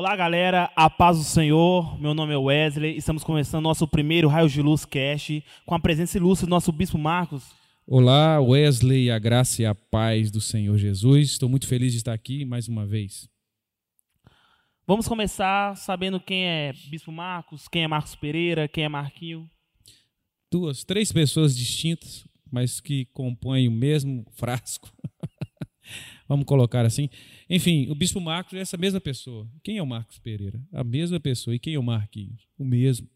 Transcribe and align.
Olá, 0.00 0.16
galera. 0.16 0.72
A 0.74 0.88
paz 0.88 1.18
do 1.18 1.24
Senhor. 1.24 2.00
Meu 2.00 2.14
nome 2.14 2.32
é 2.32 2.36
Wesley. 2.38 2.96
Estamos 2.96 3.22
começando 3.22 3.64
nosso 3.64 3.86
primeiro 3.86 4.28
Raio 4.28 4.48
de 4.48 4.62
Luz 4.62 4.86
Cast 4.86 5.44
com 5.66 5.74
a 5.74 5.78
presença 5.78 6.16
ilustre 6.16 6.46
do 6.46 6.50
nosso 6.50 6.72
Bispo 6.72 6.96
Marcos. 6.96 7.52
Olá, 7.86 8.40
Wesley, 8.40 9.10
a 9.10 9.18
graça 9.18 9.60
e 9.60 9.66
a 9.66 9.74
paz 9.74 10.30
do 10.30 10.40
Senhor 10.40 10.78
Jesus. 10.78 11.32
Estou 11.32 11.50
muito 11.50 11.66
feliz 11.66 11.92
de 11.92 11.98
estar 11.98 12.14
aqui 12.14 12.46
mais 12.46 12.66
uma 12.66 12.86
vez. 12.86 13.28
Vamos 14.86 15.06
começar 15.06 15.76
sabendo 15.76 16.18
quem 16.18 16.46
é 16.46 16.72
Bispo 16.88 17.12
Marcos, 17.12 17.68
quem 17.68 17.82
é 17.82 17.86
Marcos 17.86 18.14
Pereira, 18.14 18.66
quem 18.66 18.84
é 18.84 18.88
Marquinho. 18.88 19.50
Duas, 20.50 20.82
três 20.82 21.12
pessoas 21.12 21.54
distintas, 21.54 22.26
mas 22.50 22.80
que 22.80 23.04
compõem 23.12 23.68
o 23.68 23.70
mesmo 23.70 24.24
frasco. 24.32 24.90
Vamos 26.30 26.46
colocar 26.46 26.86
assim. 26.86 27.10
Enfim, 27.48 27.90
o 27.90 27.94
Bispo 27.96 28.20
Marcos 28.20 28.54
é 28.54 28.60
essa 28.60 28.76
mesma 28.76 29.00
pessoa. 29.00 29.50
Quem 29.64 29.78
é 29.78 29.82
o 29.82 29.86
Marcos 29.86 30.20
Pereira? 30.20 30.62
A 30.72 30.84
mesma 30.84 31.18
pessoa. 31.18 31.56
E 31.56 31.58
quem 31.58 31.74
é 31.74 31.78
o 31.78 31.82
Marquinhos? 31.82 32.46
O 32.56 32.64
mesmo. 32.64 33.08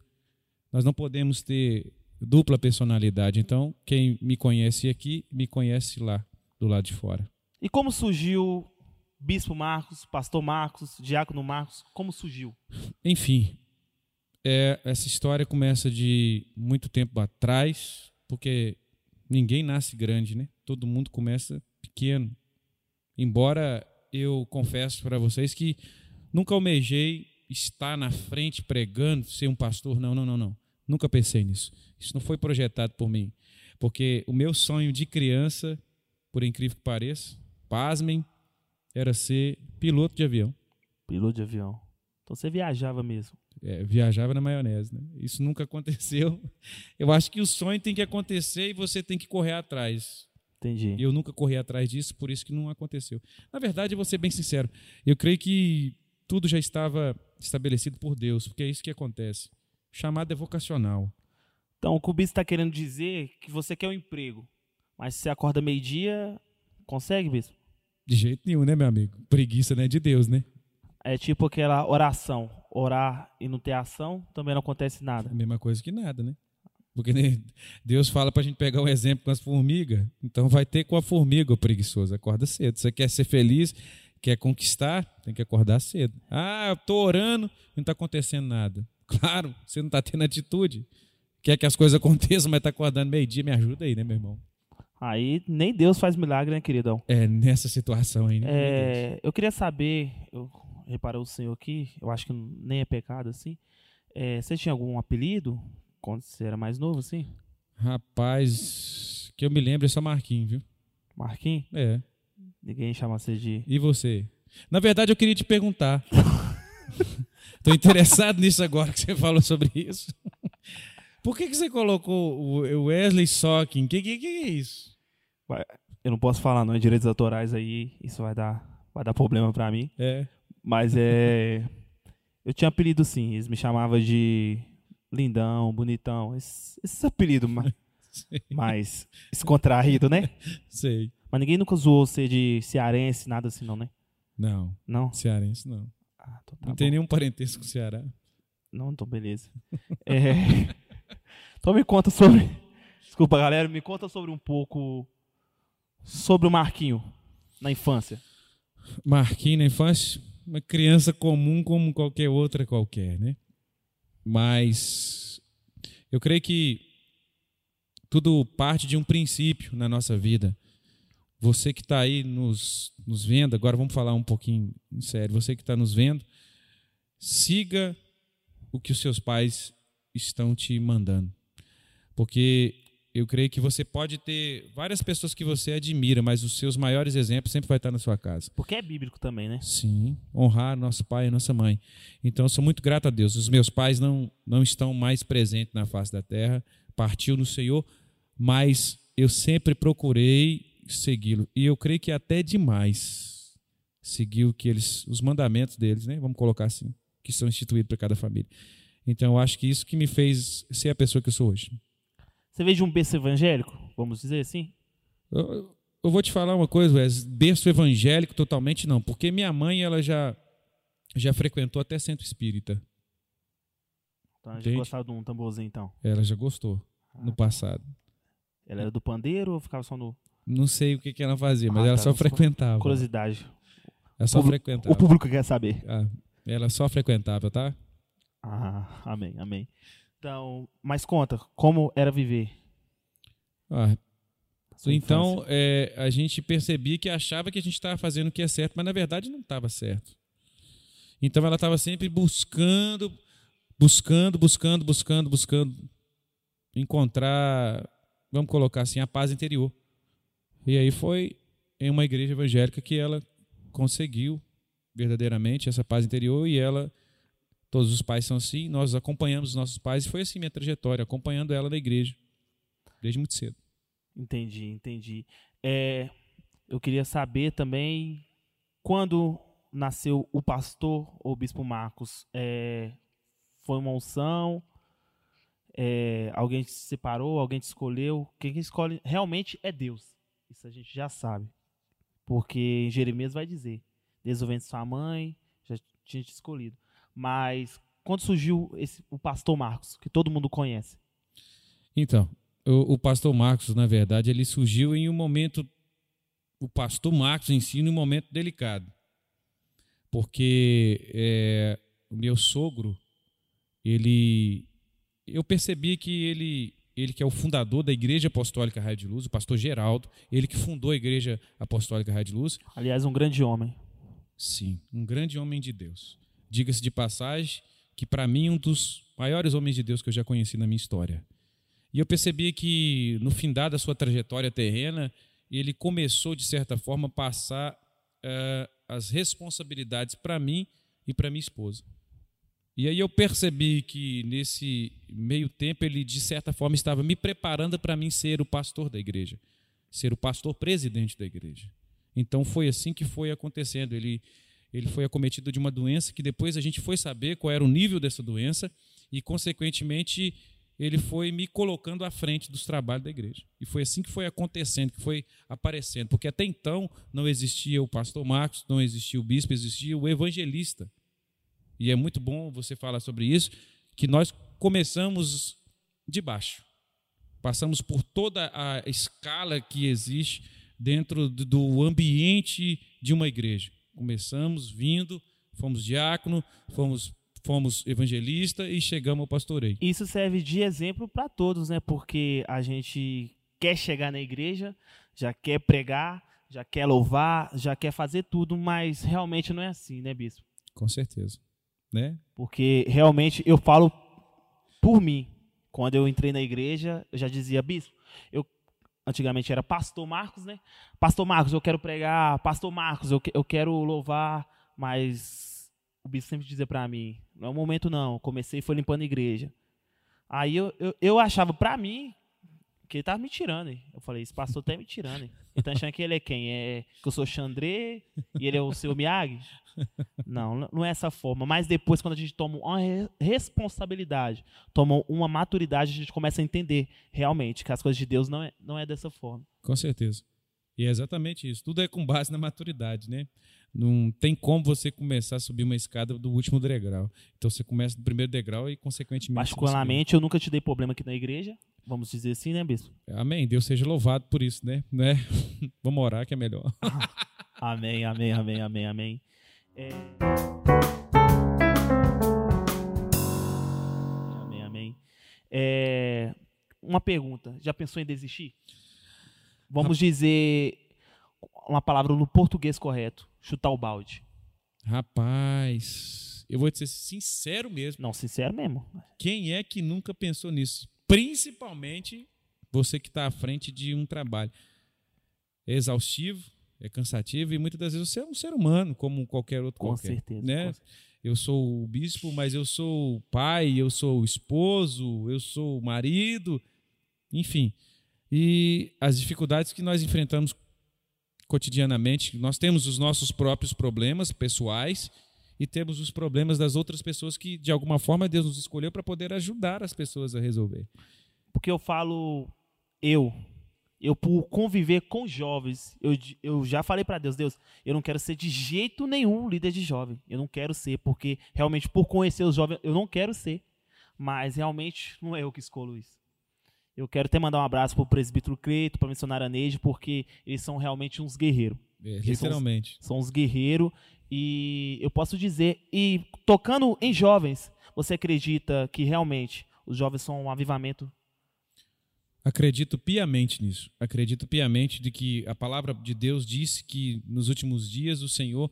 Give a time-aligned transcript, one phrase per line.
[0.72, 3.38] Nós não podemos ter dupla personalidade.
[3.38, 6.26] Então, quem me conhece aqui, me conhece lá,
[6.58, 7.30] do lado de fora.
[7.62, 8.66] E como surgiu
[9.20, 11.84] Bispo Marcos, Pastor Marcos, Diácono Marcos?
[11.94, 12.52] Como surgiu?
[13.04, 13.56] Enfim,
[14.44, 18.76] é, essa história começa de muito tempo atrás, porque
[19.30, 20.48] ninguém nasce grande, né?
[20.64, 22.36] Todo mundo começa pequeno.
[23.16, 25.76] Embora eu confesso para vocês que
[26.32, 30.00] nunca almejei estar na frente pregando, ser um pastor.
[30.00, 30.56] Não, não, não, não.
[30.86, 31.72] Nunca pensei nisso.
[31.98, 33.32] Isso não foi projetado por mim.
[33.78, 35.78] Porque o meu sonho de criança,
[36.32, 37.36] por incrível que pareça,
[37.68, 38.24] pasmem,
[38.94, 40.54] era ser piloto de avião.
[41.06, 41.80] Piloto de avião.
[42.22, 43.36] Então você viajava mesmo.
[43.62, 45.02] É, viajava na maionese, né?
[45.16, 46.40] Isso nunca aconteceu.
[46.98, 50.28] Eu acho que o sonho tem que acontecer e você tem que correr atrás.
[50.64, 50.96] Entendi.
[50.98, 53.20] Eu nunca corri atrás disso, por isso que não aconteceu.
[53.52, 54.68] Na verdade, eu vou ser bem sincero,
[55.04, 55.94] eu creio que
[56.26, 59.50] tudo já estava estabelecido por Deus, porque é isso que acontece.
[59.92, 61.12] Chamado é vocacional.
[61.78, 64.48] Então o cubista está querendo dizer que você quer um emprego,
[64.96, 66.40] mas se você acorda meio-dia,
[66.86, 67.54] consegue, bispo?
[68.06, 69.18] De jeito nenhum, né, meu amigo?
[69.28, 69.86] Preguiça, né?
[69.86, 70.44] De Deus, né?
[71.04, 72.50] É tipo aquela oração.
[72.70, 75.28] Orar e não ter ação, também não acontece nada.
[75.28, 76.34] É a mesma coisa que nada, né?
[76.94, 77.40] Porque
[77.84, 80.06] Deus fala para a gente pegar um exemplo com as formigas.
[80.22, 82.14] Então vai ter com a formiga, o preguiçoso.
[82.14, 82.78] Acorda cedo.
[82.78, 83.74] Você quer ser feliz,
[84.22, 86.14] quer conquistar, tem que acordar cedo.
[86.30, 88.86] Ah, eu estou orando, não está acontecendo nada.
[89.06, 90.86] Claro, você não está tendo atitude.
[91.42, 94.38] Quer que as coisas aconteçam, mas está acordando meio-dia, me ajuda aí, né, meu irmão?
[95.00, 97.02] Aí nem Deus faz milagre, né, queridão?
[97.08, 98.46] É, nessa situação aí, né?
[98.48, 100.48] É, eu queria saber, eu
[100.86, 103.58] reparei o senhor aqui, eu acho que nem é pecado assim.
[104.14, 105.60] É, você tinha algum apelido
[106.04, 107.26] quando você era mais novo, assim?
[107.76, 110.62] Rapaz, que eu me lembro é só Marquinhos, viu?
[111.16, 111.64] Marquinhos?
[111.72, 111.98] É.
[112.62, 113.64] Ninguém chama você de.
[113.66, 114.28] E você?
[114.70, 116.04] Na verdade, eu queria te perguntar.
[117.64, 120.12] Tô interessado nisso agora que você falou sobre isso.
[121.22, 123.88] Por que, que você colocou o Wesley Socking?
[123.88, 124.94] Que, que que é isso?
[126.04, 129.50] Eu não posso falar, não é direitos autorais aí, isso vai dar, vai dar problema
[129.54, 129.90] para mim.
[129.98, 130.28] É.
[130.62, 131.66] Mas é.
[132.44, 134.62] Eu tinha apelido sim, eles me chamavam de
[135.14, 137.72] lindão, bonitão, esse, esse apelido mais,
[138.52, 140.30] mais descontraído, né?
[140.68, 141.12] Sei.
[141.30, 143.88] Mas ninguém nunca zoou você de cearense, nada assim, não, né?
[144.36, 144.76] Não.
[144.86, 145.12] Não?
[145.12, 145.86] Cearense, não.
[146.18, 146.76] Ah, então tá não bom.
[146.76, 148.02] tem nenhum parentesco com o Ceará.
[148.72, 149.50] Não, então beleza.
[150.06, 150.34] É...
[151.58, 152.50] então me conta sobre.
[153.02, 155.06] Desculpa, galera, me conta sobre um pouco
[156.02, 157.02] sobre o Marquinho
[157.60, 158.20] na infância.
[159.04, 163.36] Marquinho na infância, uma criança comum como qualquer outra qualquer, né?
[164.24, 165.40] Mas
[166.10, 166.80] eu creio que
[168.08, 170.56] tudo parte de um princípio na nossa vida.
[171.40, 175.34] Você que está aí nos, nos vendo, agora vamos falar um pouquinho em sério.
[175.34, 176.24] Você que está nos vendo,
[177.18, 177.96] siga
[178.72, 179.74] o que os seus pais
[180.14, 181.34] estão te mandando.
[182.14, 182.83] Porque
[183.14, 187.14] eu creio que você pode ter várias pessoas que você admira, mas os seus maiores
[187.14, 188.50] exemplos sempre vai estar na sua casa.
[188.56, 189.60] Porque é bíblico também, né?
[189.62, 191.78] Sim, honrar nosso pai e nossa mãe.
[192.24, 193.36] Então, eu sou muito grato a Deus.
[193.36, 196.62] Os meus pais não, não estão mais presentes na face da terra,
[196.96, 197.86] partiu no Senhor,
[198.36, 201.48] mas eu sempre procurei segui-lo.
[201.54, 203.54] E eu creio que até demais
[204.02, 206.18] seguir o que eles, os mandamentos deles, né?
[206.18, 206.92] Vamos colocar assim,
[207.22, 208.48] que são instituídos para cada família.
[209.06, 211.70] Então, eu acho que isso que me fez ser a pessoa que eu sou hoje.
[212.54, 214.72] Você veio de um berço evangélico, vamos dizer assim?
[215.30, 219.82] Eu, eu vou te falar uma coisa, Wes, berço evangélico totalmente não, porque minha mãe
[219.82, 220.36] ela já
[221.16, 222.80] já frequentou até centro espírita.
[224.40, 225.92] Então, ela já gostava de um tamborzinho, então.
[226.02, 226.80] Ela já gostou
[227.12, 227.82] Ah, no passado.
[228.66, 230.16] Ela era do pandeiro ou ficava só no.
[230.46, 232.78] Não sei o que, que ela fazia, mas Ah, ela tá, só frequentava.
[232.80, 233.50] Curiosidade.
[234.18, 234.94] Ela só Público- frequentava.
[234.94, 235.82] O público quer saber.
[235.88, 236.06] Ah,
[236.46, 237.74] ela só frequentava, tá?
[238.42, 239.68] Ah, amém, amém.
[240.24, 242.48] Então, mas conta, como era viver?
[243.68, 243.94] Ah,
[244.86, 248.48] então, é, a gente percebia que achava que a gente estava fazendo o que é
[248.48, 250.16] certo, mas na verdade não estava certo.
[251.20, 253.12] Então ela estava sempre buscando,
[253.78, 255.90] buscando, buscando, buscando, buscando
[256.74, 257.86] encontrar,
[258.32, 259.70] vamos colocar assim, a paz interior.
[260.66, 261.36] E aí foi
[261.78, 263.22] em uma igreja evangélica que ela
[263.72, 264.40] conseguiu
[264.94, 266.90] verdadeiramente essa paz interior e ela
[267.74, 271.02] todos os pais são assim, nós acompanhamos os nossos pais e foi assim minha trajetória,
[271.02, 272.14] acompanhando ela na igreja
[273.02, 273.56] desde muito cedo.
[274.14, 275.26] Entendi, entendi.
[275.60, 276.08] É,
[276.68, 278.24] eu queria saber também
[278.80, 279.40] quando
[279.72, 282.92] nasceu o pastor ou bispo Marcos, é,
[283.64, 284.62] foi uma unção?
[285.76, 287.40] É, alguém te separou?
[287.40, 288.28] Alguém te escolheu?
[288.38, 290.16] Quem escolhe realmente é Deus.
[290.48, 291.50] Isso a gente já sabe.
[292.24, 293.82] Porque Jeremias vai dizer:
[294.22, 295.74] desde o ventre de sua mãe, já
[296.04, 296.83] tinha te escolhido.
[297.14, 300.98] Mas quando surgiu esse, o pastor Marcos, que todo mundo conhece?
[301.96, 302.28] Então,
[302.66, 305.66] o, o pastor Marcos, na verdade, ele surgiu em um momento.
[306.60, 308.92] O pastor Marcos em si, em um momento delicado.
[310.10, 311.78] Porque é,
[312.10, 312.96] o meu sogro,
[313.84, 314.66] ele.
[315.26, 319.26] Eu percebi que ele ele que é o fundador da Igreja Apostólica Raio de Luz,
[319.26, 322.58] o pastor Geraldo, ele que fundou a Igreja Apostólica Raio de Luz.
[322.76, 323.74] Aliás, um grande homem.
[324.36, 326.18] Sim, um grande homem de Deus.
[326.54, 327.60] Diga-se de passagem
[327.96, 330.76] que, para mim, um dos maiores homens de Deus que eu já conheci na minha
[330.76, 331.20] história.
[331.92, 335.12] E eu percebi que, no fim da sua trajetória terrena,
[335.50, 340.64] ele começou, de certa forma, a passar uh, as responsabilidades para mim
[341.04, 341.82] e para minha esposa.
[342.76, 347.80] E aí eu percebi que nesse meio tempo ele de certa forma estava me preparando
[347.80, 349.36] para mim ser o pastor da igreja,
[349.90, 351.68] ser o pastor presidente da igreja.
[352.14, 353.92] Então foi assim que foi acontecendo.
[353.92, 354.22] Ele
[354.74, 357.68] ele foi acometido de uma doença que depois a gente foi saber qual era o
[357.68, 358.70] nível dessa doença
[359.10, 360.34] e consequentemente
[360.76, 363.44] ele foi me colocando à frente dos trabalhos da igreja.
[363.60, 367.86] E foi assim que foi acontecendo, que foi aparecendo, porque até então não existia o
[367.86, 370.90] pastor Marcos, não existia o bispo, existia o evangelista
[371.78, 373.50] e é muito bom você falar sobre isso,
[373.96, 375.56] que nós começamos
[376.08, 376.64] de baixo.
[377.40, 383.70] Passamos por toda a escala que existe dentro do ambiente de uma igreja.
[383.94, 385.20] Começamos vindo,
[385.54, 387.12] fomos diácono, fomos
[387.46, 389.76] fomos evangelista e chegamos ao pastoreio.
[389.78, 391.78] Isso serve de exemplo para todos, né?
[391.78, 394.74] Porque a gente quer chegar na igreja,
[395.14, 400.00] já quer pregar, já quer louvar, já quer fazer tudo, mas realmente não é assim,
[400.00, 400.42] né, bispo?
[400.74, 401.38] Com certeza
[401.94, 402.18] né?
[402.34, 403.90] Porque realmente eu falo
[404.82, 405.28] por mim.
[405.70, 407.94] Quando eu entrei na igreja, eu já dizia, bispo,
[408.32, 408.44] eu
[409.06, 410.58] antigamente era pastor Marcos, né?
[410.98, 414.46] Pastor Marcos, eu quero pregar, pastor Marcos, eu, eu quero louvar,
[414.76, 415.72] mas
[416.02, 419.04] o bispo sempre dizia para mim, não é o momento não, comecei foi limpando a
[419.04, 419.52] igreja.
[420.28, 422.14] Aí eu, eu, eu achava para mim
[422.94, 423.70] que ele tava me tirando.
[423.70, 423.82] Hein?
[423.92, 425.22] Eu falei, esse pastor tá me tirando.
[425.22, 425.30] Hein?
[425.56, 426.48] Ele tá achando que ele é quem?
[426.48, 428.02] É que eu sou Xandré
[428.38, 429.40] e ele é o seu Miyagi?
[430.24, 431.44] Não, não é essa forma.
[431.44, 432.78] Mas depois, quando a gente toma uma
[433.20, 438.28] responsabilidade, toma uma maturidade, a gente começa a entender realmente que as coisas de Deus
[438.28, 439.44] não é, não é dessa forma.
[439.60, 440.22] Com certeza.
[440.78, 441.64] E é exatamente isso.
[441.64, 443.26] Tudo é com base na maturidade, né?
[443.74, 447.10] Não tem como você começar a subir uma escada do último degrau.
[447.36, 449.34] Então você começa do primeiro degrau e, consequentemente.
[449.34, 451.58] Particularmente, eu nunca te dei problema aqui na igreja.
[451.86, 452.90] Vamos dizer assim, né, bispo?
[453.10, 453.46] Amém.
[453.46, 454.82] Deus seja louvado por isso, né?
[454.90, 455.14] né?
[455.82, 456.72] Vamos orar que é melhor.
[457.60, 459.22] amém, amém, amém, amém, amém.
[459.76, 459.90] É...
[464.40, 464.96] Amém, amém.
[465.50, 466.34] É...
[466.80, 467.54] Uma pergunta.
[467.60, 468.54] Já pensou em desistir?
[469.68, 470.78] Vamos dizer
[471.68, 473.28] uma palavra no português correto.
[473.42, 474.24] Chutar o balde.
[474.86, 478.02] Rapaz, eu vou te ser sincero mesmo.
[478.02, 478.86] Não, sincero mesmo.
[479.18, 480.88] Quem é que nunca pensou nisso?
[481.14, 482.28] Principalmente
[482.70, 484.50] você que está à frente de um trabalho
[485.66, 486.42] é exaustivo,
[486.80, 489.88] é cansativo e muitas das vezes você é um ser humano como qualquer outro com
[489.88, 490.66] qualquer, certeza, né?
[490.66, 491.14] com certeza.
[491.22, 495.78] Eu sou o bispo, mas eu sou o pai, eu sou o esposo, eu sou
[495.78, 496.60] o marido,
[497.32, 497.72] enfim.
[498.30, 500.54] E as dificuldades que nós enfrentamos
[501.48, 505.10] cotidianamente, nós temos os nossos próprios problemas pessoais
[505.58, 509.02] e temos os problemas das outras pessoas que, de alguma forma, Deus nos escolheu para
[509.02, 510.86] poder ajudar as pessoas a resolver.
[511.52, 512.48] Porque eu falo,
[513.00, 513.32] eu,
[514.00, 518.18] eu por conviver com jovens, eu, eu já falei para Deus, Deus, eu não quero
[518.18, 520.20] ser de jeito nenhum líder de jovem.
[520.28, 523.62] Eu não quero ser, porque realmente por conhecer os jovens, eu não quero ser.
[524.16, 526.22] Mas realmente não é eu que escolho isso.
[526.96, 530.62] Eu quero até mandar um abraço para o presbítero para a missionária Neide, porque eles
[530.62, 531.76] são realmente uns guerreiros.
[532.04, 532.98] É, literalmente.
[533.00, 533.90] São, são uns guerreiros
[534.30, 540.42] e eu posso dizer, e tocando em jovens, você acredita que realmente os jovens são
[540.42, 541.10] um avivamento?
[542.44, 543.90] Acredito piamente nisso.
[543.98, 548.70] Acredito piamente de que a palavra de Deus disse que nos últimos dias o Senhor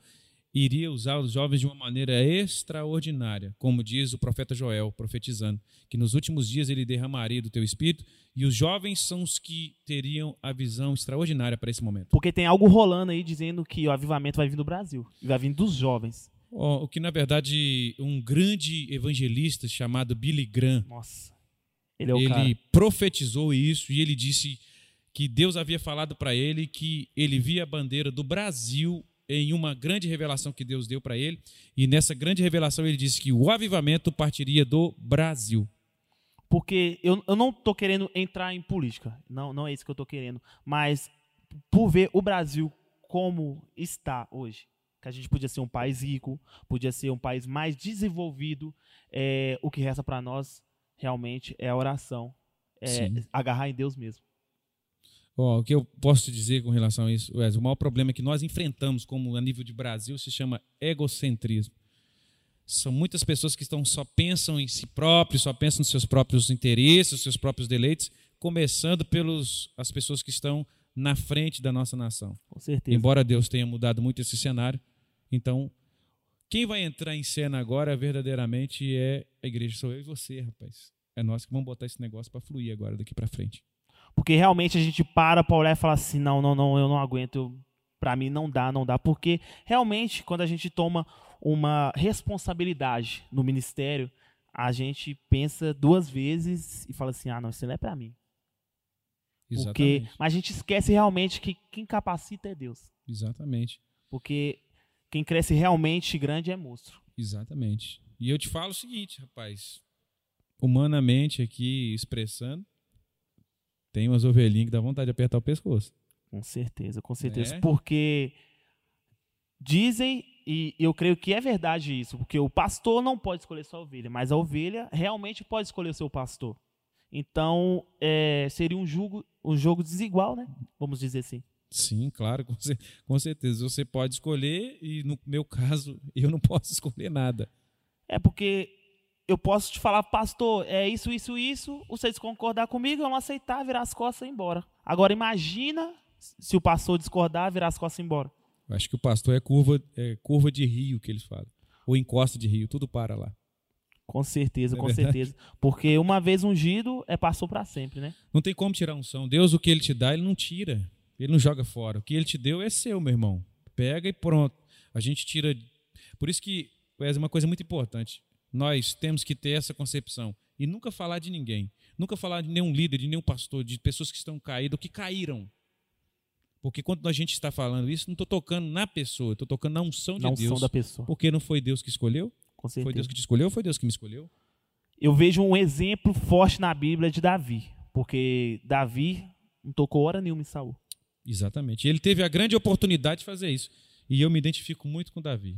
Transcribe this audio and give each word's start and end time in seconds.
iria 0.55 0.91
usar 0.93 1.19
os 1.19 1.33
jovens 1.33 1.61
de 1.61 1.67
uma 1.67 1.75
maneira 1.75 2.23
extraordinária, 2.23 3.55
como 3.59 3.83
diz 3.83 4.13
o 4.13 4.19
profeta 4.19 4.55
Joel, 4.55 4.93
profetizando, 4.93 5.61
que 5.89 5.97
nos 5.97 6.15
últimos 6.15 6.49
dias 6.49 6.69
ele 6.69 6.85
derramaria 6.85 7.41
do 7.41 7.51
teu 7.51 7.65
espírito 7.65 8.05
e 8.37 8.45
os 8.45 8.55
jovens 8.55 9.01
são 9.01 9.23
os 9.23 9.39
que 9.39 9.77
teriam 9.85 10.37
a 10.43 10.53
visão 10.53 10.95
extraordinária 10.95 11.57
para 11.57 11.71
esse 11.71 11.83
momento. 11.83 12.09
Porque 12.11 12.33
tem 12.33 12.47
algo 12.47 12.67
rolando 12.67 13.13
aí 13.13 13.23
dizendo 13.23 13.65
que 13.65 13.87
o 13.87 13.91
avivamento 13.91 14.37
vai 14.37 14.49
vir 14.49 14.57
do 14.57 14.65
Brasil, 14.65 15.07
vai 15.23 15.39
vir 15.39 15.55
dos 15.55 15.75
jovens. 15.75 16.31
Oh, 16.51 16.85
o 16.85 16.89
que 16.89 17.01
na 17.01 17.11
verdade 17.11 17.95
um 17.99 18.21
grande 18.21 18.87
evangelista 18.93 19.67
chamado 19.67 20.15
Billy 20.15 20.45
Graham, 20.45 20.85
Nossa. 20.87 21.33
Ele 21.99 22.11
é 22.11 22.15
o 22.15 22.19
ele 22.19 22.29
cara. 22.29 22.59
profetizou 22.71 23.55
isso 23.55 23.93
e 23.93 24.01
ele 24.01 24.15
disse 24.15 24.59
que 25.15 25.29
Deus 25.29 25.57
havia 25.57 25.79
falado 25.79 26.17
para 26.17 26.35
ele 26.35 26.67
que 26.67 27.09
ele 27.17 27.39
via 27.39 27.63
a 27.63 27.67
bandeira 27.67 28.11
do 28.11 28.25
Brasil 28.25 29.05
em 29.35 29.53
uma 29.53 29.75
grande 29.75 30.09
revelação 30.09 30.53
que 30.53 30.65
Deus 30.65 30.87
deu 30.87 31.01
para 31.01 31.17
ele. 31.17 31.41
E 31.77 31.87
nessa 31.87 32.15
grande 32.15 32.43
revelação 32.43 32.87
ele 32.87 32.97
disse 32.97 33.21
que 33.21 33.33
o 33.33 33.51
avivamento 33.51 34.13
partiria 34.13 34.65
do 34.65 34.95
Brasil. 34.99 35.69
Porque 36.49 37.01
eu, 37.03 37.23
eu 37.27 37.35
não 37.35 37.53
tô 37.53 37.75
querendo 37.75 38.11
entrar 38.15 38.55
em 38.55 38.61
política. 38.61 39.17
Não, 39.29 39.53
não 39.53 39.67
é 39.67 39.73
isso 39.73 39.85
que 39.85 39.91
eu 39.91 39.95
tô 39.95 40.05
querendo. 40.05 40.41
Mas 40.65 41.11
por 41.71 41.89
ver 41.89 42.11
o 42.13 42.21
Brasil 42.21 42.73
como 43.09 43.67
está 43.77 44.27
hoje, 44.31 44.67
que 45.01 45.09
a 45.09 45.11
gente 45.11 45.29
podia 45.29 45.49
ser 45.49 45.61
um 45.61 45.69
país 45.69 46.03
rico, 46.03 46.41
podia 46.69 46.93
ser 46.93 47.11
um 47.11 47.19
país 47.19 47.47
mais 47.47 47.77
desenvolvido, 47.77 48.75
é, 49.11 49.59
o 49.63 49.71
que 49.71 49.81
resta 49.81 50.03
para 50.03 50.23
nós 50.23 50.63
realmente 50.97 51.55
é 51.59 51.69
a 51.69 51.77
oração. 51.77 52.35
É 52.81 52.87
Sim. 52.87 53.25
agarrar 53.33 53.69
em 53.69 53.75
Deus 53.75 53.97
mesmo. 53.97 54.25
Ó, 55.37 55.61
o 55.61 55.65
que 55.65 55.75
eu 55.75 55.85
posso 55.85 56.27
te 56.27 56.33
dizer 56.33 56.63
com 56.63 56.71
relação 56.71 57.07
a 57.07 57.13
isso, 57.13 57.37
Wes, 57.37 57.57
o 57.57 57.63
maior 57.63 57.75
problema 57.75 58.13
que 58.13 58.23
nós 58.23 58.43
enfrentamos 58.43 59.05
como 59.05 59.35
a 59.37 59.41
nível 59.41 59.65
de 59.65 59.73
Brasil 59.73 60.19
se 60.19 60.31
chama 60.31 60.61
egocentrismo. 60.81 61.75
São 62.67 62.93
muitas 62.93 63.25
pessoas 63.25 63.57
que 63.57 63.63
estão 63.63 63.85
só 63.85 64.05
pensam 64.05 64.61
em 64.61 64.69
si 64.69 64.87
próprios, 64.87 65.43
só 65.43 65.53
pensam 65.53 65.81
nos 65.81 65.89
seus 65.89 66.05
próprios 66.05 66.51
interesses, 66.51 67.13
nos 67.13 67.23
seus 67.23 67.37
próprios 67.37 67.67
deleites, 67.67 68.11
começando 68.39 69.05
pelos 69.05 69.71
as 69.77 69.91
pessoas 69.91 70.23
que 70.23 70.31
estão 70.31 70.67
na 70.95 71.17
frente 71.17 71.63
da 71.63 71.73
nossa 71.73 71.97
nação. 71.97 72.39
Com 72.49 72.61
certeza. 72.61 72.95
Embora 72.95 73.25
Deus 73.25 73.49
tenha 73.49 73.67
mudado 73.67 74.03
muito 74.03 74.21
esse 74.21 74.37
cenário, 74.37 74.79
então 75.31 75.71
quem 76.49 76.67
vai 76.67 76.83
entrar 76.83 77.17
em 77.17 77.23
cena 77.23 77.59
agora 77.59 77.97
verdadeiramente 77.97 78.95
é 78.95 79.27
a 79.43 79.47
igreja, 79.47 79.77
sou 79.77 79.93
eu 79.93 80.01
e 80.01 80.03
você, 80.03 80.41
rapaz. 80.41 80.93
É 81.17 81.23
nós 81.23 81.45
que 81.47 81.53
vamos 81.53 81.65
botar 81.65 81.87
esse 81.87 82.01
negócio 82.01 82.31
para 82.31 82.41
fluir 82.41 82.73
agora 82.73 82.97
daqui 82.97 83.15
para 83.15 83.27
frente. 83.27 83.65
Porque 84.15 84.37
realmente 84.37 84.79
a 84.79 84.81
gente 84.81 85.03
para 85.03 85.43
pra 85.43 85.57
olhar 85.57 85.73
e 85.73 85.77
falar 85.77 85.95
assim, 85.95 86.19
não, 86.19 86.43
não, 86.43 86.55
não, 86.55 86.79
eu 86.79 86.89
não 86.89 86.99
aguento, 86.99 87.59
pra 88.01 88.15
mim 88.15 88.31
não 88.31 88.49
dá, 88.49 88.71
não 88.71 88.85
dá. 88.85 88.99
Porque 88.99 89.41
realmente, 89.65 90.23
quando 90.23 90.43
a 90.43 90.47
gente 90.47 90.69
toma 90.71 91.07
uma 91.41 91.93
responsabilidade 91.97 93.25
no 93.33 93.43
ministério, 93.43 94.11
a 94.53 94.71
gente 94.71 95.19
pensa 95.31 95.73
duas 95.73 96.09
vezes 96.09 96.89
e 96.89 96.93
fala 96.93 97.11
assim, 97.11 97.31
ah, 97.31 97.41
não, 97.41 97.51
isso 97.51 97.67
não 97.67 97.75
é 97.75 97.79
pra 97.79 97.97
mim. 97.97 98.15
Porque, 99.49 99.83
Exatamente. 99.83 100.15
mas 100.19 100.33
a 100.33 100.37
gente 100.37 100.51
esquece 100.51 100.93
realmente 100.93 101.41
que 101.41 101.57
quem 101.71 101.85
capacita 101.85 102.49
é 102.49 102.55
Deus. 102.55 102.91
Exatamente. 103.07 103.81
Porque 104.11 104.59
quem 105.11 105.25
cresce 105.25 105.55
realmente 105.55 106.19
grande 106.19 106.51
é 106.51 106.57
monstro. 106.57 107.01
Exatamente. 107.17 108.01
E 108.19 108.31
eu 108.31 108.39
te 108.39 108.49
falo 108.49 108.71
o 108.71 108.75
seguinte, 108.75 109.21
rapaz. 109.21 109.83
Humanamente 110.61 111.43
aqui 111.43 111.93
expressando, 111.93 112.65
tem 113.93 114.09
umas 114.09 114.25
ovelhinhas 114.25 114.67
que 114.67 114.71
dá 114.73 114.81
vontade 114.81 115.07
de 115.07 115.11
apertar 115.11 115.39
o 115.39 115.43
pescoço. 115.43 115.93
Com 116.31 116.43
certeza, 116.43 117.03
com 117.03 117.15
certeza. 117.15 117.57
É? 117.57 117.61
Porque 117.61 118.33
dizem, 119.61 120.25
e 120.47 120.75
eu 120.79 120.93
creio 120.93 121.17
que 121.17 121.33
é 121.33 121.41
verdade 121.41 121.99
isso, 121.99 122.17
porque 122.19 122.39
o 122.39 122.51
pastor 122.51 123.03
não 123.03 123.19
pode 123.19 123.43
escolher 123.43 123.65
sua 123.65 123.81
ovelha, 123.81 124.11
mas 124.11 124.33
a 124.33 124.37
ovelha 124.37 124.89
realmente 124.93 125.45
pode 125.45 125.69
escolher 125.69 125.91
o 125.91 125.95
seu 125.95 126.11
pastor. 126.11 126.57
Então, 127.11 127.87
é, 128.01 128.49
seria 128.51 128.77
um 128.77 128.87
jogo, 128.87 129.25
um 129.45 129.57
jogo 129.57 129.83
desigual, 129.83 130.35
né? 130.35 130.49
Vamos 130.79 130.99
dizer 131.01 131.19
assim. 131.19 131.43
Sim, 131.71 132.11
claro, 132.11 132.45
com, 132.45 132.55
cer- 132.59 132.79
com 133.07 133.19
certeza. 133.19 133.63
Você 133.69 133.85
pode 133.85 134.15
escolher 134.15 134.79
e 134.81 135.03
no 135.05 135.19
meu 135.27 135.45
caso 135.45 136.01
eu 136.17 136.31
não 136.31 136.41
posso 136.41 136.73
escolher 136.73 137.11
nada. 137.11 137.49
É 138.09 138.19
porque 138.19 138.71
eu 139.29 139.39
posso 139.39 139.73
te 139.73 139.81
falar, 139.81 140.03
pastor, 140.03 140.67
é 140.67 140.89
isso, 140.89 141.13
isso, 141.13 141.39
isso, 141.39 141.85
vocês 141.89 142.19
concordar 142.19 142.67
comigo, 142.67 143.03
eu 143.03 143.09
não 143.09 143.17
aceitar, 143.17 143.65
virar 143.65 143.83
as 143.83 143.95
costas 143.95 144.27
e 144.27 144.31
ir 144.31 144.33
embora. 144.35 144.65
Agora, 144.85 145.13
imagina 145.13 145.95
se 146.19 146.57
o 146.57 146.61
pastor 146.61 146.99
discordar, 146.99 147.53
virar 147.53 147.69
as 147.69 147.79
costas 147.79 147.99
e 147.99 148.03
ir 148.03 148.05
embora. 148.05 148.31
Eu 148.69 148.77
acho 148.77 148.89
que 148.89 148.97
o 148.97 148.99
pastor 148.99 149.35
é 149.35 149.41
curva, 149.41 149.83
é 149.97 150.17
curva 150.23 150.51
de 150.51 150.65
rio 150.65 151.01
que 151.01 151.11
eles 151.11 151.25
falam. 151.25 151.47
Ou 151.87 151.97
encosta 151.97 152.39
de 152.39 152.47
rio, 152.47 152.69
tudo 152.69 152.87
para 152.87 153.17
lá. 153.17 153.33
Com 154.07 154.23
certeza, 154.23 154.77
É 154.77 154.79
com 154.79 154.87
verdade. 154.87 155.07
certeza. 155.07 155.37
Porque 155.61 155.97
uma 155.99 156.21
vez 156.21 156.45
ungido, 156.45 157.05
é 157.07 157.17
passou 157.17 157.49
para 157.49 157.65
sempre, 157.65 158.01
né? 158.01 158.15
Não 158.33 158.43
tem 158.43 158.55
como 158.55 158.73
tirar 158.75 158.95
unção. 158.95 159.29
Deus, 159.29 159.53
o 159.53 159.59
que 159.59 159.71
ele 159.71 159.81
te 159.81 159.95
dá, 159.95 160.13
ele 160.13 160.23
não 160.23 160.35
tira. 160.35 160.91
Ele 161.19 161.33
não 161.33 161.39
joga 161.39 161.65
fora. 161.65 161.99
O 161.99 162.03
que 162.03 162.15
ele 162.15 162.25
te 162.25 162.37
deu 162.37 162.61
é 162.61 162.69
seu, 162.69 163.01
meu 163.01 163.13
irmão. 163.13 163.45
Pega 163.75 164.09
e 164.09 164.13
pronto. 164.13 164.55
A 164.93 165.01
gente 165.01 165.25
tira. 165.25 165.55
Por 166.19 166.29
isso 166.29 166.43
que 166.43 166.71
é 167.01 167.11
uma 167.19 167.29
coisa 167.29 167.47
muito 167.47 167.63
importante. 167.63 168.23
Nós 168.53 168.95
temos 168.95 169.25
que 169.25 169.35
ter 169.35 169.51
essa 169.51 169.73
concepção 169.73 170.35
e 170.59 170.67
nunca 170.67 170.91
falar 170.91 171.19
de 171.19 171.31
ninguém. 171.31 171.71
Nunca 171.97 172.17
falar 172.17 172.43
de 172.43 172.49
nenhum 172.49 172.73
líder, 172.73 172.99
de 172.99 173.09
nenhum 173.09 173.23
pastor, 173.23 173.65
de 173.65 173.79
pessoas 173.79 174.11
que 174.11 174.19
estão 174.19 174.39
caídas 174.39 174.75
ou 174.75 174.79
que 174.79 174.89
caíram. 174.89 175.51
Porque 176.61 176.83
quando 176.83 177.09
a 177.09 177.13
gente 177.13 177.33
está 177.33 177.51
falando 177.51 177.91
isso, 177.91 178.09
não 178.09 178.13
estou 178.13 178.27
tocando 178.27 178.69
na 178.69 178.87
pessoa, 178.87 179.33
estou 179.33 179.47
tocando 179.47 179.75
na 179.75 179.83
unção 179.83 180.17
de 180.17 180.23
Na 180.23 180.31
unção 180.31 180.47
Deus. 180.49 180.61
da 180.61 180.69
pessoa. 180.69 181.05
Porque 181.07 181.31
não 181.31 181.41
foi 181.41 181.61
Deus 181.61 181.83
que 181.83 181.89
escolheu? 181.89 182.33
Foi. 182.71 182.93
Deus 182.93 183.09
que 183.09 183.15
te 183.15 183.19
escolheu 183.21 183.47
ou 183.47 183.51
foi 183.51 183.63
Deus 183.63 183.77
que 183.77 183.85
me 183.85 183.91
escolheu? 183.91 184.31
Eu 185.01 185.13
vejo 185.13 185.43
um 185.43 185.57
exemplo 185.57 186.15
forte 186.15 186.61
na 186.61 186.73
Bíblia 186.73 187.11
de 187.11 187.21
Davi. 187.21 187.69
Porque 187.93 188.61
Davi 188.65 189.25
não 189.65 189.73
tocou 189.73 190.05
hora 190.05 190.21
nenhuma 190.21 190.43
em 190.43 190.45
Saul. 190.45 190.77
Exatamente. 191.27 191.89
Ele 191.89 191.99
teve 191.99 192.23
a 192.23 192.29
grande 192.29 192.55
oportunidade 192.55 193.21
de 193.21 193.25
fazer 193.25 193.51
isso. 193.51 193.69
E 194.09 194.21
eu 194.23 194.31
me 194.31 194.39
identifico 194.39 194.87
muito 194.87 195.13
com 195.13 195.21
Davi. 195.21 195.57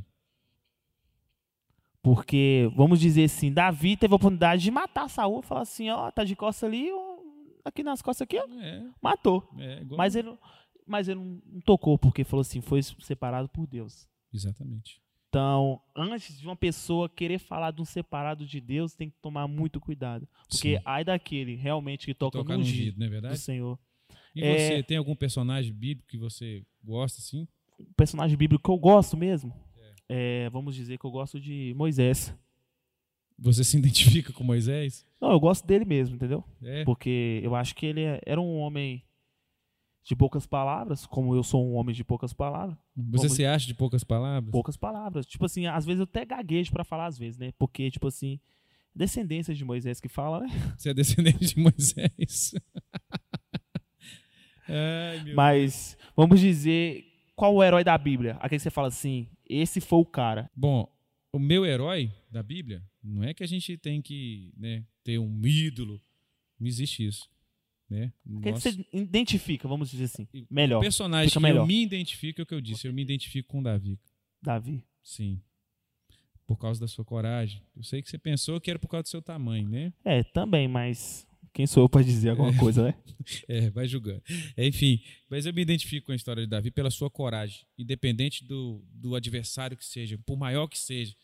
Porque, 2.04 2.70
vamos 2.76 3.00
dizer 3.00 3.24
assim, 3.24 3.50
Davi 3.50 3.96
teve 3.96 4.12
a 4.12 4.16
oportunidade 4.16 4.62
de 4.62 4.70
matar 4.70 5.08
Saul. 5.08 5.40
Falar 5.40 5.62
assim, 5.62 5.88
ó, 5.88 6.10
tá 6.10 6.22
de 6.22 6.36
costa 6.36 6.66
ali, 6.66 6.90
aqui 7.64 7.82
nas 7.82 8.02
costas 8.02 8.26
aqui, 8.26 8.38
ó, 8.38 8.44
É, 8.60 8.84
matou. 9.02 9.48
é. 9.58 9.82
Mas 9.96 10.14
ele, 10.14 10.36
mas 10.86 11.08
ele 11.08 11.18
não 11.18 11.60
tocou, 11.62 11.98
porque 11.98 12.22
falou 12.22 12.42
assim, 12.42 12.60
foi 12.60 12.82
separado 12.82 13.48
por 13.48 13.66
Deus. 13.66 14.06
Exatamente. 14.34 15.00
Então, 15.30 15.80
antes 15.96 16.38
de 16.38 16.46
uma 16.46 16.54
pessoa 16.54 17.08
querer 17.08 17.38
falar 17.38 17.70
de 17.70 17.80
um 17.80 17.86
separado 17.86 18.44
de 18.46 18.60
Deus, 18.60 18.94
tem 18.94 19.08
que 19.08 19.16
tomar 19.22 19.48
muito 19.48 19.80
cuidado. 19.80 20.28
Porque 20.48 20.76
Sim. 20.76 20.82
ai 20.84 21.04
daquele 21.04 21.56
realmente 21.56 22.04
que 22.04 22.12
toca 22.14 22.38
no 22.44 22.58
ungido 22.60 22.98
não 22.98 23.06
é 23.06 23.08
do 23.08 23.12
verdade? 23.12 23.38
Senhor. 23.38 23.78
E 24.36 24.42
É- 24.44 24.58
você 24.58 24.82
tem 24.82 24.98
algum 24.98 25.16
personagem 25.16 25.72
bíblico 25.72 26.06
que 26.06 26.18
você 26.18 26.66
gosta 26.84 27.18
assim? 27.20 27.48
O 27.80 27.94
personagem 27.96 28.36
bíblico 28.36 28.62
que 28.62 28.70
eu 28.70 28.76
gosto 28.78 29.16
mesmo, 29.16 29.52
é, 30.08 30.48
vamos 30.50 30.74
dizer 30.74 30.98
que 30.98 31.04
eu 31.04 31.10
gosto 31.10 31.40
de 31.40 31.72
Moisés. 31.76 32.34
Você 33.38 33.64
se 33.64 33.76
identifica 33.78 34.32
com 34.32 34.44
Moisés? 34.44 35.04
Não, 35.20 35.32
eu 35.32 35.40
gosto 35.40 35.66
dele 35.66 35.84
mesmo, 35.84 36.14
entendeu? 36.16 36.44
É. 36.62 36.84
Porque 36.84 37.40
eu 37.42 37.54
acho 37.54 37.74
que 37.74 37.86
ele 37.86 38.02
é- 38.02 38.20
era 38.24 38.40
um 38.40 38.56
homem 38.58 39.02
de 40.04 40.14
poucas 40.14 40.46
palavras, 40.46 41.06
como 41.06 41.34
eu 41.34 41.42
sou 41.42 41.66
um 41.66 41.74
homem 41.74 41.94
de 41.94 42.04
poucas 42.04 42.32
palavras. 42.32 42.76
Você 42.94 43.26
Vamos- 43.26 43.32
se 43.36 43.44
acha 43.46 43.66
de 43.66 43.74
poucas 43.74 44.04
palavras? 44.04 44.50
Poucas 44.52 44.76
palavras. 44.76 45.26
Tipo 45.26 45.46
assim, 45.46 45.66
às 45.66 45.84
vezes 45.86 45.98
eu 46.00 46.04
até 46.04 46.24
gaguejo 46.24 46.70
pra 46.70 46.84
falar 46.84 47.06
às 47.06 47.18
vezes, 47.18 47.38
né? 47.38 47.52
Porque, 47.58 47.90
tipo 47.90 48.06
assim, 48.06 48.38
descendência 48.94 49.54
de 49.54 49.64
Moisés 49.64 50.00
que 50.00 50.08
fala, 50.08 50.40
né? 50.40 50.46
Você 50.78 50.90
é 50.90 50.94
descendente 50.94 51.54
de 51.54 51.58
Moisés? 51.58 52.54
Ai, 54.68 55.22
meu 55.24 55.34
Mas 55.34 55.96
vamos 56.16 56.40
dizer 56.40 57.04
qual 57.36 57.54
o 57.54 57.62
herói 57.62 57.84
da 57.84 57.96
Bíblia? 57.98 58.36
Aquele 58.40 58.58
que 58.58 58.62
você 58.62 58.70
fala 58.70 58.88
assim, 58.88 59.28
esse 59.48 59.80
foi 59.80 59.98
o 59.98 60.04
cara. 60.04 60.50
Bom, 60.54 60.90
o 61.32 61.38
meu 61.38 61.64
herói 61.66 62.12
da 62.30 62.42
Bíblia 62.42 62.82
não 63.02 63.22
é 63.24 63.34
que 63.34 63.42
a 63.42 63.46
gente 63.46 63.76
tem 63.76 64.00
que 64.00 64.52
né, 64.56 64.84
ter 65.02 65.18
um 65.18 65.40
ídolo. 65.46 66.00
Não 66.58 66.66
existe 66.66 67.06
isso. 67.06 67.28
Né? 67.88 68.12
Aquele 68.24 68.42
que 68.42 68.50
Nossa- 68.50 68.72
você 68.72 68.86
identifica, 68.92 69.68
vamos 69.68 69.90
dizer 69.90 70.04
assim. 70.04 70.26
O 70.32 70.46
Melhor. 70.50 70.80
personagem 70.80 71.28
Fica 71.28 71.40
que 71.40 71.42
melhor. 71.42 71.62
eu 71.62 71.66
me 71.66 71.82
identifico 71.82 72.40
é 72.40 72.44
o 72.44 72.46
que 72.46 72.54
eu 72.54 72.60
disse. 72.60 72.86
Eu 72.86 72.92
me 72.92 73.02
identifico 73.02 73.48
com 73.48 73.62
Davi. 73.62 73.98
Davi. 74.42 74.84
Sim. 75.02 75.40
Por 76.46 76.56
causa 76.58 76.80
da 76.80 76.86
sua 76.88 77.04
coragem. 77.04 77.62
Eu 77.76 77.82
sei 77.82 78.02
que 78.02 78.08
você 78.08 78.18
pensou 78.18 78.60
que 78.60 78.70
era 78.70 78.78
por 78.78 78.88
causa 78.88 79.02
do 79.04 79.08
seu 79.08 79.22
tamanho, 79.22 79.68
né? 79.68 79.92
É, 80.04 80.22
também, 80.22 80.68
mas 80.68 81.26
quem 81.54 81.66
sou 81.66 81.84
eu 81.84 81.88
pra 81.88 82.02
dizer 82.02 82.30
alguma 82.30 82.54
coisa, 82.58 82.82
né? 82.84 82.94
É, 83.48 83.70
vai 83.70 83.86
julgando. 83.86 84.22
Enfim, 84.58 85.00
mas 85.30 85.46
eu 85.46 85.54
me 85.54 85.62
identifico 85.62 86.06
com 86.06 86.12
a 86.12 86.16
história 86.16 86.42
de 86.42 86.48
Davi 86.48 86.70
pela 86.70 86.90
sua 86.90 87.08
coragem. 87.08 87.64
Independente 87.78 88.44
do, 88.44 88.82
do 88.92 89.14
adversário 89.14 89.76
que 89.78 89.84
seja, 89.84 90.18
por 90.26 90.36
maior 90.36 90.66
que 90.66 90.78
seja. 90.78 91.14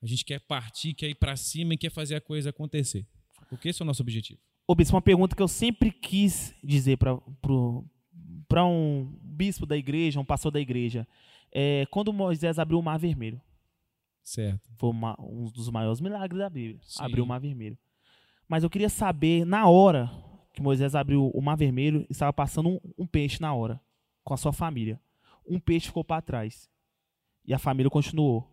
A 0.00 0.06
gente 0.06 0.24
quer 0.24 0.40
partir, 0.40 0.94
quer 0.94 1.10
ir 1.10 1.16
pra 1.16 1.36
cima 1.36 1.74
e 1.74 1.76
quer 1.76 1.90
fazer 1.90 2.14
a 2.14 2.20
coisa 2.20 2.48
acontecer. 2.48 3.04
Porque 3.50 3.68
esse 3.68 3.82
é 3.82 3.84
o 3.84 3.86
nosso 3.86 4.00
objetivo. 4.00 4.40
Ô, 4.66 4.74
bispo, 4.74 4.94
uma 4.94 5.02
pergunta 5.02 5.36
que 5.36 5.42
eu 5.42 5.48
sempre 5.48 5.90
quis 5.90 6.54
dizer 6.64 6.96
para 6.96 8.64
um 8.64 9.18
bispo 9.22 9.66
da 9.66 9.76
igreja, 9.76 10.18
um 10.20 10.24
pastor 10.24 10.50
da 10.52 10.60
igreja. 10.60 11.06
É, 11.52 11.84
quando 11.90 12.12
Moisés 12.12 12.58
abriu 12.58 12.78
o 12.78 12.82
Mar 12.82 12.98
Vermelho. 12.98 13.40
Certo. 14.22 14.70
Foi 14.78 14.88
uma- 14.90 15.16
um 15.20 15.44
dos 15.50 15.68
maiores 15.68 16.00
milagres 16.00 16.38
da 16.38 16.48
Bíblia. 16.48 16.78
Sim. 16.84 17.02
Abriu 17.02 17.24
o 17.24 17.26
Mar 17.26 17.40
Vermelho. 17.40 17.76
Mas 18.50 18.64
eu 18.64 18.68
queria 18.68 18.88
saber, 18.88 19.46
na 19.46 19.68
hora 19.68 20.10
que 20.52 20.60
Moisés 20.60 20.96
abriu 20.96 21.30
o 21.30 21.40
Mar 21.40 21.56
Vermelho, 21.56 22.04
estava 22.10 22.32
passando 22.32 22.68
um, 22.68 22.80
um 22.98 23.06
peixe 23.06 23.40
na 23.40 23.54
hora, 23.54 23.80
com 24.24 24.34
a 24.34 24.36
sua 24.36 24.52
família. 24.52 25.00
Um 25.46 25.60
peixe 25.60 25.86
ficou 25.86 26.02
para 26.02 26.20
trás. 26.20 26.68
E 27.46 27.54
a 27.54 27.60
família 27.60 27.88
continuou. 27.88 28.52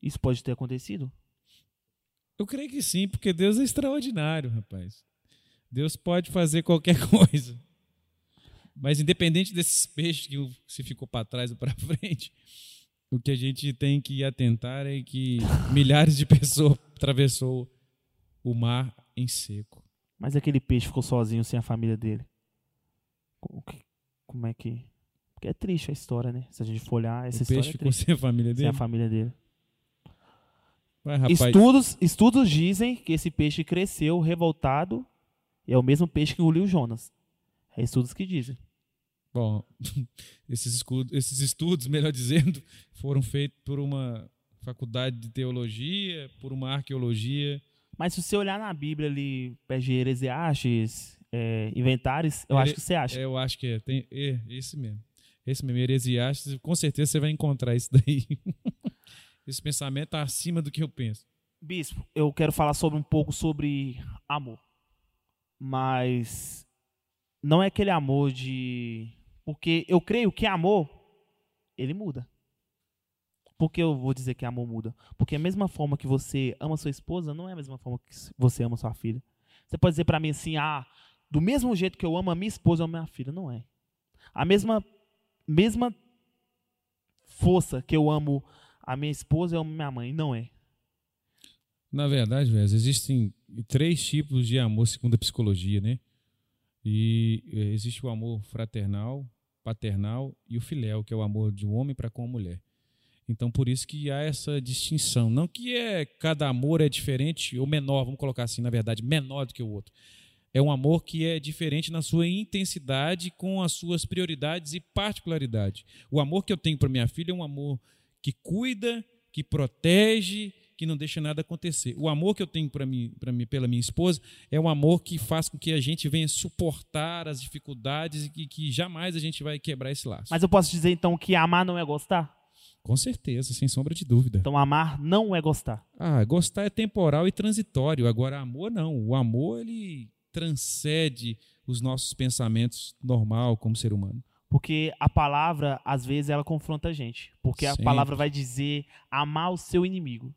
Isso 0.00 0.20
pode 0.20 0.44
ter 0.44 0.52
acontecido? 0.52 1.10
Eu 2.38 2.46
creio 2.46 2.70
que 2.70 2.80
sim, 2.80 3.08
porque 3.08 3.32
Deus 3.32 3.58
é 3.58 3.64
extraordinário, 3.64 4.48
rapaz. 4.48 5.04
Deus 5.68 5.96
pode 5.96 6.30
fazer 6.30 6.62
qualquer 6.62 6.94
coisa. 7.10 7.60
Mas 8.72 9.00
independente 9.00 9.52
desses 9.52 9.84
peixes 9.84 10.28
que 10.28 10.36
se 10.68 10.84
ficou 10.84 11.08
para 11.08 11.24
trás 11.24 11.50
ou 11.50 11.56
para 11.56 11.74
frente, 11.98 12.32
o 13.10 13.18
que 13.18 13.32
a 13.32 13.36
gente 13.36 13.72
tem 13.72 14.00
que 14.00 14.22
atentar 14.22 14.86
é 14.86 15.02
que 15.02 15.38
milhares 15.72 16.16
de 16.16 16.24
pessoas 16.24 16.78
atravessou 16.94 17.68
o 18.42 18.54
mar 18.54 18.94
em 19.16 19.26
seco. 19.26 19.82
Mas 20.18 20.36
aquele 20.36 20.60
peixe 20.60 20.86
ficou 20.86 21.02
sozinho 21.02 21.44
sem 21.44 21.58
a 21.58 21.62
família 21.62 21.96
dele. 21.96 22.24
O 23.40 23.62
Como 24.26 24.46
é 24.46 24.54
que. 24.54 24.84
Porque 25.34 25.48
é 25.48 25.54
triste 25.54 25.90
a 25.90 25.92
história, 25.92 26.32
né? 26.32 26.46
Se 26.50 26.62
a 26.62 26.66
gente 26.66 26.80
for 26.80 26.96
olhar, 26.96 27.26
essa 27.26 27.38
o 27.38 27.42
história 27.42 27.62
peixe 27.62 27.70
é 27.70 27.72
ficou 27.78 27.92
sem 27.92 28.14
a 28.14 28.18
família 28.18 28.50
Sem 28.54 28.56
dele. 28.56 28.68
a 28.68 28.72
família 28.74 29.08
dele. 29.08 29.32
Rapaz, 31.02 31.30
Estudos, 31.30 31.96
estudos 32.00 32.50
dizem 32.50 32.94
que 32.94 33.14
esse 33.14 33.30
peixe 33.30 33.64
cresceu 33.64 34.20
revoltado 34.20 35.06
e 35.66 35.72
é 35.72 35.78
o 35.78 35.82
mesmo 35.82 36.06
peixe 36.06 36.34
que 36.34 36.42
engoliu 36.42 36.66
Jonas. 36.66 37.10
É 37.74 37.82
estudos 37.82 38.12
que 38.12 38.26
dizem. 38.26 38.58
Bom, 39.32 39.64
esses, 40.48 40.84
esses 41.12 41.38
estudos, 41.40 41.86
melhor 41.86 42.12
dizendo, 42.12 42.62
foram 42.92 43.22
feitos 43.22 43.58
por 43.64 43.80
uma 43.80 44.30
faculdade 44.62 45.16
de 45.16 45.30
teologia, 45.30 46.30
por 46.40 46.52
uma 46.52 46.70
arqueologia. 46.70 47.62
Mas 48.00 48.14
se 48.14 48.22
você 48.22 48.34
olhar 48.34 48.58
na 48.58 48.72
Bíblia 48.72 49.10
ali, 49.10 49.54
de 49.78 49.92
Heresiastes, 49.92 51.18
é, 51.30 51.70
Inventares, 51.76 52.46
eu 52.48 52.56
Here- 52.56 52.62
acho 52.62 52.74
que 52.74 52.80
você 52.80 52.94
acha. 52.94 53.20
Eu 53.20 53.36
acho 53.36 53.58
que 53.58 53.66
é, 53.66 53.78
tem, 53.78 54.08
é 54.10 54.40
esse 54.48 54.74
mesmo. 54.74 55.04
Esse 55.46 55.62
mesmo, 55.62 55.78
Heresiastes, 55.80 56.56
com 56.62 56.74
certeza 56.74 57.12
você 57.12 57.20
vai 57.20 57.28
encontrar 57.28 57.76
isso 57.76 57.90
daí. 57.92 58.26
Esse 59.46 59.60
pensamento 59.60 60.04
está 60.04 60.22
acima 60.22 60.62
do 60.62 60.70
que 60.70 60.82
eu 60.82 60.88
penso. 60.88 61.26
Bispo, 61.60 62.02
eu 62.14 62.32
quero 62.32 62.52
falar 62.52 62.72
sobre 62.72 62.98
um 62.98 63.02
pouco 63.02 63.34
sobre 63.34 63.96
amor. 64.26 64.58
Mas 65.58 66.66
não 67.42 67.62
é 67.62 67.66
aquele 67.66 67.90
amor 67.90 68.32
de. 68.32 69.12
Porque 69.44 69.84
eu 69.88 70.00
creio 70.00 70.32
que 70.32 70.46
amor, 70.46 70.88
ele 71.76 71.92
muda. 71.92 72.26
Por 73.60 73.70
que 73.70 73.82
eu 73.82 73.94
vou 73.94 74.14
dizer 74.14 74.32
que 74.32 74.46
amor 74.46 74.66
muda? 74.66 74.94
Porque 75.18 75.36
a 75.36 75.38
mesma 75.38 75.68
forma 75.68 75.98
que 75.98 76.06
você 76.06 76.56
ama 76.58 76.78
sua 76.78 76.90
esposa 76.90 77.34
não 77.34 77.46
é 77.46 77.52
a 77.52 77.56
mesma 77.56 77.76
forma 77.76 77.98
que 77.98 78.10
você 78.38 78.62
ama 78.62 78.74
sua 78.74 78.94
filha. 78.94 79.22
Você 79.66 79.76
pode 79.76 79.92
dizer 79.92 80.06
pra 80.06 80.18
mim 80.18 80.30
assim, 80.30 80.56
ah, 80.56 80.86
do 81.30 81.42
mesmo 81.42 81.76
jeito 81.76 81.98
que 81.98 82.06
eu 82.06 82.16
amo 82.16 82.30
a 82.30 82.34
minha 82.34 82.48
esposa, 82.48 82.80
eu 82.80 82.84
amo 82.86 82.96
a 82.96 83.00
minha 83.00 83.06
filha. 83.06 83.30
Não 83.30 83.52
é. 83.52 83.62
A 84.32 84.46
mesma, 84.46 84.82
mesma 85.46 85.94
força 87.22 87.82
que 87.82 87.94
eu 87.94 88.10
amo 88.10 88.42
a 88.82 88.96
minha 88.96 89.12
esposa, 89.12 89.56
eu 89.56 89.60
amo 89.60 89.70
minha 89.70 89.90
mãe. 89.90 90.10
Não 90.10 90.34
é. 90.34 90.48
Na 91.92 92.08
verdade, 92.08 92.50
velho, 92.50 92.64
existem 92.64 93.30
três 93.68 94.02
tipos 94.02 94.48
de 94.48 94.58
amor 94.58 94.86
segundo 94.86 95.16
a 95.16 95.18
psicologia, 95.18 95.82
né? 95.82 96.00
E 96.82 97.44
eh, 97.52 97.74
existe 97.74 98.06
o 98.06 98.08
amor 98.08 98.42
fraternal, 98.44 99.28
paternal 99.62 100.34
e 100.48 100.56
o 100.56 100.62
filéu, 100.62 101.04
que 101.04 101.12
é 101.12 101.16
o 101.16 101.20
amor 101.20 101.52
de 101.52 101.66
um 101.66 101.74
homem 101.74 101.94
para 101.94 102.08
com 102.08 102.24
a 102.24 102.26
mulher. 102.26 102.58
Então, 103.30 103.50
por 103.50 103.68
isso 103.68 103.86
que 103.86 104.10
há 104.10 104.20
essa 104.20 104.60
distinção. 104.60 105.30
Não 105.30 105.46
que 105.46 105.76
é 105.76 106.04
cada 106.04 106.48
amor 106.48 106.80
é 106.80 106.88
diferente 106.88 107.58
ou 107.58 107.66
menor, 107.66 108.04
vamos 108.04 108.18
colocar 108.18 108.42
assim, 108.42 108.60
na 108.60 108.70
verdade, 108.70 109.04
menor 109.04 109.46
do 109.46 109.54
que 109.54 109.62
o 109.62 109.68
outro. 109.68 109.92
É 110.52 110.60
um 110.60 110.70
amor 110.70 111.04
que 111.04 111.24
é 111.24 111.38
diferente 111.38 111.92
na 111.92 112.02
sua 112.02 112.26
intensidade, 112.26 113.30
com 113.38 113.62
as 113.62 113.72
suas 113.72 114.04
prioridades 114.04 114.74
e 114.74 114.80
particularidade. 114.80 115.86
O 116.10 116.20
amor 116.20 116.44
que 116.44 116.52
eu 116.52 116.56
tenho 116.56 116.76
para 116.76 116.88
minha 116.88 117.06
filha 117.06 117.30
é 117.30 117.34
um 117.34 117.42
amor 117.42 117.78
que 118.20 118.32
cuida, 118.32 119.04
que 119.32 119.44
protege, 119.44 120.52
que 120.76 120.84
não 120.84 120.96
deixa 120.96 121.20
nada 121.20 121.42
acontecer. 121.42 121.94
O 121.96 122.08
amor 122.08 122.34
que 122.34 122.42
eu 122.42 122.48
tenho 122.48 122.68
para 122.68 122.84
mim, 122.84 123.12
para 123.20 123.30
mim, 123.30 123.46
pela 123.46 123.68
minha 123.68 123.78
esposa 123.78 124.20
é 124.50 124.58
um 124.58 124.68
amor 124.68 125.02
que 125.02 125.18
faz 125.18 125.48
com 125.48 125.56
que 125.56 125.72
a 125.72 125.80
gente 125.80 126.08
venha 126.08 126.26
suportar 126.26 127.28
as 127.28 127.40
dificuldades 127.40 128.24
e 128.24 128.30
que, 128.30 128.46
que 128.46 128.72
jamais 128.72 129.14
a 129.14 129.20
gente 129.20 129.44
vai 129.44 129.58
quebrar 129.58 129.92
esse 129.92 130.08
laço. 130.08 130.28
Mas 130.30 130.42
eu 130.42 130.48
posso 130.48 130.70
dizer 130.70 130.90
então 130.90 131.16
que 131.16 131.36
amar 131.36 131.64
não 131.64 131.78
é 131.78 131.84
gostar? 131.84 132.39
Com 132.82 132.96
certeza, 132.96 133.52
sem 133.52 133.68
sombra 133.68 133.94
de 133.94 134.04
dúvida. 134.04 134.38
Então 134.38 134.56
amar 134.56 134.98
não 135.00 135.34
é 135.36 135.40
gostar. 135.40 135.84
Ah, 135.98 136.24
gostar 136.24 136.64
é 136.64 136.70
temporal 136.70 137.28
e 137.28 137.32
transitório. 137.32 138.08
Agora, 138.08 138.40
amor 138.40 138.70
não. 138.70 138.96
O 139.06 139.14
amor 139.14 139.60
ele 139.60 140.08
transcende 140.32 141.38
os 141.66 141.80
nossos 141.80 142.12
pensamentos 142.14 142.94
normal 143.02 143.56
como 143.56 143.76
ser 143.76 143.92
humano. 143.92 144.22
Porque 144.48 144.92
a 144.98 145.08
palavra, 145.08 145.80
às 145.84 146.04
vezes, 146.04 146.28
ela 146.30 146.42
confronta 146.42 146.88
a 146.88 146.92
gente. 146.92 147.32
Porque 147.42 147.66
a 147.66 147.70
Sempre. 147.70 147.84
palavra 147.84 148.16
vai 148.16 148.28
dizer 148.28 148.84
amar 149.10 149.52
o 149.52 149.56
seu 149.56 149.86
inimigo. 149.86 150.34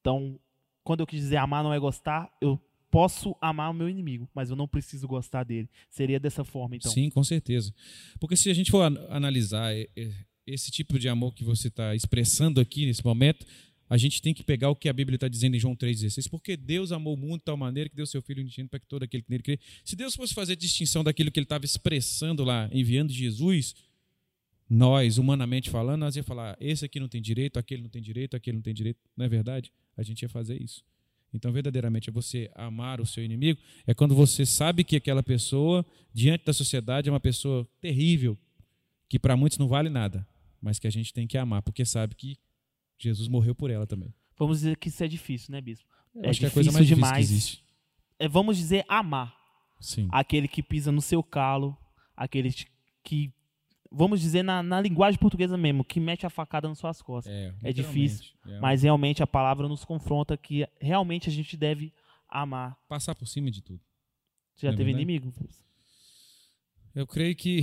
Então, 0.00 0.38
quando 0.82 1.00
eu 1.00 1.06
quis 1.06 1.20
dizer 1.20 1.36
amar 1.36 1.62
não 1.62 1.72
é 1.72 1.78
gostar, 1.78 2.32
eu 2.40 2.58
posso 2.90 3.36
amar 3.40 3.70
o 3.70 3.74
meu 3.74 3.88
inimigo, 3.88 4.28
mas 4.34 4.48
eu 4.50 4.56
não 4.56 4.66
preciso 4.66 5.06
gostar 5.06 5.44
dele. 5.44 5.68
Seria 5.90 6.18
dessa 6.18 6.44
forma, 6.44 6.76
então. 6.76 6.90
Sim, 6.90 7.10
com 7.10 7.22
certeza. 7.22 7.74
Porque 8.18 8.36
se 8.36 8.48
a 8.50 8.54
gente 8.54 8.70
for 8.70 8.82
an- 8.82 9.06
analisar 9.10 9.74
eh, 9.74 9.88
eh, 9.96 10.12
esse 10.46 10.70
tipo 10.70 10.98
de 10.98 11.08
amor 11.08 11.34
que 11.34 11.44
você 11.44 11.68
está 11.68 11.94
expressando 11.94 12.60
aqui 12.60 12.86
nesse 12.86 13.04
momento, 13.04 13.46
a 13.88 13.96
gente 13.96 14.22
tem 14.22 14.32
que 14.32 14.42
pegar 14.42 14.70
o 14.70 14.76
que 14.76 14.88
a 14.88 14.92
Bíblia 14.92 15.16
está 15.16 15.28
dizendo 15.28 15.54
em 15.54 15.58
João 15.58 15.76
3,16. 15.76 16.28
Porque 16.30 16.56
Deus 16.56 16.92
amou 16.92 17.14
o 17.14 17.16
mundo 17.16 17.38
de 17.38 17.44
tal 17.44 17.56
maneira 17.56 17.90
que 17.90 17.96
deu 17.96 18.06
seu 18.06 18.22
Filho 18.22 18.40
unigênito 18.40 18.70
para 18.70 18.80
que 18.80 18.86
todo 18.86 19.02
aquele 19.02 19.22
que 19.22 19.30
nele 19.30 19.42
crê. 19.42 19.58
Se 19.84 19.94
Deus 19.94 20.14
fosse 20.14 20.32
fazer 20.32 20.56
distinção 20.56 21.04
daquilo 21.04 21.30
que 21.30 21.38
ele 21.38 21.44
estava 21.44 21.64
expressando 21.64 22.42
lá, 22.42 22.70
enviando 22.72 23.12
Jesus, 23.12 23.74
nós, 24.68 25.18
humanamente 25.18 25.68
falando, 25.68 26.00
nós 26.00 26.16
ia 26.16 26.24
falar: 26.24 26.56
esse 26.58 26.86
aqui 26.86 26.98
não 26.98 27.06
tem 27.06 27.20
direito, 27.20 27.58
aquele 27.58 27.82
não 27.82 27.90
tem 27.90 28.00
direito, 28.00 28.34
aquele 28.34 28.56
não 28.56 28.62
tem 28.62 28.72
direito. 28.72 28.98
Não 29.14 29.26
é 29.26 29.28
verdade? 29.28 29.70
A 29.94 30.02
gente 30.02 30.22
ia 30.22 30.28
fazer 30.28 30.60
isso. 30.60 30.82
Então, 31.34 31.52
verdadeiramente, 31.52 32.08
é 32.08 32.12
você 32.12 32.50
amar 32.54 32.98
o 32.98 33.06
seu 33.06 33.22
inimigo, 33.22 33.60
é 33.86 33.92
quando 33.92 34.14
você 34.14 34.46
sabe 34.46 34.84
que 34.84 34.96
aquela 34.96 35.22
pessoa, 35.22 35.84
diante 36.12 36.44
da 36.44 36.52
sociedade, 36.52 37.10
é 37.10 37.12
uma 37.12 37.20
pessoa 37.20 37.68
terrível, 37.80 38.38
que 39.08 39.18
para 39.18 39.36
muitos 39.36 39.58
não 39.58 39.68
vale 39.68 39.88
nada, 39.88 40.26
mas 40.62 40.78
que 40.78 40.86
a 40.86 40.90
gente 40.90 41.12
tem 41.12 41.26
que 41.26 41.36
amar, 41.36 41.60
porque 41.62 41.84
sabe 41.84 42.14
que 42.14 42.38
Jesus 42.98 43.28
morreu 43.28 43.54
por 43.54 43.70
ela 43.70 43.86
também. 43.86 44.14
Vamos 44.38 44.58
dizer 44.60 44.76
que 44.76 44.88
isso 44.88 45.02
é 45.04 45.08
difícil, 45.08 45.50
né, 45.52 45.60
Bispo? 45.60 45.86
Eu 46.14 46.24
É 46.24 46.30
acho 46.30 46.38
que 46.40 46.46
é 46.46 46.48
a 46.48 46.52
coisa 46.52 46.70
mais 46.72 46.86
difícil 46.86 47.04
demais. 47.04 47.26
que 47.28 47.32
existe. 47.34 47.64
É, 48.18 48.28
vamos 48.28 48.56
dizer 48.56 48.84
amar. 48.88 49.34
Sim. 49.80 50.08
Aquele 50.12 50.46
que 50.46 50.62
pisa 50.62 50.92
no 50.92 51.02
seu 51.02 51.22
calo, 51.22 51.76
aquele 52.16 52.54
que, 53.02 53.32
vamos 53.90 54.20
dizer 54.20 54.42
na, 54.44 54.62
na 54.62 54.80
linguagem 54.80 55.18
portuguesa 55.18 55.56
mesmo, 55.56 55.82
que 55.84 55.98
mete 55.98 56.24
a 56.24 56.30
facada 56.30 56.68
nas 56.68 56.78
suas 56.78 57.02
costas. 57.02 57.32
É, 57.32 57.52
é 57.64 57.72
difícil. 57.72 58.30
É 58.46 58.60
Mas 58.60 58.82
realmente 58.84 59.22
a 59.22 59.26
palavra 59.26 59.66
nos 59.68 59.84
confronta 59.84 60.36
que 60.36 60.66
realmente 60.80 61.28
a 61.28 61.32
gente 61.32 61.56
deve 61.56 61.92
amar. 62.28 62.78
passar 62.88 63.14
por 63.16 63.26
cima 63.26 63.50
de 63.50 63.60
tudo. 63.60 63.80
Você 64.54 64.66
já 64.66 64.72
é 64.72 64.76
teve 64.76 64.92
verdade? 64.92 65.02
inimigo? 65.02 65.32
Eu 66.94 67.06
creio 67.06 67.34
que 67.34 67.62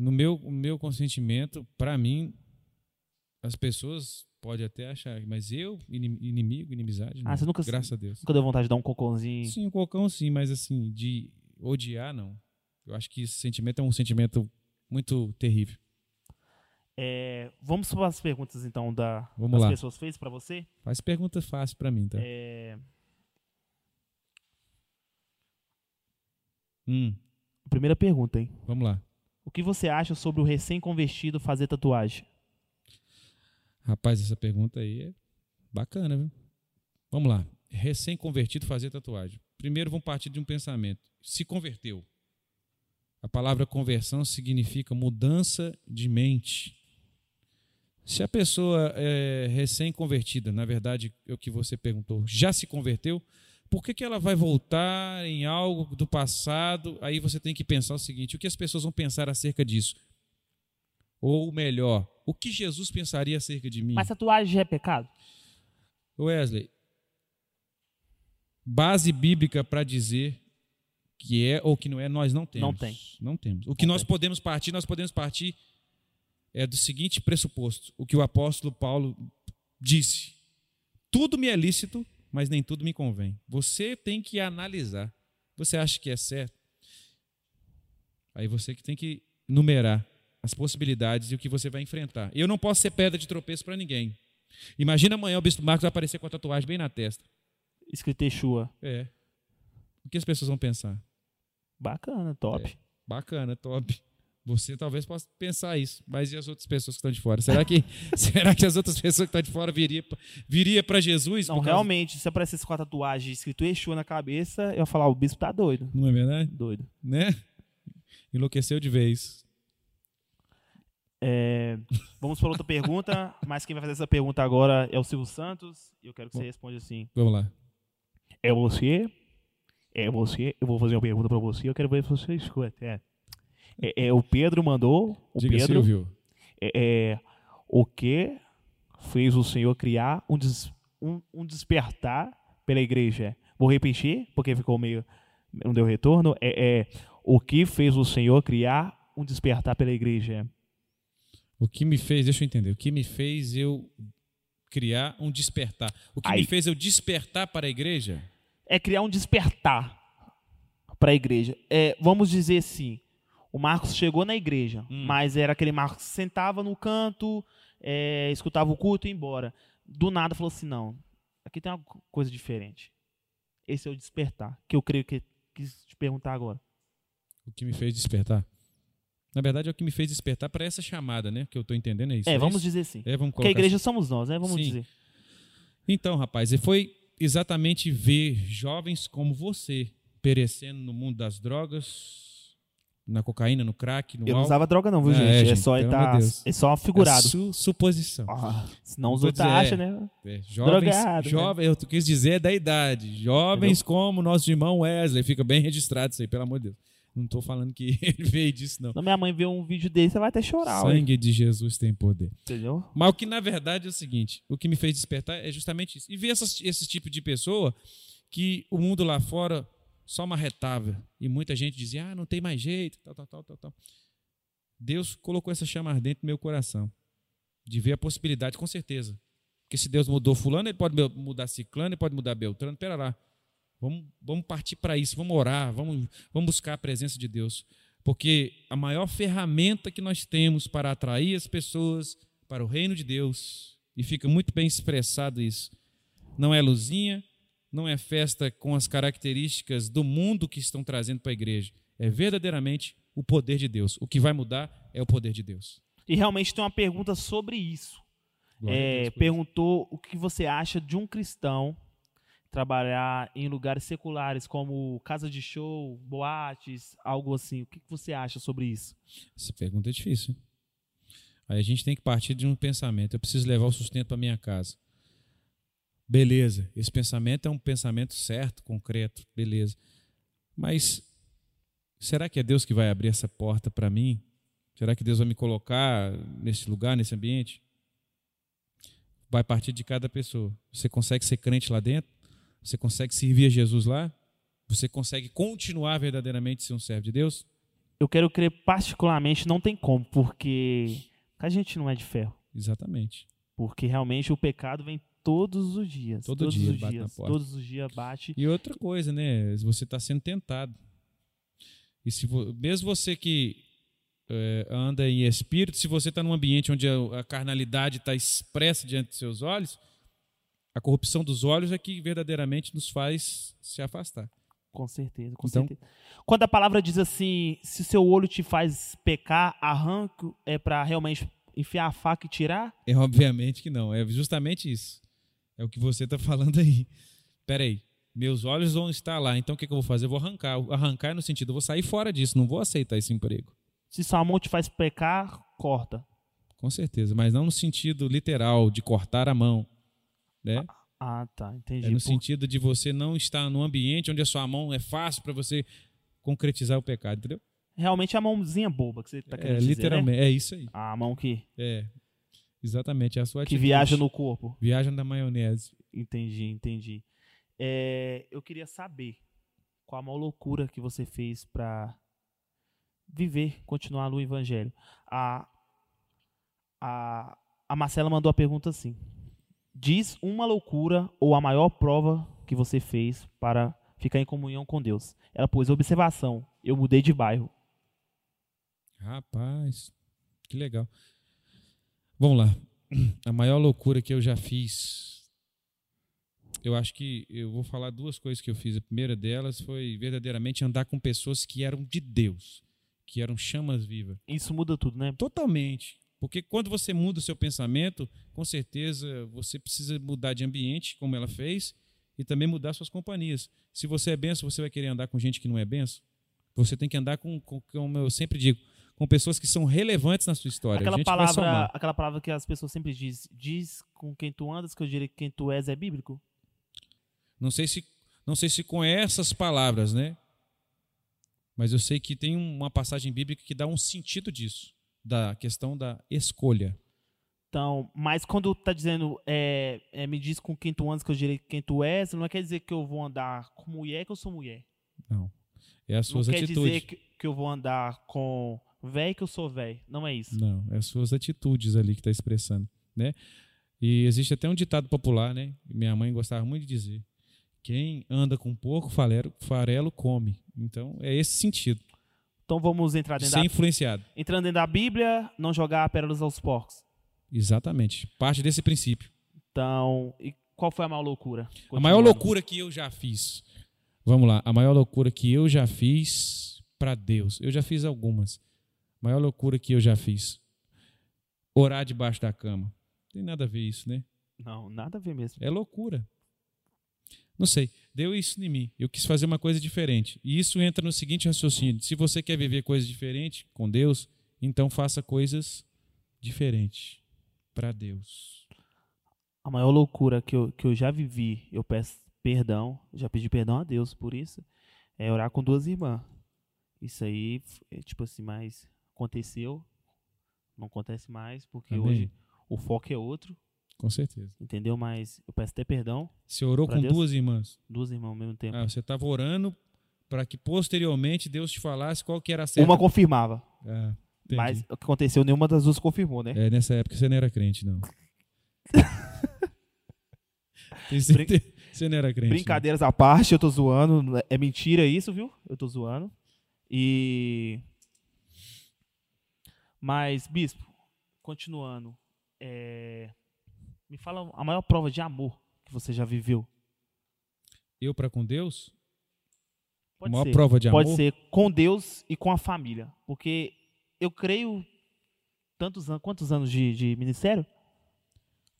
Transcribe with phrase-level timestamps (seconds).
[0.00, 2.34] no meu, meu consentimento, para mim,
[3.42, 7.30] as pessoas podem até achar, mas eu, inim- inimigo, inimizade, não.
[7.30, 8.20] Ah, você nunca- graças a Deus.
[8.22, 9.44] Nunca deu vontade de dar um cocôzinho?
[9.46, 12.38] Sim, o cocão sim, mas assim, de odiar, não.
[12.86, 14.50] Eu acho que esse sentimento é um sentimento
[14.90, 15.76] muito terrível.
[16.96, 19.68] É, vamos para as perguntas então da Vamos das lá.
[19.70, 20.66] pessoas fez para você.
[20.82, 22.18] Faz pergunta fácil para mim, tá?
[22.20, 22.78] É,
[26.86, 27.14] Hum,
[27.68, 28.50] primeira pergunta, hein?
[28.66, 29.00] vamos lá.
[29.44, 32.24] O que você acha sobre o recém-convertido fazer tatuagem?
[33.82, 35.14] Rapaz, essa pergunta aí é
[35.72, 36.30] bacana, viu?
[37.10, 37.46] Vamos lá.
[37.70, 39.40] Recém-convertido fazer tatuagem.
[39.58, 41.00] Primeiro vamos partir de um pensamento.
[41.22, 42.04] Se converteu.
[43.22, 46.76] A palavra conversão significa mudança de mente.
[48.04, 53.22] Se a pessoa é recém-convertida, na verdade, é o que você perguntou, já se converteu,
[53.70, 56.98] por que, que ela vai voltar em algo do passado?
[57.00, 59.94] Aí você tem que pensar o seguinte: o que as pessoas vão pensar acerca disso?
[61.20, 63.94] Ou melhor, O que Jesus pensaria acerca de mim?
[63.94, 65.08] Mas tatuagem é pecado?
[66.18, 66.70] Wesley,
[68.64, 70.40] base bíblica para dizer
[71.18, 72.68] que é ou que não é, nós não temos.
[72.68, 72.98] Não tem.
[73.20, 73.66] Não temos.
[73.66, 74.08] O que Não nós tem.
[74.08, 75.56] podemos partir, nós podemos partir
[76.54, 79.16] é do seguinte pressuposto: o que o apóstolo Paulo
[79.80, 80.34] disse.
[81.10, 83.38] Tudo me é lícito, mas nem tudo me convém.
[83.48, 85.12] Você tem que analisar.
[85.56, 86.58] Você acha que é certo?
[88.34, 90.06] Aí você que tem que numerar
[90.42, 92.30] as possibilidades e o que você vai enfrentar.
[92.34, 94.16] Eu não posso ser pedra de tropeço para ninguém.
[94.78, 97.24] Imagina amanhã o Bispo Marcos aparecer com a tatuagem bem na testa.
[97.92, 98.70] Escrito Yeshua.
[98.80, 99.06] É.
[100.04, 100.98] O que as pessoas vão pensar?
[101.78, 102.78] Bacana, top.
[103.06, 104.00] Bacana, top.
[104.44, 107.42] Você talvez possa pensar isso, mas e as outras pessoas que estão de fora?
[107.42, 107.84] Será que,
[108.16, 110.02] será que as outras pessoas que estão de fora viria,
[110.48, 111.48] viria para Jesus?
[111.48, 115.14] Não, realmente, se aparecesse com a tatuagem escrito Yeshua na cabeça, eu ia falar, o
[115.14, 115.90] bispo tá doido.
[115.92, 116.50] Não é verdade?
[116.50, 116.86] Doido.
[117.02, 117.34] Né?
[118.32, 119.44] Enlouqueceu de vez.
[121.22, 121.78] É,
[122.18, 125.92] vamos para outra pergunta, mas quem vai fazer essa pergunta agora é o Silvio Santos.
[126.02, 127.08] E eu quero que você responda assim.
[127.14, 127.50] Vamos lá.
[128.42, 129.10] É você?
[129.94, 130.56] É você?
[130.58, 132.72] Eu vou fazer uma pergunta para você, eu quero ver se você escuta.
[132.80, 133.00] É,
[133.82, 135.16] é, é, o Pedro mandou.
[135.34, 135.74] O Diga, Pedro.
[135.84, 136.08] Silvio.
[136.60, 137.20] É, é,
[137.68, 138.36] o que
[139.12, 142.30] fez o Senhor criar um, des- um- um despertar
[142.66, 143.36] pela igreja?
[143.58, 145.04] Vou repetir, porque ficou meio.
[145.64, 146.34] Não deu retorno.
[146.40, 146.86] É, é,
[147.24, 150.48] o que fez o Senhor criar um despertar pela igreja?
[151.58, 153.90] O que me fez, deixa eu entender, o que me fez eu
[154.70, 155.92] criar um despertar?
[156.14, 156.40] O que Aí.
[156.40, 158.22] me fez eu despertar para a igreja?
[158.66, 159.98] É criar um despertar
[160.98, 161.56] para a igreja.
[161.68, 163.00] É, vamos dizer assim:
[163.52, 165.04] o Marcos chegou na igreja, Hum.
[165.06, 167.44] mas era aquele Marcos que sentava no canto,
[167.80, 169.52] é, escutava o culto e ia embora.
[169.86, 170.96] Do nada falou assim: não,
[171.44, 172.92] aqui tem uma coisa diferente.
[173.66, 175.22] Esse é o despertar, que eu creio que
[175.54, 176.60] quis te perguntar agora.
[177.46, 178.44] O que me fez despertar?
[179.34, 181.46] Na verdade, é o que me fez despertar para essa chamada, né?
[181.48, 182.28] Que eu estou entendendo é isso.
[182.28, 182.64] é, vamos isso?
[182.64, 183.02] dizer assim.
[183.06, 184.38] É, vamos Porque a colocar igreja somos nós, né?
[184.38, 184.62] Vamos Sim.
[184.62, 184.86] dizer.
[185.86, 189.90] Então, rapaz, e foi exatamente ver jovens como você
[190.22, 192.29] perecendo no mundo das drogas,
[193.06, 194.46] na cocaína, no crack, no Eu não álcool.
[194.46, 195.28] usava droga, não, viu, É, gente?
[195.28, 196.42] É, gente, só tá, amor de Deus.
[196.46, 197.26] é só figurado.
[197.26, 198.26] É su- suposição.
[198.28, 199.90] Ah, senão os outros dizer, acham, é.
[199.90, 200.10] né?
[200.26, 201.30] É, jovens, Drogado, né?
[201.30, 203.22] jovens, eu quis dizer é da idade.
[203.22, 205.22] Jovens como nosso irmão Wesley.
[205.24, 206.76] Fica bem registrado isso aí, pelo amor de Deus.
[207.16, 208.92] Não estou falando que ele veio disso, não.
[208.92, 211.92] Quando minha mãe vê um vídeo desse, você vai até chorar, Sangue de Jesus tem
[211.92, 212.30] poder.
[212.42, 212.84] entendeu?
[212.94, 215.98] Mas o que na verdade é o seguinte: o que me fez despertar é justamente
[215.98, 216.06] isso.
[216.08, 217.74] E ver essas, esse tipo de pessoa
[218.30, 219.66] que o mundo lá fora
[220.10, 221.00] só marretava.
[221.20, 223.74] E muita gente dizia: ah, não tem mais jeito, tal, tal, tal, tal, tal.
[224.76, 226.92] Deus colocou essa chama ardente no meu coração.
[227.64, 229.16] De ver a possibilidade, com certeza.
[229.62, 232.76] Porque se Deus mudou Fulano, ele pode mudar Ciclano, ele pode mudar Beltrano.
[232.76, 233.16] Pera lá.
[233.80, 237.64] Vamos, vamos partir para isso, vamos orar, vamos, vamos buscar a presença de Deus.
[238.02, 242.18] Porque a maior ferramenta que nós temos para atrair as pessoas
[242.48, 245.70] para o reino de Deus, e fica muito bem expressado isso,
[246.36, 247.22] não é luzinha,
[247.72, 251.72] não é festa com as características do mundo que estão trazendo para a igreja.
[251.98, 253.96] É verdadeiramente o poder de Deus.
[254.00, 255.80] O que vai mudar é o poder de Deus.
[256.08, 258.00] E realmente tem uma pergunta sobre isso.
[258.66, 261.76] É, Deus perguntou o que você acha de um cristão
[262.50, 267.62] trabalhar em lugares seculares como casa de show, boates, algo assim.
[267.62, 268.94] O que você acha sobre isso?
[269.36, 270.34] Essa pergunta é difícil.
[271.48, 273.14] Aí a gente tem que partir de um pensamento.
[273.14, 274.76] Eu preciso levar o sustento para minha casa.
[276.10, 276.68] Beleza.
[276.74, 279.24] Esse pensamento é um pensamento certo, concreto.
[279.36, 279.76] Beleza.
[280.56, 281.08] Mas
[282.00, 284.20] será que é Deus que vai abrir essa porta para mim?
[284.74, 286.10] Será que Deus vai me colocar
[286.42, 287.62] nesse lugar, nesse ambiente?
[289.30, 290.52] Vai partir de cada pessoa.
[290.72, 292.10] Você consegue ser crente lá dentro?
[292.60, 294.12] Você consegue servir a Jesus lá?
[294.66, 297.46] Você consegue continuar verdadeiramente ser um servo de Deus?
[298.00, 301.04] Eu quero crer particularmente, não tem como, porque
[301.38, 302.34] a gente não é de ferro.
[302.52, 303.28] Exatamente.
[303.54, 306.24] Porque realmente o pecado vem todos os dias.
[306.24, 307.16] Todo todos dia os bate na dias.
[307.16, 307.32] porta.
[307.32, 308.34] Todos os dias bate.
[308.36, 309.56] E outra coisa, né?
[309.58, 310.74] Você está sendo tentado.
[312.04, 313.56] E se mesmo você que
[314.30, 318.86] é, anda em espírito, se você está num ambiente onde a, a carnalidade está expressa
[318.86, 319.78] diante dos seus olhos,
[320.74, 324.30] a corrupção dos olhos é que verdadeiramente nos faz se afastar.
[324.72, 325.80] Com certeza, com Então- certeza.
[326.24, 331.28] Quando a palavra diz assim, se seu olho te faz pecar, arranque, é para realmente
[331.56, 332.72] enfiar a faca e tirar?
[332.86, 333.92] É obviamente que não.
[333.92, 335.02] É justamente isso.
[335.60, 336.86] É o que você está falando aí.
[337.46, 337.82] Pera aí.
[338.14, 339.36] Meus olhos vão estar lá.
[339.36, 340.06] Então o que, que eu vou fazer?
[340.06, 340.56] Eu vou arrancar.
[340.70, 342.36] Arrancar no sentido, eu vou sair fora disso.
[342.38, 343.52] Não vou aceitar esse emprego.
[343.88, 346.04] Se sua mão te faz pecar, corta.
[346.58, 347.14] Com certeza.
[347.14, 349.66] Mas não no sentido literal de cortar a mão.
[350.42, 350.64] Né?
[350.98, 351.86] Ah, tá, entendi.
[351.86, 354.78] É no Por- sentido de você não estar num ambiente onde a sua mão é
[354.78, 355.64] fácil para você
[356.22, 357.40] concretizar o pecado, entendeu?
[357.76, 360.24] Realmente é a mãozinha boba que você tá querendo É, dizer, literalmente, né?
[360.26, 360.66] é isso aí.
[360.72, 361.42] A mão que...
[361.56, 361.86] É.
[362.62, 363.62] Exatamente, é a sua que atitude.
[363.62, 364.56] viaja no corpo.
[364.60, 365.74] Viaja da maionese.
[365.92, 367.04] Entendi, entendi.
[367.58, 369.16] É, eu queria saber
[369.86, 371.94] qual a maior loucura que você fez pra
[373.08, 374.72] viver, continuar no evangelho.
[375.10, 375.48] A,
[376.80, 377.36] a,
[377.68, 378.96] a Marcela mandou a pergunta assim:
[379.74, 384.80] Diz uma loucura ou a maior prova que você fez para ficar em comunhão com
[384.80, 385.16] Deus.
[385.34, 387.50] Ela pôs observação: Eu mudei de bairro.
[388.98, 389.92] Rapaz,
[390.48, 390.86] que legal.
[392.20, 392.54] Vamos lá.
[393.24, 395.24] A maior loucura que eu já fiz.
[396.62, 398.76] Eu acho que eu vou falar duas coisas que eu fiz.
[398.76, 402.62] A primeira delas foi verdadeiramente andar com pessoas que eram de Deus,
[403.06, 404.18] que eram chamas vivas.
[404.28, 405.14] Isso muda tudo, né?
[405.16, 405.96] Totalmente.
[406.20, 411.16] Porque quando você muda o seu pensamento, com certeza você precisa mudar de ambiente, como
[411.16, 411.74] ela fez,
[412.18, 413.48] e também mudar suas companhias.
[413.72, 416.02] Se você é benção, você vai querer andar com gente que não é benção?
[416.54, 418.58] Você tem que andar com, com como eu sempre digo,
[419.00, 420.86] com pessoas que são relevantes na sua história.
[420.86, 424.82] Aquela palavra, aquela palavra que as pessoas sempre dizem, diz com quem tu andas, que
[424.82, 426.20] eu diria que quem tu és é bíblico.
[427.40, 427.82] Não sei se
[428.26, 430.18] não sei se com essas palavras, né?
[431.56, 435.74] Mas eu sei que tem uma passagem bíblica que dá um sentido disso, da questão
[435.74, 436.78] da escolha.
[437.48, 441.16] Então, mas quando tá dizendo, é, é, me diz com quem tu andas, que eu
[441.16, 444.16] que quem tu és, não quer dizer que eu vou andar com mulher que eu
[444.16, 444.62] sou mulher.
[445.08, 445.32] Não.
[445.88, 446.62] É as Não suas quer atitudes.
[446.62, 449.80] dizer que, que eu vou andar com velho que eu sou velho.
[449.88, 450.38] Não é isso.
[450.38, 453.12] Não, é as suas atitudes ali que está expressando, né?
[453.80, 455.54] E existe até um ditado popular, né?
[455.68, 457.02] Minha mãe gostava muito de dizer:
[457.62, 460.36] quem anda com porco, farelo, farelo come.
[460.56, 461.80] Então é esse sentido,
[462.44, 464.04] Então vamos entrar de dentro, ser da, influenciado.
[464.16, 466.82] entrando dentro da Bíblia, não jogar pérolas aos porcos.
[467.32, 468.06] Exatamente.
[468.18, 469.10] Parte desse princípio.
[469.50, 471.48] Então, e qual foi a maior loucura?
[471.72, 473.42] A maior loucura que eu já fiz.
[474.04, 477.38] Vamos lá, a maior loucura que eu já fiz para Deus.
[477.40, 478.40] Eu já fiz algumas.
[479.00, 480.40] Maior loucura que eu já fiz.
[481.54, 482.66] Orar debaixo da cama.
[482.66, 484.04] Não tem nada a ver isso, né?
[484.38, 485.42] Não, nada a ver mesmo.
[485.42, 486.06] É loucura.
[487.38, 488.70] Não sei, deu isso em mim.
[488.78, 490.20] Eu quis fazer uma coisa diferente.
[490.22, 494.08] E isso entra no seguinte raciocínio: se você quer viver coisas diferentes com Deus,
[494.42, 495.64] então faça coisas
[496.20, 496.98] diferentes
[497.54, 498.46] para Deus.
[499.42, 503.58] A maior loucura que eu, que eu já vivi, eu peço perdão, já pedi perdão
[503.58, 504.44] a Deus por isso,
[504.98, 506.02] é orar com duas irmãs.
[506.80, 508.68] Isso aí, é, tipo assim, mas
[509.04, 509.64] aconteceu,
[510.56, 511.86] não acontece mais, porque Amém.
[511.86, 512.10] hoje
[512.48, 513.34] o foco é outro,
[513.78, 514.30] Com certeza.
[514.40, 514.76] entendeu?
[514.76, 516.92] Mas eu peço até perdão, Você orou com Deus?
[516.92, 517.58] duas irmãs.
[517.68, 518.56] duas irmãs ao mesmo tempo.
[518.56, 519.56] Ah, você estava orando
[520.08, 522.68] para que posteriormente Deus te falasse qual que era a certa.
[522.68, 523.94] Uma confirmava, Ah,
[524.32, 526.32] mas o que aconteceu, nenhuma das duas confirmou, né?
[526.36, 527.80] É, nessa época você não era crente, não.
[531.72, 532.30] Você não era crente.
[532.30, 534.20] Brincadeiras à parte, eu tô zoando.
[534.28, 535.32] É mentira isso, viu?
[535.48, 536.10] Eu tô zoando.
[536.68, 537.60] E.
[539.80, 540.64] Mas, Bispo,
[541.22, 541.96] continuando.
[542.40, 543.10] é,
[543.88, 546.46] Me fala a maior prova de amor que você já viveu.
[547.80, 548.70] Eu para com Deus?
[549.98, 550.32] Pode a maior ser.
[550.32, 550.96] prova de Pode amor?
[550.96, 552.92] ser com Deus e com a família.
[553.06, 553.52] Porque
[553.98, 554.64] eu creio.
[555.58, 556.00] Tantos anos.
[556.02, 557.44] Quantos anos de, de ministério?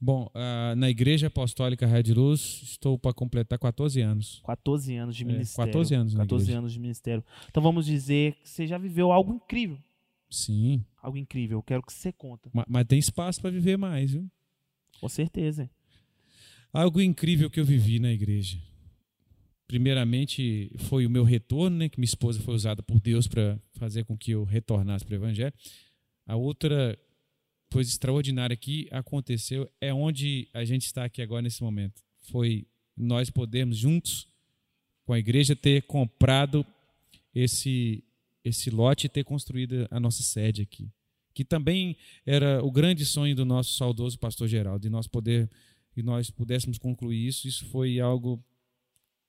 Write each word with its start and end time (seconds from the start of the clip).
Bom, 0.02 0.30
ah, 0.34 0.74
na 0.76 0.88
Igreja 0.88 1.26
Apostólica 1.26 1.86
Red 1.86 2.12
Luz, 2.14 2.62
estou 2.62 2.98
para 2.98 3.12
completar 3.12 3.58
14 3.58 4.00
anos. 4.00 4.42
14 4.46 4.96
anos 4.96 5.14
de 5.16 5.24
É, 5.24 5.26
ministério. 5.26 5.72
14 5.72 5.94
anos 5.94 6.14
na 6.14 6.20
14 6.24 6.44
igreja. 6.44 6.58
anos 6.58 6.72
de 6.72 6.80
ministério. 6.80 7.24
Então 7.48 7.62
vamos 7.62 7.84
dizer 7.86 8.34
que 8.36 8.48
você 8.48 8.66
já 8.66 8.78
viveu 8.78 9.12
algo 9.12 9.34
incrível. 9.34 9.78
Sim, 10.30 10.84
Algo 11.02 11.16
incrível. 11.16 11.58
Eu 11.58 11.62
quero 11.62 11.82
que 11.82 11.92
você 11.92 12.12
conta. 12.12 12.50
ma- 12.52 12.66
mas 12.68 12.86
tem 12.86 12.98
espaço 12.98 13.40
para 13.40 13.50
viver 13.50 13.76
mais, 13.78 14.12
viu? 14.12 14.30
Com 15.00 15.08
certeza. 15.08 15.70
Algo 16.72 17.00
incrível 17.00 17.50
que 17.50 17.58
eu 17.58 17.64
vivi 17.64 17.98
na 17.98 18.12
igreja. 18.12 18.58
Primeiramente, 19.66 20.70
foi 20.78 21.06
o 21.06 21.10
meu 21.10 21.22
retorno, 21.22 21.76
né, 21.78 21.88
que 21.88 21.98
minha 21.98 22.04
esposa 22.04 22.40
foi 22.40 22.54
usada 22.54 22.82
por 22.82 23.00
Deus 23.00 23.28
para 23.28 23.58
fazer 23.74 24.04
com 24.04 24.16
que 24.16 24.32
eu 24.32 24.42
retornasse 24.44 25.04
para 25.04 25.12
o 25.12 25.16
Evangelho. 25.16 25.54
A 26.26 26.34
outra 26.36 26.98
coisa 27.72 27.88
extraordinária 27.88 28.56
que 28.56 28.88
aconteceu 28.90 29.70
é 29.80 29.94
onde 29.94 30.48
a 30.52 30.64
gente 30.64 30.86
está 30.86 31.04
aqui 31.04 31.22
agora 31.22 31.42
nesse 31.42 31.62
momento. 31.62 32.02
Foi 32.20 32.66
nós 32.96 33.30
podermos 33.30 33.76
juntos 33.78 34.28
com 35.04 35.12
a 35.12 35.18
igreja 35.20 35.54
ter 35.54 35.82
comprado 35.82 36.66
esse 37.32 38.02
esse 38.44 38.70
lote 38.70 39.06
e 39.06 39.08
ter 39.10 39.24
construído 39.24 39.86
a 39.90 40.00
nossa 40.00 40.22
sede 40.22 40.62
aqui, 40.62 40.90
que 41.34 41.44
também 41.44 41.96
era 42.26 42.64
o 42.64 42.70
grande 42.70 43.04
sonho 43.04 43.34
do 43.36 43.44
nosso 43.44 43.74
saudoso 43.74 44.18
pastor 44.18 44.48
Geraldo, 44.48 44.80
de 44.80 44.90
nós 44.90 45.06
poder 45.06 45.50
e 45.96 46.02
nós 46.02 46.30
pudéssemos 46.30 46.78
concluir 46.78 47.26
isso. 47.26 47.46
Isso 47.48 47.66
foi 47.66 47.98
algo 48.00 48.42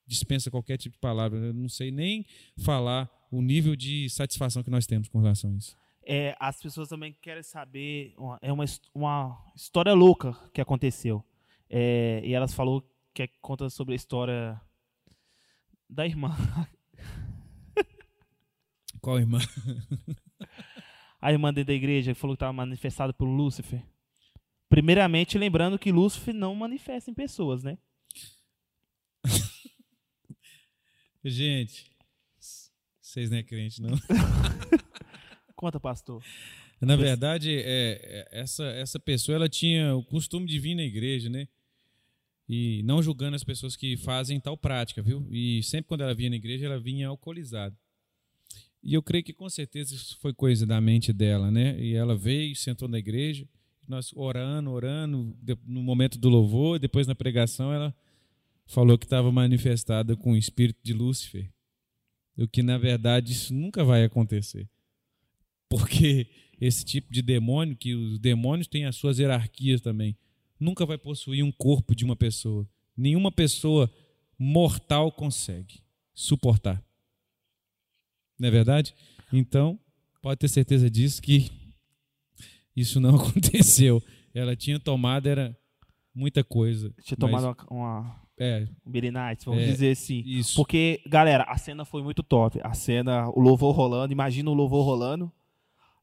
dispensa 0.07 0.51
qualquer 0.51 0.77
tipo 0.77 0.93
de 0.93 0.99
palavra. 0.99 1.37
Eu 1.39 1.53
não 1.53 1.69
sei 1.69 1.91
nem 1.91 2.25
falar 2.57 3.09
o 3.31 3.41
nível 3.41 3.75
de 3.75 4.09
satisfação 4.09 4.61
que 4.63 4.69
nós 4.69 4.85
temos 4.85 5.07
com 5.07 5.19
relação 5.19 5.51
a 5.51 5.53
isso. 5.55 5.75
É, 6.03 6.35
as 6.39 6.59
pessoas 6.61 6.89
também 6.89 7.15
querem 7.21 7.43
saber. 7.43 8.13
uma- 8.17 8.39
É 8.41 8.51
uma, 8.51 8.65
uma 8.93 9.51
história 9.55 9.93
louca 9.93 10.33
que 10.53 10.59
aconteceu. 10.59 11.23
É, 11.69 12.21
e 12.25 12.33
elas 12.33 12.53
falou 12.53 12.83
que 13.13 13.23
é- 13.23 13.27
conta 13.41 13.69
sobre 13.69 13.93
a 13.93 13.95
história 13.95 14.59
da 15.89 16.05
irmã. 16.05 16.35
Qual 19.01 19.19
irmã? 19.19 19.39
A 21.19 21.31
irmã 21.31 21.53
dentro 21.53 21.67
da 21.67 21.73
igreja 21.73 22.13
que 22.13 22.19
falou 22.19 22.35
que 22.35 22.37
estava 22.37 22.53
manifestada 22.53 23.13
por 23.13 23.25
Lúcifer. 23.25 23.83
Primeiramente, 24.69 25.37
lembrando 25.37 25.77
que 25.77 25.91
Lúcifer 25.91 26.33
não 26.33 26.55
manifesta 26.55 27.11
em 27.11 27.13
pessoas, 27.13 27.63
né? 27.63 27.77
Gente, 31.23 31.91
vocês 32.99 33.29
não 33.29 33.37
é 33.37 33.43
crente, 33.43 33.81
não. 33.81 33.89
Conta, 35.55 35.79
pastor. 35.79 36.23
Na 36.79 36.95
verdade, 36.95 37.55
é, 37.55 37.99
é, 38.01 38.27
essa, 38.39 38.63
essa 38.65 38.99
pessoa 38.99 39.35
ela 39.35 39.47
tinha 39.49 39.95
o 39.95 40.03
costume 40.03 40.47
de 40.47 40.57
vir 40.57 40.73
na 40.73 40.81
igreja, 40.81 41.29
né? 41.29 41.47
E 42.49 42.81
não 42.83 43.03
julgando 43.03 43.35
as 43.35 43.43
pessoas 43.43 43.75
que 43.75 43.95
fazem 43.97 44.39
tal 44.39 44.57
prática, 44.57 45.03
viu? 45.03 45.27
E 45.29 45.61
sempre 45.61 45.87
quando 45.89 46.01
ela 46.01 46.15
vinha 46.15 46.31
na 46.31 46.35
igreja, 46.37 46.65
ela 46.65 46.79
vinha 46.79 47.07
alcoolizada. 47.07 47.77
E 48.83 48.93
eu 48.93 49.03
creio 49.03 49.23
que 49.23 49.33
com 49.33 49.49
certeza 49.49 49.93
isso 49.93 50.17
foi 50.19 50.33
coisa 50.33 50.65
da 50.65 50.81
mente 50.81 51.13
dela, 51.13 51.51
né? 51.51 51.79
E 51.79 51.93
ela 51.93 52.15
veio, 52.15 52.55
sentou 52.55 52.87
na 52.87 52.97
igreja. 52.97 53.47
nós 53.87 54.11
orando, 54.15 54.71
orando, 54.71 55.35
no 55.65 55.83
momento 55.83 56.17
do 56.17 56.29
louvor, 56.29 56.79
depois 56.79 57.05
na 57.05 57.13
pregação, 57.13 57.71
ela 57.71 57.93
falou 58.65 58.97
que 58.97 59.05
estava 59.05 59.31
manifestada 59.31 60.15
com 60.15 60.33
o 60.33 60.37
espírito 60.37 60.79
de 60.81 60.93
Lúcifer. 60.93 61.51
O 62.37 62.47
que, 62.47 62.63
na 62.63 62.77
verdade, 62.77 63.33
isso 63.33 63.53
nunca 63.53 63.83
vai 63.83 64.03
acontecer. 64.03 64.67
Porque 65.69 66.27
esse 66.59 66.83
tipo 66.83 67.11
de 67.11 67.21
demônio, 67.21 67.75
que 67.75 67.93
os 67.93 68.17
demônios 68.17 68.67
têm 68.67 68.85
as 68.85 68.95
suas 68.95 69.19
hierarquias 69.19 69.81
também, 69.81 70.17
nunca 70.59 70.85
vai 70.85 70.97
possuir 70.97 71.43
um 71.43 71.51
corpo 71.51 71.93
de 71.93 72.05
uma 72.05 72.15
pessoa. 72.15 72.67
Nenhuma 72.95 73.31
pessoa 73.31 73.91
mortal 74.37 75.11
consegue 75.11 75.81
suportar. 76.13 76.83
Não 78.41 78.47
é 78.47 78.51
verdade? 78.51 78.95
Então, 79.31 79.79
pode 80.19 80.39
ter 80.39 80.47
certeza 80.47 80.89
disso 80.89 81.21
que 81.21 81.51
isso 82.75 82.99
não 82.99 83.13
aconteceu. 83.21 84.01
Ela 84.33 84.55
tinha 84.55 84.79
tomado 84.79 85.27
era 85.27 85.55
muita 86.13 86.43
coisa. 86.43 86.91
Tinha 87.03 87.15
mas- 87.21 87.29
tomado 87.43 87.55
uma, 87.69 87.99
uma 88.01 88.21
É, 88.39 88.67
vamos 89.45 89.61
É, 89.61 89.65
dizer 89.67 89.91
assim. 89.91 90.23
isso. 90.25 90.55
Porque, 90.55 91.03
galera, 91.05 91.43
a 91.43 91.55
cena 91.57 91.85
foi 91.85 92.01
muito 92.01 92.23
top. 92.23 92.59
A 92.63 92.73
cena, 92.73 93.29
o 93.29 93.39
louvor 93.39 93.75
rolando, 93.75 94.11
imagina 94.11 94.49
o 94.49 94.53
louvor 94.55 94.83
rolando. 94.83 95.31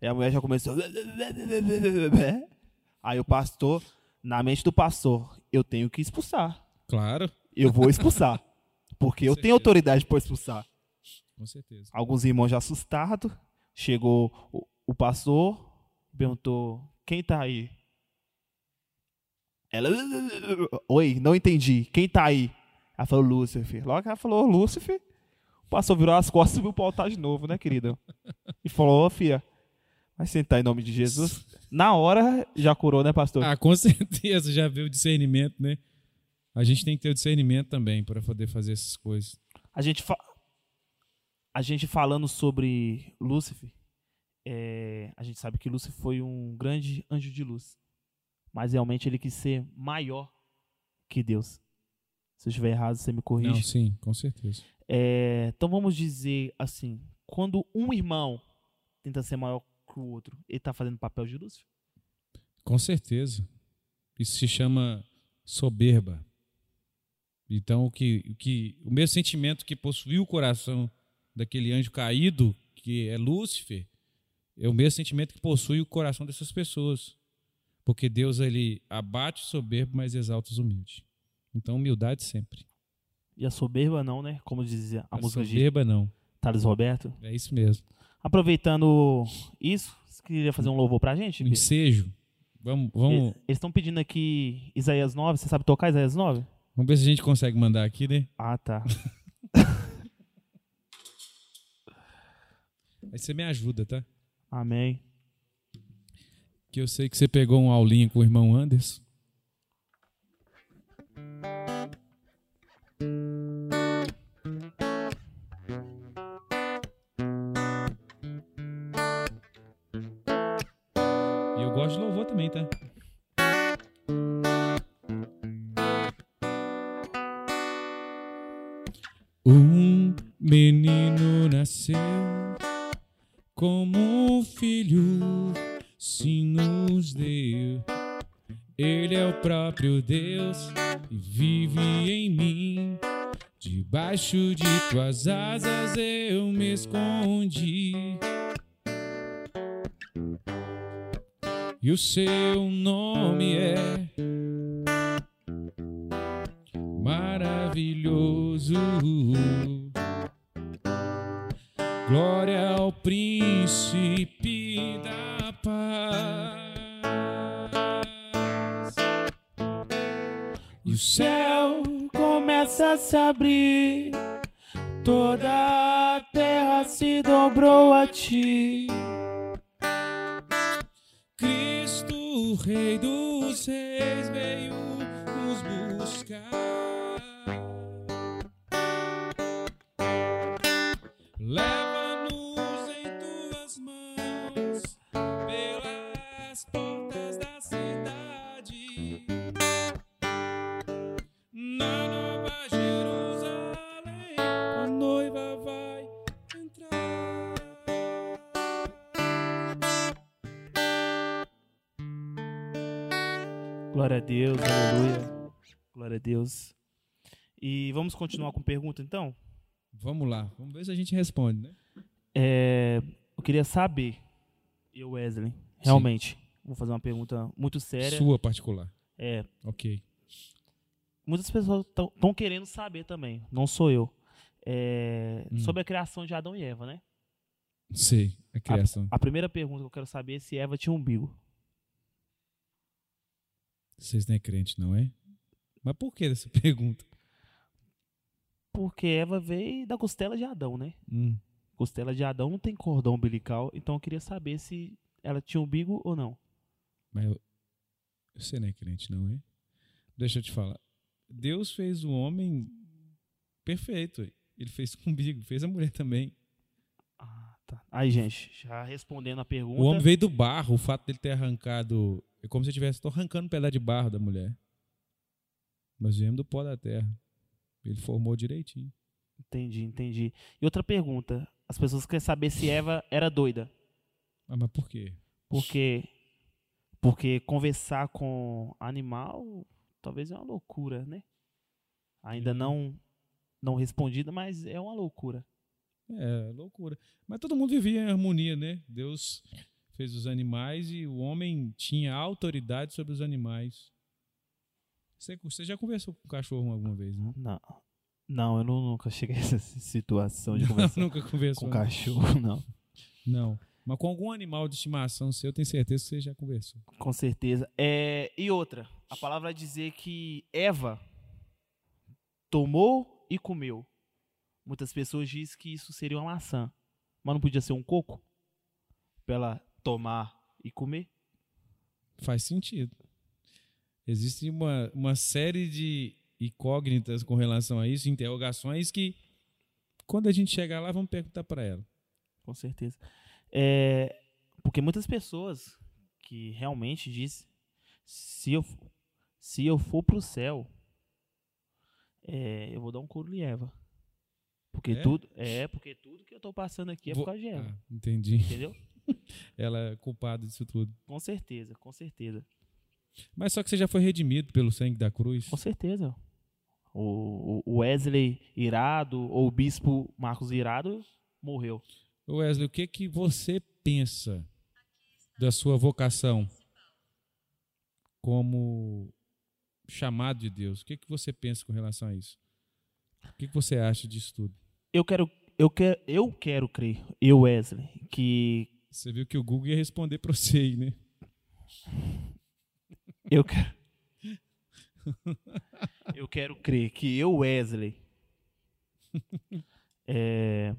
E 0.01 0.07
a 0.07 0.14
mulher 0.14 0.31
já 0.31 0.40
começou. 0.40 0.77
Aí 3.03 3.18
o 3.18 3.24
pastor, 3.24 3.83
na 4.22 4.44
mente 4.44 4.62
do 4.62 4.72
pastor, 4.72 5.37
eu 5.53 5.64
tenho 5.64 5.90
que 5.90 6.01
expulsar. 6.01 6.64
Claro, 6.87 7.29
Eu 7.57 7.72
vou 7.72 7.90
expulsar. 7.90 8.40
Porque 8.96 9.29
eu 9.29 9.35
tenho 9.35 9.55
autoridade 9.55 10.07
para 10.07 10.18
expulsar. 10.18 10.64
Com 11.38 11.46
certeza. 11.46 11.88
Alguns 11.92 12.24
irmãos 12.24 12.48
já 12.48 12.59
assustados. 12.59 13.31
Chegou 13.74 14.33
o, 14.53 14.66
o 14.87 14.94
pastor, 14.94 15.57
perguntou: 16.16 16.83
Quem 17.07 17.22
tá 17.22 17.40
aí? 17.40 17.70
Ela. 19.70 19.90
Oi, 20.88 21.18
não 21.20 21.35
entendi. 21.35 21.85
Quem 21.92 22.09
tá 22.09 22.24
aí? 22.24 22.51
Ela 22.96 23.07
falou 23.07 23.24
Lúcifer. 23.24 23.87
Logo 23.87 24.09
ela 24.09 24.16
falou 24.16 24.46
Lúcifer, 24.46 25.01
o 25.64 25.68
pastor 25.68 25.96
virou 25.96 26.14
as 26.14 26.29
costas 26.31 26.55
e 26.55 26.57
subiu 26.57 26.72
pro 26.72 26.85
altar 26.85 27.09
de 27.11 27.18
novo, 27.18 27.46
né, 27.46 27.57
querido? 27.59 27.98
E 28.64 28.68
falou: 28.68 29.07
Ô, 29.07 29.11
filha, 29.11 29.42
vai 30.16 30.27
sentar 30.27 30.59
em 30.59 30.62
nome 30.64 30.83
de 30.83 30.92
Jesus. 30.92 31.46
Na 31.70 31.94
hora 31.94 32.46
já 32.57 32.74
curou, 32.74 33.05
né, 33.05 33.12
pastor? 33.12 33.44
Ah, 33.44 33.57
com 33.57 33.74
certeza 33.77 34.53
já 34.53 34.66
veio 34.68 34.87
o 34.87 34.90
discernimento, 34.90 35.55
né? 35.61 35.79
A 36.55 36.64
gente 36.64 36.85
tem 36.85 36.96
que 36.96 37.03
ter 37.03 37.11
o 37.11 37.14
discernimento 37.14 37.68
também 37.68 38.03
para 38.03 38.20
poder 38.20 38.48
fazer 38.48 38.72
essas 38.72 38.96
coisas. 38.96 39.38
A 39.72 39.81
gente, 39.81 40.03
fa- 40.03 40.18
a 41.59 41.62
gente 41.62 41.88
falando 41.88 42.29
sobre 42.29 43.16
Lúcifer, 43.21 43.68
é, 44.47 45.12
a 45.16 45.25
gente 45.25 45.40
sabe 45.40 45.59
que 45.59 45.68
Lúcifer 45.68 46.01
foi 46.01 46.23
um 46.23 46.57
grande 46.57 47.05
anjo 47.11 47.33
de 47.33 47.42
luz. 47.42 47.77
Mas 48.53 48.75
realmente 48.75 49.09
ele 49.09 49.18
quis 49.18 49.35
ser 49.35 49.66
maior 49.77 50.33
que 51.11 51.21
Deus. 51.21 51.61
Se 52.37 52.49
eu 52.49 52.51
estiver 52.51 52.71
errado, 52.71 52.94
você 52.94 53.11
me 53.11 53.16
Não, 53.16 53.23
corrige. 53.23 53.64
sim, 53.64 53.92
com 54.01 54.14
certeza. 54.14 54.62
É, 54.87 55.49
então 55.49 55.68
vamos 55.68 55.97
dizer 55.97 56.55
assim: 56.57 57.03
quando 57.27 57.66
um 57.75 57.92
irmão 57.92 58.40
tenta 59.03 59.21
ser 59.21 59.37
maior 59.37 59.59
que 59.92 59.99
o 59.99 60.05
outro, 60.12 60.38
ele 60.49 60.59
está 60.59 60.73
fazendo 60.73 60.97
papel 60.97 61.27
de 61.27 61.38
Lúcifer? 61.38 61.66
Com 62.62 62.79
certeza. 62.79 63.44
Isso 64.16 64.38
se 64.38 64.47
chama 64.47 65.05
soberba. 65.44 66.25
Então, 67.51 67.85
o 67.85 67.90
que, 67.90 68.23
o 68.31 68.37
que 68.37 68.79
o 68.85 68.92
mesmo 68.92 69.12
sentimento 69.12 69.66
que 69.66 69.75
possuiu 69.75 70.23
o 70.23 70.27
coração 70.27 70.88
daquele 71.38 71.72
anjo 71.72 71.90
caído, 71.90 72.55
que 72.74 73.09
é 73.09 73.16
Lúcifer, 73.16 73.87
é 74.57 74.68
o 74.68 74.74
mesmo 74.74 74.96
sentimento 74.96 75.35
que 75.35 75.40
possui 75.40 75.81
o 75.81 75.87
coração 75.87 76.27
dessas 76.27 76.53
pessoas. 76.53 77.16
Porque 77.85 78.09
Deus 78.09 78.40
ele 78.40 78.83
abate 78.90 79.42
o 79.42 79.46
soberbo, 79.46 79.96
mas 79.96 80.14
exalta 80.14 80.51
os 80.51 80.59
humildes. 80.59 81.03
Então, 81.55 81.77
humildade 81.77 82.22
sempre. 82.22 82.66
E 83.37 83.46
a 83.46 83.51
soberba 83.51 84.05
não, 84.05 84.20
né? 84.20 84.40
Como 84.44 84.64
dizia 84.64 85.07
a, 85.11 85.16
A 85.16 85.20
música 85.20 85.42
de 85.42 85.48
soberba 85.48 85.85
não. 85.85 86.11
Thales 86.40 86.64
Roberto. 86.64 87.12
É 87.22 87.35
isso 87.35 87.55
mesmo. 87.55 87.87
Aproveitando 88.22 89.24
isso, 89.61 89.96
você 90.07 90.22
queria 90.22 90.53
fazer 90.53 90.68
um 90.68 90.77
louvor 90.77 91.01
pra 91.01 91.14
gente? 91.14 91.42
Bia? 91.42 91.53
ensejo. 91.53 92.12
Vamos, 92.61 92.90
vamos, 92.92 93.35
Eles 93.46 93.57
estão 93.57 93.70
pedindo 93.70 93.98
aqui 93.98 94.72
Isaías 94.74 95.14
9. 95.14 95.38
Você 95.38 95.48
sabe 95.48 95.64
tocar 95.64 95.88
Isaías 95.88 96.14
9? 96.14 96.44
vamos 96.74 96.88
ver 96.88 96.96
se 96.96 97.05
a 97.05 97.07
gente 97.07 97.22
consegue 97.22 97.57
mandar 97.57 97.85
aqui, 97.85 98.07
né? 98.07 98.27
Ah, 98.37 98.59
tá. 98.59 98.85
Aí 103.12 103.18
você 103.18 103.33
me 103.33 103.42
ajuda, 103.42 103.87
tá? 103.87 104.05
Amém. 104.51 105.01
Que 106.71 106.81
eu 106.81 106.88
sei 106.88 107.09
que 107.09 107.16
você 107.16 107.27
pegou 107.27 107.61
um 107.61 107.71
aulinha 107.71 108.09
com 108.09 108.18
o 108.18 108.23
irmão 108.23 108.55
Anderson. 108.55 109.01
E 121.57 121.62
eu 121.62 121.71
gosto 121.73 121.97
de 121.97 122.01
louvor 122.03 122.27
também, 122.27 122.51
tá? 122.51 122.68
Um 129.47 130.14
menino 130.38 131.49
nasceu 131.49 132.17
como 133.59 133.99
um 134.38 134.44
filho 134.44 135.53
se 135.99 136.44
nos 136.44 137.12
deu. 137.12 137.83
Ele 138.79 139.16
é 139.16 139.27
o 139.27 139.33
próprio 139.33 140.01
Deus 140.01 140.71
e 141.11 141.16
vive 141.16 141.81
em 141.81 142.31
mim. 142.31 142.99
Debaixo 143.59 144.55
de 144.55 144.64
tuas 144.88 145.27
asas 145.27 145.97
eu 145.97 146.47
me 146.53 146.73
escondi. 146.73 148.16
E 151.83 151.90
o 151.90 151.99
seu 151.99 152.71
nome 152.71 153.57
é 153.57 153.75
maravilhoso. 157.03 158.75
Príncipe 163.68 164.98
da 165.04 165.52
paz. 165.62 166.14
E 170.87 170.92
o 170.92 170.96
céu 170.96 171.83
Começa 172.14 172.92
a 172.92 172.96
se 172.96 173.16
abrir, 173.16 174.11
toda 175.04 175.58
Glória 213.92 214.16
a 214.18 214.20
Deus, 214.20 214.59
aleluia. 214.61 215.53
Glória 215.92 216.16
a 216.16 216.18
Deus. 216.20 216.74
E 217.61 217.90
vamos 217.92 218.14
continuar 218.14 218.53
com 218.53 218.62
pergunta 218.62 219.03
então? 219.03 219.35
Vamos 219.93 220.28
lá, 220.28 220.51
vamos 220.59 220.72
ver 220.74 220.84
se 220.84 220.91
a 220.93 220.95
gente 220.95 221.14
responde, 221.14 221.61
né? 221.62 221.74
É, 222.34 223.03
eu 223.36 223.43
queria 223.43 223.64
saber, 223.64 224.16
eu, 224.95 225.11
Wesley, 225.12 225.53
realmente, 225.78 226.39
vou 226.64 226.76
fazer 226.76 226.93
uma 226.93 227.01
pergunta 227.01 227.51
muito 227.57 227.80
séria. 227.80 228.16
Sua 228.18 228.39
particular. 228.39 228.89
É, 229.16 229.45
Ok. 229.64 230.01
muitas 231.26 231.51
pessoas 231.51 231.84
estão 231.86 232.32
querendo 232.34 232.66
saber 232.66 233.05
também, 233.05 233.45
não 233.51 233.66
sou 233.66 233.91
eu. 233.91 234.12
É, 234.64 235.47
Hum. 235.51 235.59
Sobre 235.59 235.80
a 235.82 235.84
criação 235.84 236.26
de 236.26 236.34
Adão 236.34 236.55
e 236.55 236.62
Eva, 236.62 236.86
né? 236.86 237.01
Sei, 237.93 238.36
a 238.53 238.61
criação. 238.61 239.09
A 239.11 239.18
primeira 239.18 239.49
pergunta 239.49 239.80
que 239.80 239.86
eu 239.86 239.91
quero 239.91 240.07
saber 240.07 240.34
é 240.36 240.39
se 240.41 240.57
Eva 240.59 240.76
tinha 240.76 240.93
umbigo. 240.93 241.34
Vocês 243.99 244.26
não 244.26 244.34
é 244.36 244.38
crente, 244.38 244.78
não 244.80 244.94
é? 244.94 245.11
Mas 245.82 245.94
por 245.96 246.12
que 246.14 246.24
essa 246.24 246.49
pergunta? 246.62 247.05
Porque 248.72 249.07
Eva 249.07 249.40
veio 249.40 249.86
da 249.86 249.99
costela 249.99 250.36
de 250.36 250.44
Adão, 250.44 250.76
né? 250.78 250.94
Hum, 251.11 251.36
Costela 251.76 252.12
de 252.14 252.24
Adão 252.24 252.51
não 252.51 252.59
tem 252.59 252.74
cordão 252.74 253.14
umbilical, 253.14 253.70
então 253.72 253.94
eu 253.94 254.01
queria 254.01 254.20
saber 254.20 254.59
se 254.59 254.99
ela 255.22 255.40
tinha 255.40 255.61
umbigo 255.61 256.01
ou 256.05 256.16
não. 256.16 256.36
mas 257.12 257.24
eu- 257.26 257.40
Você 258.34 258.59
não 258.61 258.68
é 258.68 258.72
crente, 258.72 259.11
não 259.11 259.34
é? 259.34 259.38
Deixa 260.16 260.38
eu 260.38 260.42
te 260.42 260.51
falar. 260.53 260.78
Deus 261.28 261.72
fez 261.72 262.05
o 262.05 262.11
homem 262.11 262.68
perfeito. 263.64 264.22
Ele 264.57 264.70
fez 264.70 264.94
comigo, 264.94 265.40
fez 265.42 265.62
a 265.64 265.68
mulher 265.68 265.90
também. 265.90 266.32
Ah, 267.18 267.57
tá. 267.66 267.82
Aí, 267.90 268.11
gente, 268.11 268.51
já 268.62 268.84
respondendo 268.84 269.40
a 269.40 269.44
pergunta. 269.44 269.80
O 269.80 269.84
homem 269.86 270.01
veio 270.03 270.18
do 270.18 270.28
barro, 270.28 270.74
o 270.74 270.78
fato 270.78 271.07
dele 271.07 271.18
ter 271.18 271.30
arrancado. 271.32 272.22
É 272.43 272.49
como 272.49 272.64
se 272.64 272.68
eu 272.68 272.70
estivesse 272.70 273.01
arrancando 273.07 273.47
um 273.47 273.49
pedaço 273.49 273.72
de 273.72 273.78
barro 273.78 274.11
da 274.11 274.18
mulher. 274.18 274.57
Nós 275.99 276.16
viemos 276.16 276.36
do 276.36 276.45
pó 276.45 276.62
da 276.62 276.76
terra. 276.76 277.09
Ele 277.84 278.01
formou 278.01 278.36
direitinho. 278.36 278.93
Entendi, 279.39 279.82
entendi. 279.82 280.32
E 280.61 280.64
outra 280.64 280.82
pergunta. 280.82 281.47
As 281.68 281.78
pessoas 281.78 282.07
querem 282.07 282.20
saber 282.20 282.51
se 282.51 282.70
Eva 282.70 283.05
era 283.11 283.28
doida. 283.28 283.70
Ah, 284.49 284.57
mas 284.57 284.70
por 284.70 284.89
quê? 284.89 285.12
Porque, 285.49 286.05
porque 287.01 287.41
conversar 287.41 288.09
com 288.09 288.74
animal 288.80 289.66
talvez 290.01 290.30
é 290.30 290.34
uma 290.34 290.45
loucura, 290.45 291.05
né? 291.05 291.22
Ainda 292.22 292.55
não 292.55 292.99
não 293.61 293.74
respondida, 293.74 294.30
mas 294.30 294.64
é 294.64 294.78
uma 294.80 294.95
loucura. 294.95 295.45
É, 296.11 296.53
loucura. 296.55 296.99
Mas 297.26 297.41
todo 297.41 297.57
mundo 297.57 297.70
vivia 297.70 298.01
em 298.01 298.11
harmonia, 298.11 298.57
né? 298.57 298.82
Deus 298.89 299.43
fez 299.99 300.14
os 300.14 300.28
animais 300.28 300.92
e 300.92 301.09
o 301.09 301.16
homem 301.16 301.74
tinha 301.76 302.14
autoridade 302.14 302.94
sobre 302.94 303.12
os 303.12 303.20
animais. 303.20 303.90
Você, 305.18 305.36
você 305.42 305.64
já 305.64 305.76
conversou 305.76 306.14
com 306.14 306.20
o 306.24 306.30
cachorro 306.30 306.72
alguma 306.72 306.94
vez, 306.94 307.18
né? 307.18 307.34
Não. 307.36 307.61
Não, 308.28 308.59
eu 308.59 308.64
não, 308.64 308.80
nunca 308.80 309.11
cheguei 309.11 309.34
a 309.34 309.40
essa 309.40 309.59
situação 309.59 310.57
de 310.57 310.68
conversar 310.68 311.01
Nunca 311.03 311.20
conversou. 311.20 311.66
com 311.66 311.72
cachorro, 311.72 312.22
não. 312.38 312.62
Não. 313.26 313.61
Mas 313.84 313.99
com 313.99 314.07
algum 314.07 314.30
animal 314.30 314.68
de 314.68 314.76
estimação 314.76 315.32
seu, 315.32 315.49
eu 315.49 315.53
tenho 315.53 315.66
certeza 315.66 316.05
que 316.05 316.09
você 316.11 316.20
já 316.20 316.34
conversou. 316.36 316.80
Com 316.96 317.12
certeza. 317.12 317.68
É, 317.76 318.30
e 318.38 318.53
outra, 318.53 318.88
a 319.11 319.16
palavra 319.16 319.49
vai 319.49 319.55
dizer 319.55 319.90
que 319.92 320.44
Eva 320.53 321.01
tomou 322.49 323.26
e 323.28 323.36
comeu. 323.36 323.84
Muitas 324.64 324.92
pessoas 324.92 325.28
dizem 325.28 325.59
que 325.59 325.72
isso 325.72 325.92
seria 325.92 326.18
uma 326.18 326.34
maçã, 326.34 326.72
mas 327.24 327.34
não 327.34 327.40
podia 327.40 327.61
ser 327.61 327.72
um 327.72 327.82
coco 327.82 328.22
para 329.26 329.34
ela 329.34 329.68
tomar 329.93 330.39
e 330.62 330.70
comer. 330.70 331.09
Faz 332.18 332.43
sentido. 332.45 332.95
Existe 334.07 334.51
uma, 334.51 334.91
uma 334.93 335.14
série 335.14 335.68
de 335.68 336.14
incógnitas 336.41 337.22
com 337.22 337.34
relação 337.34 337.78
a 337.80 337.86
isso, 337.89 338.09
interrogações 338.09 338.91
que, 338.91 339.14
quando 340.07 340.28
a 340.28 340.32
gente 340.32 340.51
chegar 340.55 340.80
lá, 340.80 340.93
vamos 340.93 341.11
perguntar 341.11 341.45
para 341.45 341.62
ela. 341.64 341.86
Com 342.43 342.55
certeza. 342.55 342.99
É, 343.51 344.14
porque 344.62 344.80
muitas 344.80 345.07
pessoas 345.07 345.76
que 346.20 346.51
realmente 346.51 347.11
dizem, 347.11 347.47
se 348.05 348.53
eu, 348.53 348.64
se 349.41 349.64
eu 349.66 349.78
for 349.78 350.03
para 350.03 350.16
o 350.16 350.22
céu, 350.22 350.66
é, 352.26 352.68
eu 352.74 352.80
vou 352.80 352.93
dar 352.93 353.01
um 353.01 353.07
couro 353.07 353.30
de 353.30 353.41
Eva. 353.43 353.72
Porque 354.72 354.93
É? 354.93 355.03
tudo, 355.03 355.28
é, 355.34 355.66
porque 355.68 355.95
tudo 355.95 356.24
que 356.24 356.34
eu 356.34 356.41
tô 356.41 356.53
passando 356.53 356.91
aqui 356.91 357.11
é 357.11 357.14
Vou- 357.14 357.24
por 357.24 357.30
causa 357.30 357.41
de 357.41 357.49
Eva. 357.49 357.68
Ah, 357.70 357.82
entendi. 357.95 358.36
Entendeu? 358.36 358.74
Ela 359.56 359.92
é 359.92 359.96
culpada 359.96 360.46
disso 360.46 360.64
tudo. 360.66 360.94
Com 361.04 361.18
certeza, 361.18 361.74
com 361.74 361.92
certeza. 361.92 362.44
Mas 363.34 363.52
só 363.52 363.62
que 363.62 363.70
você 363.70 363.76
já 363.76 363.88
foi 363.88 364.00
redimido 364.00 364.52
pelo 364.52 364.70
sangue 364.70 364.96
da 364.96 365.11
cruz. 365.11 365.48
Com 365.48 365.56
certeza. 365.56 366.14
O, 366.92 367.62
o 367.66 367.78
Wesley 367.78 368.40
Irado, 368.56 369.20
ou 369.20 369.46
o 369.46 369.50
Bispo 369.50 370.12
Marcos 370.18 370.50
Irado, 370.50 371.04
morreu. 371.42 371.82
Wesley, 372.28 372.66
o 372.66 372.70
que 372.70 372.86
que 372.86 373.09
você 373.09 373.61
pensa 373.82 374.44
da 375.38 375.50
sua 375.50 375.76
vocação 375.76 376.48
como 378.20 379.12
chamado 379.88 380.40
de 380.40 380.50
Deus? 380.50 380.82
O 380.82 380.84
que 380.84 380.96
que 380.96 381.09
você 381.09 381.32
pensa 381.32 381.64
com 381.64 381.72
relação 381.72 382.09
a 382.09 382.14
isso? 382.14 382.38
O 383.24 383.36
que 383.36 383.48
que 383.48 383.54
você 383.54 383.78
acha 383.78 384.06
disso 384.06 384.34
tudo? 384.34 384.54
Eu 384.92 385.04
quero, 385.04 385.30
eu 385.59 385.70
quero, 385.70 386.00
eu 386.06 386.32
quero 386.32 386.68
crer, 386.68 387.02
eu 387.20 387.40
Wesley, 387.40 387.88
que 388.11 388.68
Você 388.91 389.12
viu 389.12 389.26
que 389.26 389.36
o 389.36 389.45
Google 389.45 389.68
ia 389.68 389.76
responder 389.76 390.18
para 390.18 390.32
você 390.32 390.59
aí, 390.59 390.76
né? 390.76 390.93
eu 393.30 393.45
quero, 393.45 393.74
eu 396.14 396.26
quero 396.26 396.57
crer 396.57 396.91
que 396.91 397.18
eu 397.18 397.36
Wesley, 397.36 398.01
é, 400.07 400.74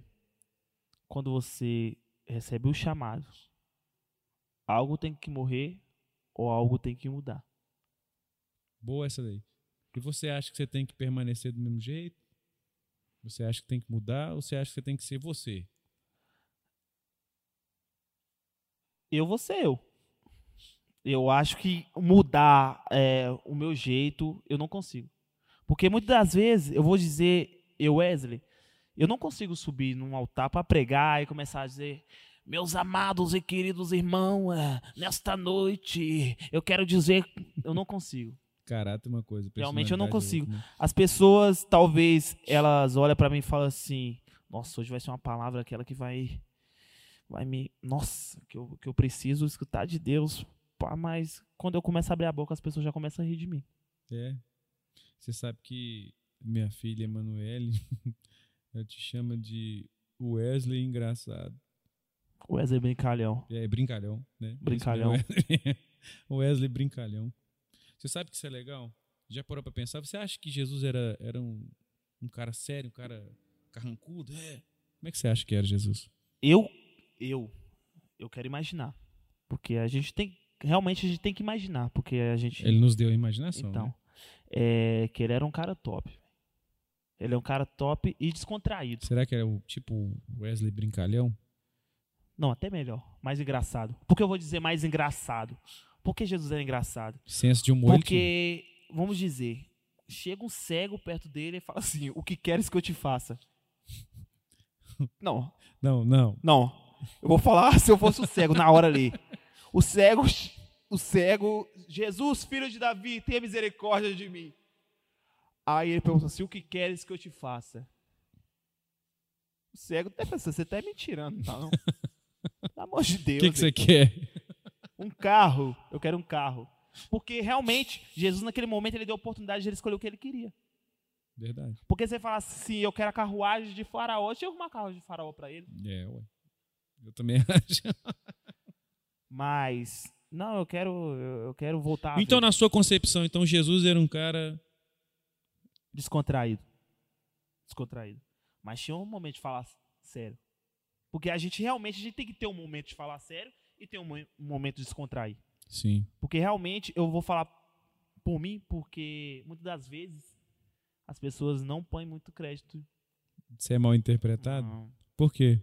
quando 1.07 1.31
você 1.31 1.95
recebe 2.27 2.67
o 2.67 2.73
chamado, 2.73 3.27
algo 4.65 4.97
tem 4.97 5.13
que 5.13 5.29
morrer 5.29 5.79
ou 6.33 6.49
algo 6.49 6.79
tem 6.79 6.95
que 6.95 7.09
mudar. 7.09 7.43
Boa 8.81 9.05
essa 9.05 9.21
daí. 9.21 9.43
E 9.95 9.99
você 9.99 10.29
acha 10.29 10.49
que 10.49 10.57
você 10.57 10.65
tem 10.65 10.85
que 10.85 10.93
permanecer 10.93 11.51
do 11.51 11.59
mesmo 11.59 11.79
jeito? 11.79 12.23
Você 13.21 13.43
acha 13.43 13.61
que 13.61 13.67
tem 13.67 13.81
que 13.81 13.91
mudar 13.91 14.33
ou 14.33 14.41
você 14.41 14.55
acha 14.55 14.69
que 14.69 14.75
você 14.75 14.81
tem 14.81 14.95
que 14.95 15.03
ser 15.03 15.19
você? 15.19 15.67
Eu 19.17 19.25
vou 19.25 19.37
ser 19.37 19.63
eu. 19.63 19.79
Eu 21.03 21.29
acho 21.29 21.57
que 21.57 21.85
mudar 21.95 22.83
é, 22.91 23.27
o 23.45 23.55
meu 23.55 23.73
jeito, 23.73 24.43
eu 24.49 24.57
não 24.57 24.67
consigo. 24.67 25.09
Porque 25.65 25.89
muitas 25.89 26.09
das 26.09 26.33
vezes, 26.33 26.75
eu 26.75 26.83
vou 26.83 26.97
dizer, 26.97 27.63
eu, 27.77 27.95
Wesley, 27.95 28.41
eu 28.97 29.07
não 29.07 29.17
consigo 29.17 29.55
subir 29.55 29.95
num 29.95 30.15
altar 30.15 30.49
para 30.49 30.63
pregar 30.63 31.23
e 31.23 31.25
começar 31.25 31.61
a 31.61 31.67
dizer, 31.67 32.03
meus 32.45 32.75
amados 32.75 33.33
e 33.33 33.39
queridos 33.39 33.91
irmãos, 33.91 34.53
é, 34.53 34.81
nesta 34.97 35.37
noite, 35.37 36.37
eu 36.51 36.61
quero 36.61 36.85
dizer, 36.85 37.23
eu 37.63 37.73
não 37.73 37.85
consigo. 37.85 38.35
Caráter 38.69 39.09
é 39.09 39.11
uma 39.11 39.23
coisa. 39.23 39.51
Realmente 39.55 39.91
eu 39.91 39.97
não 39.97 40.05
é 40.05 40.09
consigo. 40.09 40.45
outra, 40.45 40.57
né? 40.57 40.63
As 40.77 40.93
pessoas, 40.93 41.63
talvez, 41.63 42.37
elas 42.47 42.95
olham 42.95 43.15
para 43.15 43.29
mim 43.29 43.39
e 43.39 43.41
falam 43.41 43.65
assim: 43.65 44.19
Nossa, 44.47 44.79
hoje 44.79 44.91
vai 44.91 44.99
ser 44.99 45.09
uma 45.09 45.17
palavra 45.17 45.61
aquela 45.61 45.83
que 45.83 45.95
vai. 45.95 46.39
Vai 47.29 47.45
me. 47.45 47.71
Nossa, 47.81 48.41
que 48.47 48.57
eu, 48.57 48.77
que 48.81 48.87
eu 48.87 48.93
preciso 48.93 49.45
escutar 49.45 49.85
de 49.85 49.99
Deus. 49.99 50.45
Pá, 50.77 50.95
mas 50.95 51.43
quando 51.57 51.75
eu 51.75 51.81
começo 51.81 52.11
a 52.11 52.13
abrir 52.13 52.25
a 52.25 52.31
boca, 52.31 52.53
as 52.53 52.61
pessoas 52.61 52.83
já 52.83 52.91
começam 52.91 53.23
a 53.23 53.27
rir 53.27 53.35
de 53.35 53.45
mim. 53.45 53.63
É. 54.11 54.35
Você 55.19 55.31
sabe 55.33 55.59
que 55.61 56.13
minha 56.41 56.71
filha 56.71 57.03
Emanuele, 57.03 57.73
ela 58.73 58.83
te 58.85 58.99
chama 58.99 59.37
de 59.37 59.85
Wesley 60.19 60.83
engraçado. 60.83 61.59
Wesley 62.49 62.79
Brincalhão. 62.79 63.45
É, 63.49 63.67
brincalhão, 63.67 64.25
né? 64.39 64.57
Brincalhão. 64.59 65.13
Wesley 66.31 66.69
brincalhão. 66.69 67.31
Você 67.97 68.07
sabe 68.07 68.29
que 68.29 68.35
isso 68.37 68.47
é 68.47 68.49
legal? 68.49 68.91
Já 69.29 69.43
parou 69.43 69.61
pra 69.61 69.71
pensar? 69.71 69.99
Você 69.99 70.17
acha 70.17 70.39
que 70.39 70.49
Jesus 70.49 70.83
era, 70.83 71.15
era 71.19 71.39
um, 71.39 71.69
um 72.21 72.29
cara 72.29 72.53
sério, 72.53 72.87
um 72.87 72.93
cara 72.93 73.29
carrancudo? 73.71 74.33
É. 74.33 74.63
Como 74.99 75.07
é 75.07 75.11
que 75.11 75.17
você 75.17 75.27
acha 75.27 75.45
que 75.45 75.53
era 75.53 75.65
Jesus? 75.65 76.09
Eu, 76.41 76.67
eu, 77.19 77.51
eu 78.17 78.29
quero 78.29 78.47
imaginar. 78.47 78.95
Porque 79.47 79.75
a 79.75 79.87
gente 79.87 80.13
tem. 80.13 80.37
Realmente 80.61 81.05
a 81.05 81.09
gente 81.09 81.21
tem 81.21 81.33
que 81.33 81.41
imaginar. 81.43 81.89
Porque 81.91 82.15
a 82.15 82.35
gente. 82.37 82.65
Ele 82.65 82.79
nos 82.79 82.95
deu 82.95 83.09
a 83.09 83.13
imaginação, 83.13 83.69
Então, 83.69 83.85
né? 83.87 83.93
é, 84.51 85.07
que 85.13 85.23
ele 85.23 85.33
era 85.33 85.45
um 85.45 85.51
cara 85.51 85.75
top. 85.75 86.17
Ele 87.19 87.33
é 87.33 87.37
um 87.37 87.41
cara 87.41 87.65
top 87.65 88.15
e 88.19 88.31
descontraído. 88.31 89.05
Será 89.05 89.25
que 89.25 89.35
era 89.35 89.45
o 89.45 89.59
tipo 89.67 90.15
Wesley 90.37 90.71
brincalhão? 90.71 91.35
Não, 92.37 92.51
até 92.51 92.69
melhor. 92.69 93.03
Mais 93.21 93.39
engraçado. 93.41 93.93
Por 94.07 94.15
que 94.15 94.23
eu 94.23 94.27
vou 94.27 94.37
dizer 94.37 94.61
mais 94.61 94.85
engraçado? 94.85 95.57
Porque 96.01 96.25
Jesus 96.25 96.49
era 96.51 96.63
engraçado. 96.63 97.19
Senso 97.25 97.61
de 97.63 97.73
humor. 97.73 97.95
Porque, 97.95 98.63
vamos 98.93 99.17
dizer, 99.17 99.65
chega 100.07 100.45
um 100.45 100.49
cego 100.49 100.97
perto 100.97 101.27
dele 101.27 101.57
e 101.57 101.61
fala 101.61 101.79
assim: 101.79 102.09
O 102.11 102.23
que 102.23 102.37
queres 102.37 102.69
que 102.69 102.77
eu 102.77 102.81
te 102.81 102.93
faça? 102.93 103.37
Não, 105.21 105.51
Não, 105.81 106.03
não. 106.05 106.37
não. 106.43 106.88
Eu 107.21 107.27
vou 107.29 107.37
falar 107.37 107.77
se 107.79 107.91
eu 107.91 107.97
fosse 107.97 108.21
o 108.21 108.25
cego 108.27 108.53
na 108.53 108.69
hora 108.71 108.87
ali. 108.87 109.13
O 109.71 109.81
cego, 109.81 110.23
o 110.89 110.97
cego, 110.97 111.67
Jesus, 111.87 112.43
filho 112.43 112.69
de 112.69 112.79
Davi, 112.79 113.21
tenha 113.21 113.41
misericórdia 113.41 114.13
de 114.13 114.27
mim. 114.29 114.53
Aí 115.65 115.91
ele 115.91 116.01
pergunta 116.01 116.25
assim: 116.25 116.43
O 116.43 116.47
que 116.47 116.61
queres 116.61 117.03
que 117.03 117.13
eu 117.13 117.17
te 117.17 117.29
faça? 117.29 117.87
O 119.73 119.77
cego 119.77 120.09
até 120.09 120.25
pensa: 120.25 120.51
Você 120.51 120.65
tá 120.65 120.81
me 120.81 120.93
tirando, 120.93 121.43
tá? 121.43 121.57
Não? 121.59 121.69
Pelo 122.73 122.87
amor 122.87 123.03
de 123.03 123.15
O 123.15 123.19
Deus. 123.19 123.39
que, 123.41 123.51
que 123.51 123.59
você 123.59 123.71
quer? 123.71 124.13
Um 124.97 125.09
carro, 125.09 125.75
eu 125.91 125.99
quero 125.99 126.17
um 126.17 126.21
carro. 126.21 126.67
Porque 127.09 127.39
realmente, 127.41 128.05
Jesus 128.13 128.41
naquele 128.43 128.67
momento 128.67 128.95
ele 128.95 129.05
deu 129.05 129.13
a 129.13 129.15
oportunidade 129.15 129.63
de 129.63 129.69
ele 129.69 129.75
escolher 129.75 129.95
o 129.95 129.99
que 129.99 130.07
ele 130.07 130.17
queria. 130.17 130.51
Verdade. 131.37 131.81
Porque 131.87 132.05
você 132.05 132.19
fala 132.19 132.37
assim, 132.37 132.77
eu 132.77 132.91
quero 132.91 133.09
a 133.09 133.13
carruagem 133.13 133.73
de 133.73 133.85
faraó, 133.85 134.27
deixa 134.31 134.45
eu 134.45 134.49
arrumar 134.49 134.65
a 134.65 134.69
carruagem 134.69 134.99
de 134.99 135.05
faraó 135.05 135.31
para 135.31 135.49
ele. 135.49 135.67
É, 135.85 136.05
ué. 136.05 136.21
Eu 137.05 137.11
também 137.13 137.37
acho. 137.47 137.81
Mas, 139.29 140.03
não, 140.31 140.57
eu 140.57 140.65
quero, 140.65 140.91
eu 141.45 141.53
quero 141.55 141.79
voltar 141.81 142.19
Então, 142.21 142.41
na 142.41 142.51
sua 142.51 142.69
concepção, 142.69 143.23
então 143.25 143.45
Jesus 143.45 143.85
era 143.85 143.99
um 143.99 144.07
cara. 144.07 144.59
descontraído. 145.93 146.61
Descontraído. 147.65 148.21
Mas 148.63 148.81
tinha 148.81 148.95
um 148.97 149.05
momento 149.05 149.35
de 149.35 149.41
falar 149.41 149.65
sério. 150.01 150.37
Porque 151.11 151.29
a 151.29 151.37
gente 151.37 151.61
realmente 151.61 151.99
a 151.99 152.03
gente 152.03 152.15
tem 152.15 152.25
que 152.25 152.33
ter 152.33 152.47
um 152.47 152.53
momento 152.53 152.87
de 152.89 152.95
falar 152.95 153.19
sério 153.19 153.51
e 153.77 153.87
ter 153.87 153.97
um 153.99 154.13
um 154.13 154.25
momento 154.39 154.75
de 154.77 154.83
descontrair. 154.83 155.37
Sim. 155.67 156.05
Porque 156.19 156.37
realmente 156.39 156.91
eu 156.95 157.09
vou 157.09 157.21
falar 157.21 157.45
por 158.23 158.39
mim, 158.39 158.59
porque 158.67 159.43
muitas 159.45 159.63
das 159.63 159.87
vezes 159.87 160.35
as 161.07 161.17
pessoas 161.19 161.63
não 161.63 161.83
põem 161.83 162.05
muito 162.05 162.31
crédito. 162.31 162.85
Você 163.57 163.75
é 163.75 163.79
mal 163.79 163.95
interpretado? 163.95 164.67
Não, 164.67 164.91
Por 165.17 165.31
quê? 165.33 165.59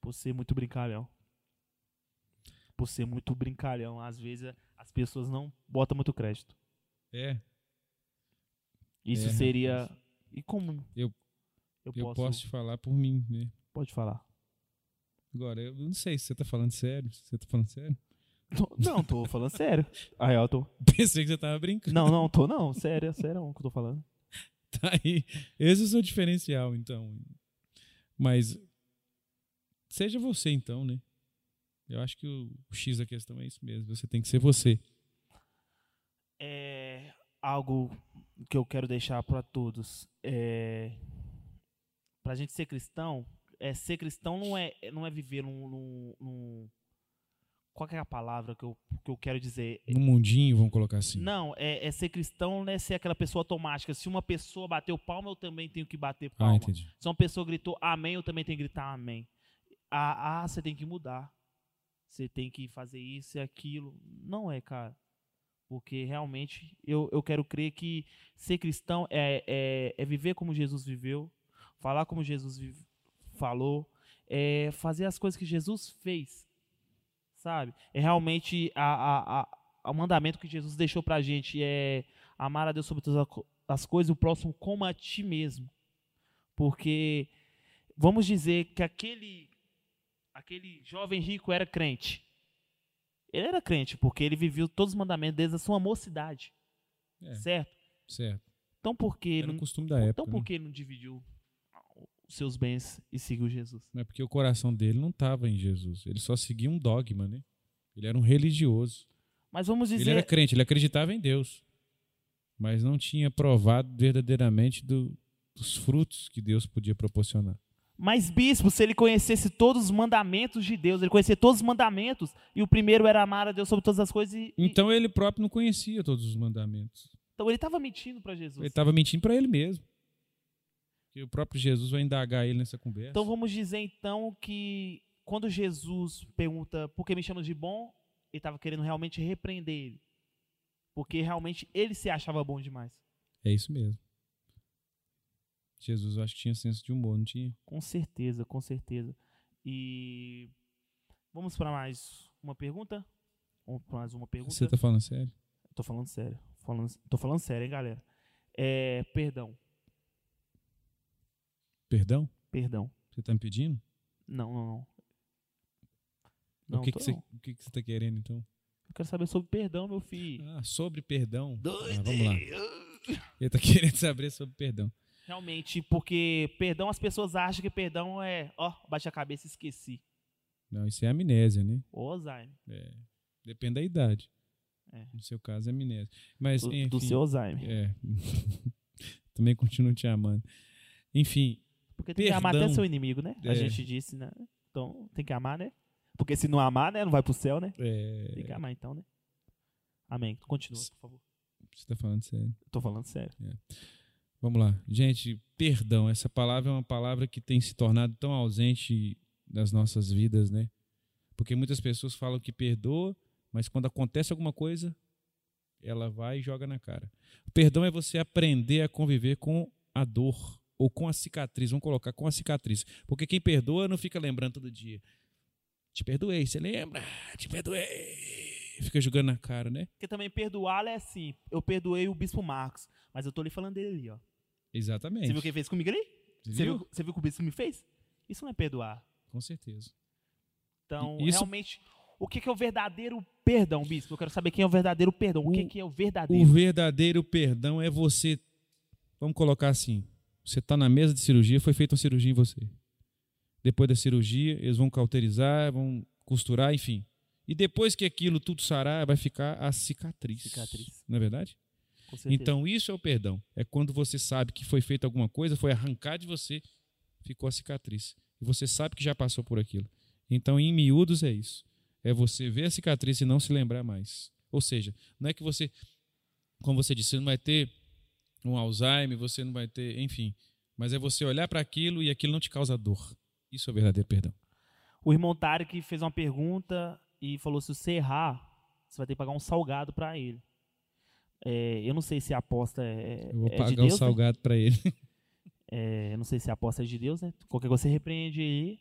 Por 0.00 0.12
ser 0.14 0.32
muito 0.32 0.54
brincalhão. 0.54 1.08
Por 2.76 2.88
ser 2.88 3.04
muito 3.06 3.34
brincalhão. 3.34 4.00
Às 4.00 4.18
vezes 4.18 4.54
as 4.78 4.90
pessoas 4.90 5.28
não 5.28 5.52
botam 5.68 5.94
muito 5.94 6.12
crédito. 6.12 6.56
É. 7.12 7.38
Isso 9.04 9.28
É, 9.28 9.32
seria. 9.32 9.90
E 10.32 10.42
como? 10.42 10.84
Eu- 10.96 11.12
eu 11.84 11.92
Eu 11.96 12.04
posso. 12.04 12.14
posso 12.14 12.40
te 12.40 12.48
falar 12.48 12.78
por 12.78 12.92
mim, 12.92 13.24
né? 13.28 13.50
Pode 13.72 13.92
falar. 13.92 14.24
Agora, 15.34 15.60
eu 15.60 15.74
não 15.74 15.94
sei 15.94 16.18
se 16.18 16.26
você 16.26 16.34
tá 16.34 16.44
falando 16.44 16.70
sério. 16.72 17.10
Você 17.12 17.38
tá 17.38 17.46
falando 17.46 17.68
sério? 17.68 17.96
Tô- 18.56 18.76
Não, 18.78 19.04
tô 19.04 19.24
falando 19.26 19.50
sério. 19.50 19.86
Ah, 20.18 20.32
eu 20.32 20.48
tô. 20.48 20.64
Pensei 20.96 21.24
que 21.24 21.30
você 21.30 21.38
tava 21.38 21.58
brincando. 21.58 21.94
Não, 21.94 22.08
não, 22.10 22.28
tô 22.28 22.46
não. 22.46 22.72
Sério, 22.74 23.12
sério 23.14 23.42
o 23.42 23.52
que 23.54 23.60
eu 23.60 23.62
tô 23.64 23.70
falando. 23.70 24.02
Tá 24.80 24.90
aí. 25.04 25.24
Esse 25.58 25.82
é 25.82 25.84
o 25.84 25.88
seu 25.88 26.02
diferencial, 26.02 26.74
então. 26.74 27.16
Mas 28.18 28.58
seja 29.90 30.18
você, 30.18 30.50
então, 30.50 30.84
né? 30.84 30.98
Eu 31.88 32.00
acho 32.00 32.16
que 32.16 32.26
o, 32.26 32.50
o 32.70 32.74
X 32.74 32.98
da 32.98 33.04
questão 33.06 33.38
é 33.40 33.46
isso 33.46 33.58
mesmo. 33.64 33.94
Você 33.94 34.06
tem 34.06 34.22
que 34.22 34.28
ser 34.28 34.38
você. 34.38 34.78
É 36.40 37.12
algo 37.42 37.90
que 38.48 38.56
eu 38.56 38.64
quero 38.64 38.86
deixar 38.88 39.22
para 39.22 39.42
todos. 39.42 40.08
É, 40.22 40.92
pra 42.22 42.34
gente 42.34 42.52
ser 42.52 42.66
cristão, 42.66 43.26
é, 43.58 43.74
ser 43.74 43.96
cristão 43.98 44.38
não 44.38 44.56
é, 44.56 44.72
não 44.92 45.06
é 45.06 45.10
viver 45.10 45.42
num, 45.42 45.68
num- 45.68 46.14
num- 46.20 46.68
Qual 47.74 47.88
é 47.90 47.98
a 47.98 48.04
palavra 48.04 48.54
que 48.54 48.64
eu, 48.64 48.76
que 49.04 49.10
eu 49.10 49.16
quero 49.16 49.40
dizer? 49.40 49.80
No 49.88 50.00
mundinho, 50.00 50.56
vamos 50.56 50.72
colocar 50.72 50.98
assim. 50.98 51.18
Não, 51.20 51.54
é, 51.56 51.84
é 51.86 51.90
ser 51.90 52.08
cristão 52.08 52.64
não 52.64 52.72
é 52.72 52.78
ser 52.78 52.94
aquela 52.94 53.14
pessoa 53.14 53.40
automática. 53.40 53.92
Se 53.94 54.08
uma 54.08 54.22
pessoa 54.22 54.68
bateu 54.68 54.96
palma, 54.98 55.30
eu 55.30 55.36
também 55.36 55.68
tenho 55.68 55.86
que 55.86 55.96
bater 55.96 56.30
Ah, 56.34 56.38
palma. 56.38 56.56
entendi. 56.56 56.86
Se 57.00 57.08
uma 57.08 57.14
pessoa 57.14 57.44
gritou 57.44 57.76
amém, 57.80 58.14
eu 58.14 58.22
também 58.22 58.44
tenho 58.44 58.56
que 58.58 58.64
gritar 58.64 58.92
amém. 58.92 59.26
Ah, 59.90 60.42
ah, 60.42 60.48
você 60.48 60.62
tem 60.62 60.74
que 60.74 60.86
mudar. 60.86 61.32
Você 62.08 62.28
tem 62.28 62.50
que 62.50 62.68
fazer 62.68 63.00
isso 63.00 63.38
e 63.38 63.40
aquilo. 63.40 63.94
Não 64.22 64.50
é, 64.50 64.60
cara. 64.60 64.96
Porque 65.68 66.04
realmente 66.04 66.76
eu, 66.84 67.08
eu 67.12 67.22
quero 67.22 67.44
crer 67.44 67.70
que 67.70 68.04
ser 68.34 68.58
cristão 68.58 69.06
é, 69.08 69.44
é, 69.46 69.94
é 69.96 70.04
viver 70.04 70.34
como 70.34 70.54
Jesus 70.54 70.84
viveu, 70.84 71.30
falar 71.78 72.04
como 72.06 72.24
Jesus 72.24 72.58
vive- 72.58 72.84
falou, 73.34 73.88
é 74.26 74.70
fazer 74.72 75.04
as 75.04 75.18
coisas 75.18 75.38
que 75.38 75.46
Jesus 75.46 75.90
fez. 76.02 76.44
Sabe? 77.36 77.72
É 77.94 78.00
realmente 78.00 78.72
a, 78.74 78.82
a, 78.82 79.48
a, 79.84 79.90
o 79.90 79.94
mandamento 79.94 80.38
que 80.38 80.48
Jesus 80.48 80.74
deixou 80.76 81.02
pra 81.02 81.22
gente 81.22 81.62
é 81.62 82.04
amar 82.36 82.66
a 82.66 82.72
Deus 82.72 82.86
sobre 82.86 83.02
todas 83.02 83.26
as 83.68 83.86
coisas 83.86 84.08
e 84.08 84.12
o 84.12 84.16
próximo 84.16 84.52
como 84.54 84.84
a 84.84 84.92
ti 84.92 85.22
mesmo. 85.22 85.70
Porque 86.56 87.28
vamos 87.96 88.26
dizer 88.26 88.66
que 88.74 88.82
aquele 88.82 89.49
aquele 90.40 90.82
jovem 90.84 91.20
rico 91.20 91.52
era 91.52 91.64
crente. 91.66 92.24
Ele 93.32 93.46
era 93.46 93.62
crente 93.62 93.96
porque 93.96 94.24
ele 94.24 94.34
viveu 94.36 94.68
todos 94.68 94.92
os 94.92 94.98
mandamentos 94.98 95.36
desde 95.36 95.54
a 95.56 95.58
sua 95.58 95.78
mocidade, 95.78 96.52
É, 97.22 97.34
certo? 97.36 97.70
certo. 98.08 98.50
Então 98.80 98.94
por 98.96 99.18
que 99.18 99.38
Era 99.38 99.46
não, 99.46 99.54
então 100.08 100.26
né? 100.26 100.42
que 100.44 100.58
não 100.58 100.70
dividiu 100.70 101.22
os 102.26 102.34
seus 102.34 102.56
bens 102.56 103.00
e 103.12 103.18
seguiu 103.18 103.48
Jesus? 103.48 103.82
Não 103.92 104.00
é 104.00 104.04
porque 104.04 104.22
o 104.22 104.28
coração 104.28 104.74
dele 104.74 104.98
não 104.98 105.10
estava 105.10 105.48
em 105.48 105.56
Jesus. 105.56 106.04
Ele 106.06 106.18
só 106.18 106.34
seguia 106.34 106.70
um 106.70 106.78
dogma, 106.78 107.28
né? 107.28 107.42
Ele 107.94 108.06
era 108.06 108.16
um 108.18 108.22
religioso. 108.22 109.06
Mas 109.52 109.66
vamos 109.66 109.90
Ele 109.90 109.98
dizer, 109.98 110.10
era 110.12 110.22
crente, 110.22 110.54
ele 110.54 110.62
acreditava 110.62 111.12
em 111.12 111.20
Deus. 111.20 111.62
Mas 112.58 112.82
não 112.84 112.96
tinha 112.98 113.30
provado 113.30 113.92
verdadeiramente 113.96 114.84
do- 114.84 115.16
dos 115.54 115.76
frutos 115.76 116.28
que 116.28 116.40
Deus 116.40 116.66
podia 116.66 116.94
proporcionar. 116.94 117.58
Mas 118.00 118.30
bispo, 118.30 118.70
se 118.70 118.82
ele 118.82 118.94
conhecesse 118.94 119.50
todos 119.50 119.84
os 119.84 119.90
mandamentos 119.90 120.64
de 120.64 120.76
Deus, 120.76 121.02
ele 121.02 121.10
conhecia 121.10 121.36
todos 121.36 121.56
os 121.60 121.62
mandamentos 121.62 122.34
e 122.54 122.62
o 122.62 122.66
primeiro 122.66 123.06
era 123.06 123.22
amar 123.22 123.48
a 123.48 123.52
Deus 123.52 123.68
sobre 123.68 123.82
todas 123.84 124.00
as 124.00 124.10
coisas 124.10 124.34
e, 124.34 124.54
e- 124.56 124.64
Então 124.64 124.90
ele 124.90 125.08
próprio 125.08 125.42
não 125.42 125.48
conhecia 125.48 126.02
todos 126.02 126.24
os 126.24 126.34
mandamentos. 126.36 127.10
então 127.34 127.46
ele 127.48 127.56
estava 127.56 127.78
mentindo 127.78 128.20
para 128.20 128.34
Jesus. 128.34 128.58
Ele 128.58 128.66
estava 128.68 128.92
mentindo 128.92 129.20
para 129.22 129.34
ele 129.36 129.46
mesmo. 129.46 129.84
Que 131.12 131.22
o 131.22 131.28
próprio 131.28 131.60
Jesus 131.60 131.90
vai 131.90 132.00
indagar 132.02 132.46
ele 132.46 132.58
nessa 132.58 132.78
conversa. 132.78 133.10
Então 133.10 133.24
vamos 133.24 133.50
dizer 133.50 133.78
então 133.78 134.36
que 134.40 135.02
quando 135.24 135.48
Jesus 135.48 136.24
pergunta 136.36 136.88
por 136.90 137.04
que 137.04 137.14
me 137.14 137.22
chamas 137.22 137.44
de 137.46 137.52
bom, 137.54 137.92
ele 138.32 138.38
estava 138.38 138.58
querendo 138.58 138.82
realmente 138.82 139.20
repreender 139.20 139.74
ele. 139.74 140.00
Porque 140.94 141.20
realmente 141.20 141.68
ele 141.74 141.94
se 141.94 142.08
achava 142.08 142.42
bom 142.44 142.60
demais. 142.60 142.92
É 143.44 143.52
isso 143.52 143.72
mesmo. 143.72 143.98
Jesus, 145.80 146.16
eu 146.16 146.22
acho 146.22 146.34
que 146.34 146.42
tinha 146.42 146.54
senso 146.54 146.84
de 146.84 146.92
humor, 146.92 147.16
não 147.16 147.24
tinha? 147.24 147.56
Com 147.64 147.80
certeza, 147.80 148.44
com 148.44 148.60
certeza. 148.60 149.16
E 149.64 150.50
vamos 151.32 151.56
para 151.56 151.70
mais 151.70 152.30
uma 152.42 152.54
pergunta? 152.54 153.04
Vamos 153.66 153.82
para 153.84 153.98
mais 154.00 154.14
uma 154.14 154.26
pergunta? 154.26 154.54
Você 154.54 154.68
tá 154.68 154.76
falando 154.76 155.00
sério? 155.00 155.32
Tô 155.74 155.82
falando 155.82 156.06
sério. 156.06 156.38
Falando, 156.58 156.92
tô 157.08 157.16
falando 157.16 157.38
sério, 157.38 157.64
hein, 157.64 157.70
galera? 157.70 158.02
É, 158.56 159.02
perdão, 159.14 159.56
Perdão? 161.88 162.28
perdão. 162.50 162.90
Você 163.10 163.22
tá 163.22 163.32
me 163.32 163.38
pedindo? 163.40 163.80
Não, 164.28 164.52
não, 164.52 164.66
não. 164.66 164.78
o 164.80 164.86
Não, 166.68 166.82
que, 166.82 166.92
tô 166.92 166.98
que, 166.98 167.04
você, 167.04 167.12
o 167.12 167.38
que, 167.40 167.54
que 167.54 167.64
você 167.64 167.70
tá 167.70 167.82
querendo, 167.82 168.18
então? 168.18 168.36
Eu 168.88 168.94
quero 168.94 169.08
saber 169.08 169.26
sobre 169.26 169.48
perdão, 169.48 169.88
meu 169.88 170.00
filho. 170.00 170.46
Ah, 170.50 170.62
sobre 170.62 171.00
perdão. 171.02 171.56
Doido. 171.56 172.00
Ah, 172.00 172.02
vamos 172.02 172.26
lá. 172.26 172.34
Ele 173.40 173.50
tá 173.50 173.58
querendo 173.58 173.96
saber 173.96 174.30
sobre 174.30 174.54
perdão. 174.54 174.92
Realmente, 175.30 175.80
porque 175.82 176.52
perdão, 176.58 176.88
as 176.88 176.98
pessoas 176.98 177.36
acham 177.36 177.62
que 177.62 177.70
perdão 177.70 178.20
é, 178.20 178.52
ó, 178.56 178.74
bate 178.88 179.08
a 179.08 179.12
cabeça 179.12 179.46
e 179.46 179.48
esqueci. 179.48 180.02
Não, 180.68 180.88
isso 180.88 181.04
é 181.04 181.08
amnésia, 181.08 181.62
né? 181.62 181.80
Ô, 181.92 182.08
Alzheimer. 182.10 182.50
É, 182.68 182.90
depende 183.44 183.74
da 183.74 183.82
idade. 183.82 184.28
É. 184.92 185.06
No 185.14 185.22
seu 185.22 185.38
caso, 185.38 185.68
é 185.68 185.72
amnésia. 185.72 186.08
Mas, 186.36 186.62
Do, 186.62 186.72
enfim, 186.74 186.88
do 186.88 186.98
seu 186.98 187.20
Alzheimer. 187.20 187.64
É. 187.70 187.94
Também 189.32 189.54
continuo 189.54 189.94
te 189.94 190.08
amando. 190.08 190.42
Enfim, 191.14 191.62
Porque 191.96 192.12
tem 192.12 192.26
que 192.26 192.32
amar 192.32 192.50
até 192.50 192.58
Perdão. 192.58 192.74
seu 192.74 192.84
inimigo, 192.84 193.22
né? 193.22 193.36
A 193.44 193.48
É. 193.50 193.54
gente 193.54 193.84
disse, 193.84 194.16
né? 194.16 194.32
Então, 194.72 195.08
tem 195.14 195.24
que 195.24 195.32
amar, 195.32 195.56
né? 195.56 195.70
Porque 196.18 196.34
se 196.34 196.48
não 196.48 196.58
amar, 196.58 196.90
né? 196.90 197.04
Não 197.04 197.12
vai 197.12 197.22
pro 197.22 197.32
céu, 197.32 197.60
né? 197.60 197.72
é, 197.78 198.32
Tem 198.34 198.44
que 198.46 198.52
amar, 198.52 198.72
então, 198.72 198.94
né? 198.94 199.04
Amém. 200.08 200.34
Continua, 200.48 200.80
por 200.82 201.00
favor. 201.02 201.20
você 201.72 201.86
tá 201.86 201.94
falando 201.94 202.22
sério. 202.24 202.52
Tô 202.68 202.80
falando 202.80 203.04
sério. 203.04 203.32
Vamos 204.40 204.60
lá. 204.60 204.78
Gente, 204.88 205.40
perdão. 205.56 206.08
Essa 206.08 206.28
palavra 206.28 206.70
é 206.70 206.72
uma 206.72 206.82
palavra 206.82 207.26
que 207.26 207.40
tem 207.40 207.60
se 207.60 207.74
tornado 207.74 208.14
tão 208.18 208.32
ausente 208.32 209.18
das 209.46 209.70
nossas 209.70 210.10
vidas, 210.10 210.50
né? 210.50 210.70
Porque 211.36 211.54
muitas 211.54 211.80
pessoas 211.80 212.14
falam 212.14 212.40
que 212.40 212.52
perdoa, 212.52 213.16
mas 213.52 213.68
quando 213.68 213.86
acontece 213.86 214.32
alguma 214.32 214.52
coisa, 214.52 214.94
ela 215.82 216.08
vai 216.08 216.38
e 216.38 216.42
joga 216.42 216.66
na 216.66 216.78
cara. 216.78 217.10
O 217.46 217.50
perdão 217.50 217.84
é 217.84 217.90
você 217.90 218.18
aprender 218.18 218.82
a 218.82 218.88
conviver 218.88 219.36
com 219.36 219.70
a 219.94 220.04
dor 220.04 220.58
ou 220.78 220.88
com 220.88 221.08
a 221.08 221.12
cicatriz. 221.12 221.70
Vamos 221.70 221.82
colocar 221.82 222.12
com 222.12 222.26
a 222.26 222.32
cicatriz. 222.32 222.84
Porque 223.06 223.26
quem 223.26 223.40
perdoa 223.40 223.88
não 223.88 223.98
fica 223.98 224.18
lembrando 224.18 224.54
todo 224.54 224.70
dia. 224.70 225.02
Te 225.92 226.04
perdoei, 226.04 226.46
você 226.46 226.60
lembra? 226.60 227.02
Te 227.36 227.48
perdoei. 227.48 227.86
Fica 228.80 229.00
jogando 229.00 229.26
na 229.26 229.36
cara, 229.36 229.70
né? 229.70 229.86
Porque 229.86 230.08
também 230.08 230.30
perdoar 230.30 230.86
é 230.86 230.94
assim. 230.94 231.34
Eu 231.50 231.60
perdoei 231.60 232.08
o 232.08 232.14
Bispo 232.14 232.42
Marcos, 232.42 232.88
mas 233.12 233.26
eu 233.26 233.32
tô 233.32 233.42
lhe 233.42 233.50
falando 233.50 233.74
dele 233.74 233.88
ali, 233.88 234.10
ó. 234.10 234.18
Exatamente. 234.72 235.26
Você 235.26 235.32
viu 235.32 235.38
o 235.38 235.42
que 235.42 235.48
ele 235.48 235.52
fez 235.54 235.68
comigo 235.68 235.90
ali? 235.90 235.98
Você 236.44 236.52
Você 236.52 236.64
viu? 236.64 236.78
viu, 236.78 236.88
você 236.90 237.02
viu 237.02 237.10
o 237.10 237.14
que 237.14 237.18
o 237.18 237.22
Bispo 237.22 237.42
me 237.42 237.50
fez? 237.50 237.84
Isso 238.28 238.44
não 238.44 238.50
é 238.50 238.54
perdoar. 238.54 239.04
Com 239.30 239.40
certeza. 239.40 239.90
Então, 240.86 241.18
isso- 241.20 241.38
realmente, 241.38 241.80
o 242.18 242.26
que 242.26 242.46
é 242.48 242.52
o 242.52 242.56
verdadeiro 242.56 243.24
perdão, 243.44 243.82
Bispo? 243.84 244.14
Eu 244.14 244.18
quero 244.18 244.30
saber 244.30 244.50
quem 244.50 244.62
é 244.62 244.66
o 244.66 244.70
verdadeiro 244.70 245.12
perdão. 245.12 245.46
O, 245.46 245.52
que 245.52 245.62
O- 245.62 245.68
que 245.68 245.80
é 245.80 245.84
o 245.84 245.88
O 245.88 245.90
verdadeiro? 245.90 246.46
verdadeiro 246.52 247.24
perdão 247.24 247.80
é 247.82 247.90
você. 247.90 248.38
Vamos 249.18 249.34
colocar 249.34 249.68
assim: 249.68 250.04
você 250.44 250.58
está 250.60 250.76
na 250.76 250.88
mesa 250.88 251.12
de 251.14 251.20
cirurgia, 251.20 251.60
foi 251.60 251.72
feita 251.72 251.94
uma 251.94 251.98
cirurgia 251.98 252.30
em 252.30 252.34
você. 252.34 252.60
Depois 253.62 253.88
da 253.88 253.94
cirurgia, 253.94 254.52
eles 254.54 254.78
vão 254.78 254.88
cauterizar, 254.88 255.70
vão 255.72 256.04
costurar, 256.24 256.72
enfim. 256.72 257.04
E 257.46 257.54
depois 257.54 257.94
que 257.94 258.04
aquilo 258.04 258.40
tudo 258.40 258.62
sarar, 258.62 259.04
vai 259.06 259.16
ficar 259.16 259.54
a 259.54 259.70
cicatriz. 259.72 260.42
Cicatriz. 260.42 261.04
Não 261.06 261.16
é 261.16 261.20
verdade? 261.20 261.56
Então, 262.26 262.66
isso 262.66 262.90
é 262.90 262.94
o 262.94 262.98
perdão. 262.98 263.42
É 263.54 263.64
quando 263.64 263.92
você 263.92 264.18
sabe 264.18 264.52
que 264.52 264.64
foi 264.64 264.80
feita 264.80 265.06
alguma 265.06 265.28
coisa, 265.28 265.56
foi 265.56 265.72
arrancar 265.72 266.16
de 266.16 266.26
você, 266.26 266.62
ficou 267.24 267.48
a 267.48 267.52
cicatriz. 267.52 268.16
E 268.40 268.44
você 268.44 268.66
sabe 268.66 268.96
que 268.96 269.04
já 269.04 269.14
passou 269.14 269.44
por 269.44 269.58
aquilo. 269.58 269.88
Então, 270.30 270.58
em 270.58 270.72
miúdos, 270.72 271.22
é 271.22 271.30
isso. 271.30 271.64
É 272.02 272.12
você 272.12 272.48
ver 272.48 272.64
a 272.64 272.70
cicatriz 272.70 273.20
e 273.20 273.24
não 273.24 273.38
se 273.38 273.52
lembrar 273.52 273.82
mais. 273.82 274.30
Ou 274.50 274.60
seja, 274.60 274.94
não 275.18 275.28
é 275.28 275.34
que 275.34 275.42
você, 275.42 275.70
como 276.62 276.82
você 276.82 276.94
disse, 276.94 277.10
você 277.10 277.16
não 277.16 277.24
vai 277.24 277.38
ter 277.38 277.70
um 278.44 278.56
Alzheimer, 278.56 279.18
você 279.18 279.44
não 279.44 279.52
vai 279.52 279.68
ter, 279.68 279.98
enfim. 279.98 280.34
Mas 280.76 280.92
é 280.92 280.98
você 280.98 281.24
olhar 281.24 281.46
para 281.46 281.60
aquilo 281.60 282.02
e 282.02 282.10
aquilo 282.10 282.32
não 282.32 282.40
te 282.40 282.48
causa 282.48 282.76
dor. 282.76 283.14
Isso 283.52 283.68
é 283.68 283.70
o 283.70 283.74
verdadeiro 283.74 284.08
perdão. 284.08 284.32
O 285.04 285.12
irmão 285.12 285.34
Tarek 285.34 285.82
fez 285.82 286.02
uma 286.02 286.10
pergunta 286.10 286.98
e 287.20 287.38
falou: 287.38 287.60
se 287.60 287.74
você 287.74 287.92
errar, 287.92 288.40
você 288.86 288.98
vai 288.98 289.06
ter 289.06 289.14
que 289.14 289.18
pagar 289.18 289.32
um 289.32 289.40
salgado 289.40 289.92
para 289.92 290.18
ele. 290.18 290.42
É, 291.44 291.80
eu 291.82 291.94
não 291.94 292.02
sei 292.02 292.20
se 292.20 292.34
a 292.34 292.38
aposta 292.38 292.82
é, 292.84 293.30
Eu 293.32 293.38
vou 293.38 293.46
é 293.46 293.50
de 293.50 293.56
pagar 293.56 293.76
Deus, 293.76 293.88
o 293.92 293.94
né? 293.94 293.98
salgado 293.98 294.38
pra 294.40 294.56
ele. 294.56 294.76
É, 295.72 296.12
eu 296.12 296.18
não 296.18 296.24
sei 296.24 296.40
se 296.40 296.50
a 296.50 296.54
aposta 296.54 296.82
é 296.82 296.84
de 296.84 296.98
Deus, 296.98 297.22
né? 297.22 297.32
Qualquer 297.48 297.68
coisa 297.68 297.82
você 297.84 297.88
repreende 297.88 298.40
aí. 298.40 298.80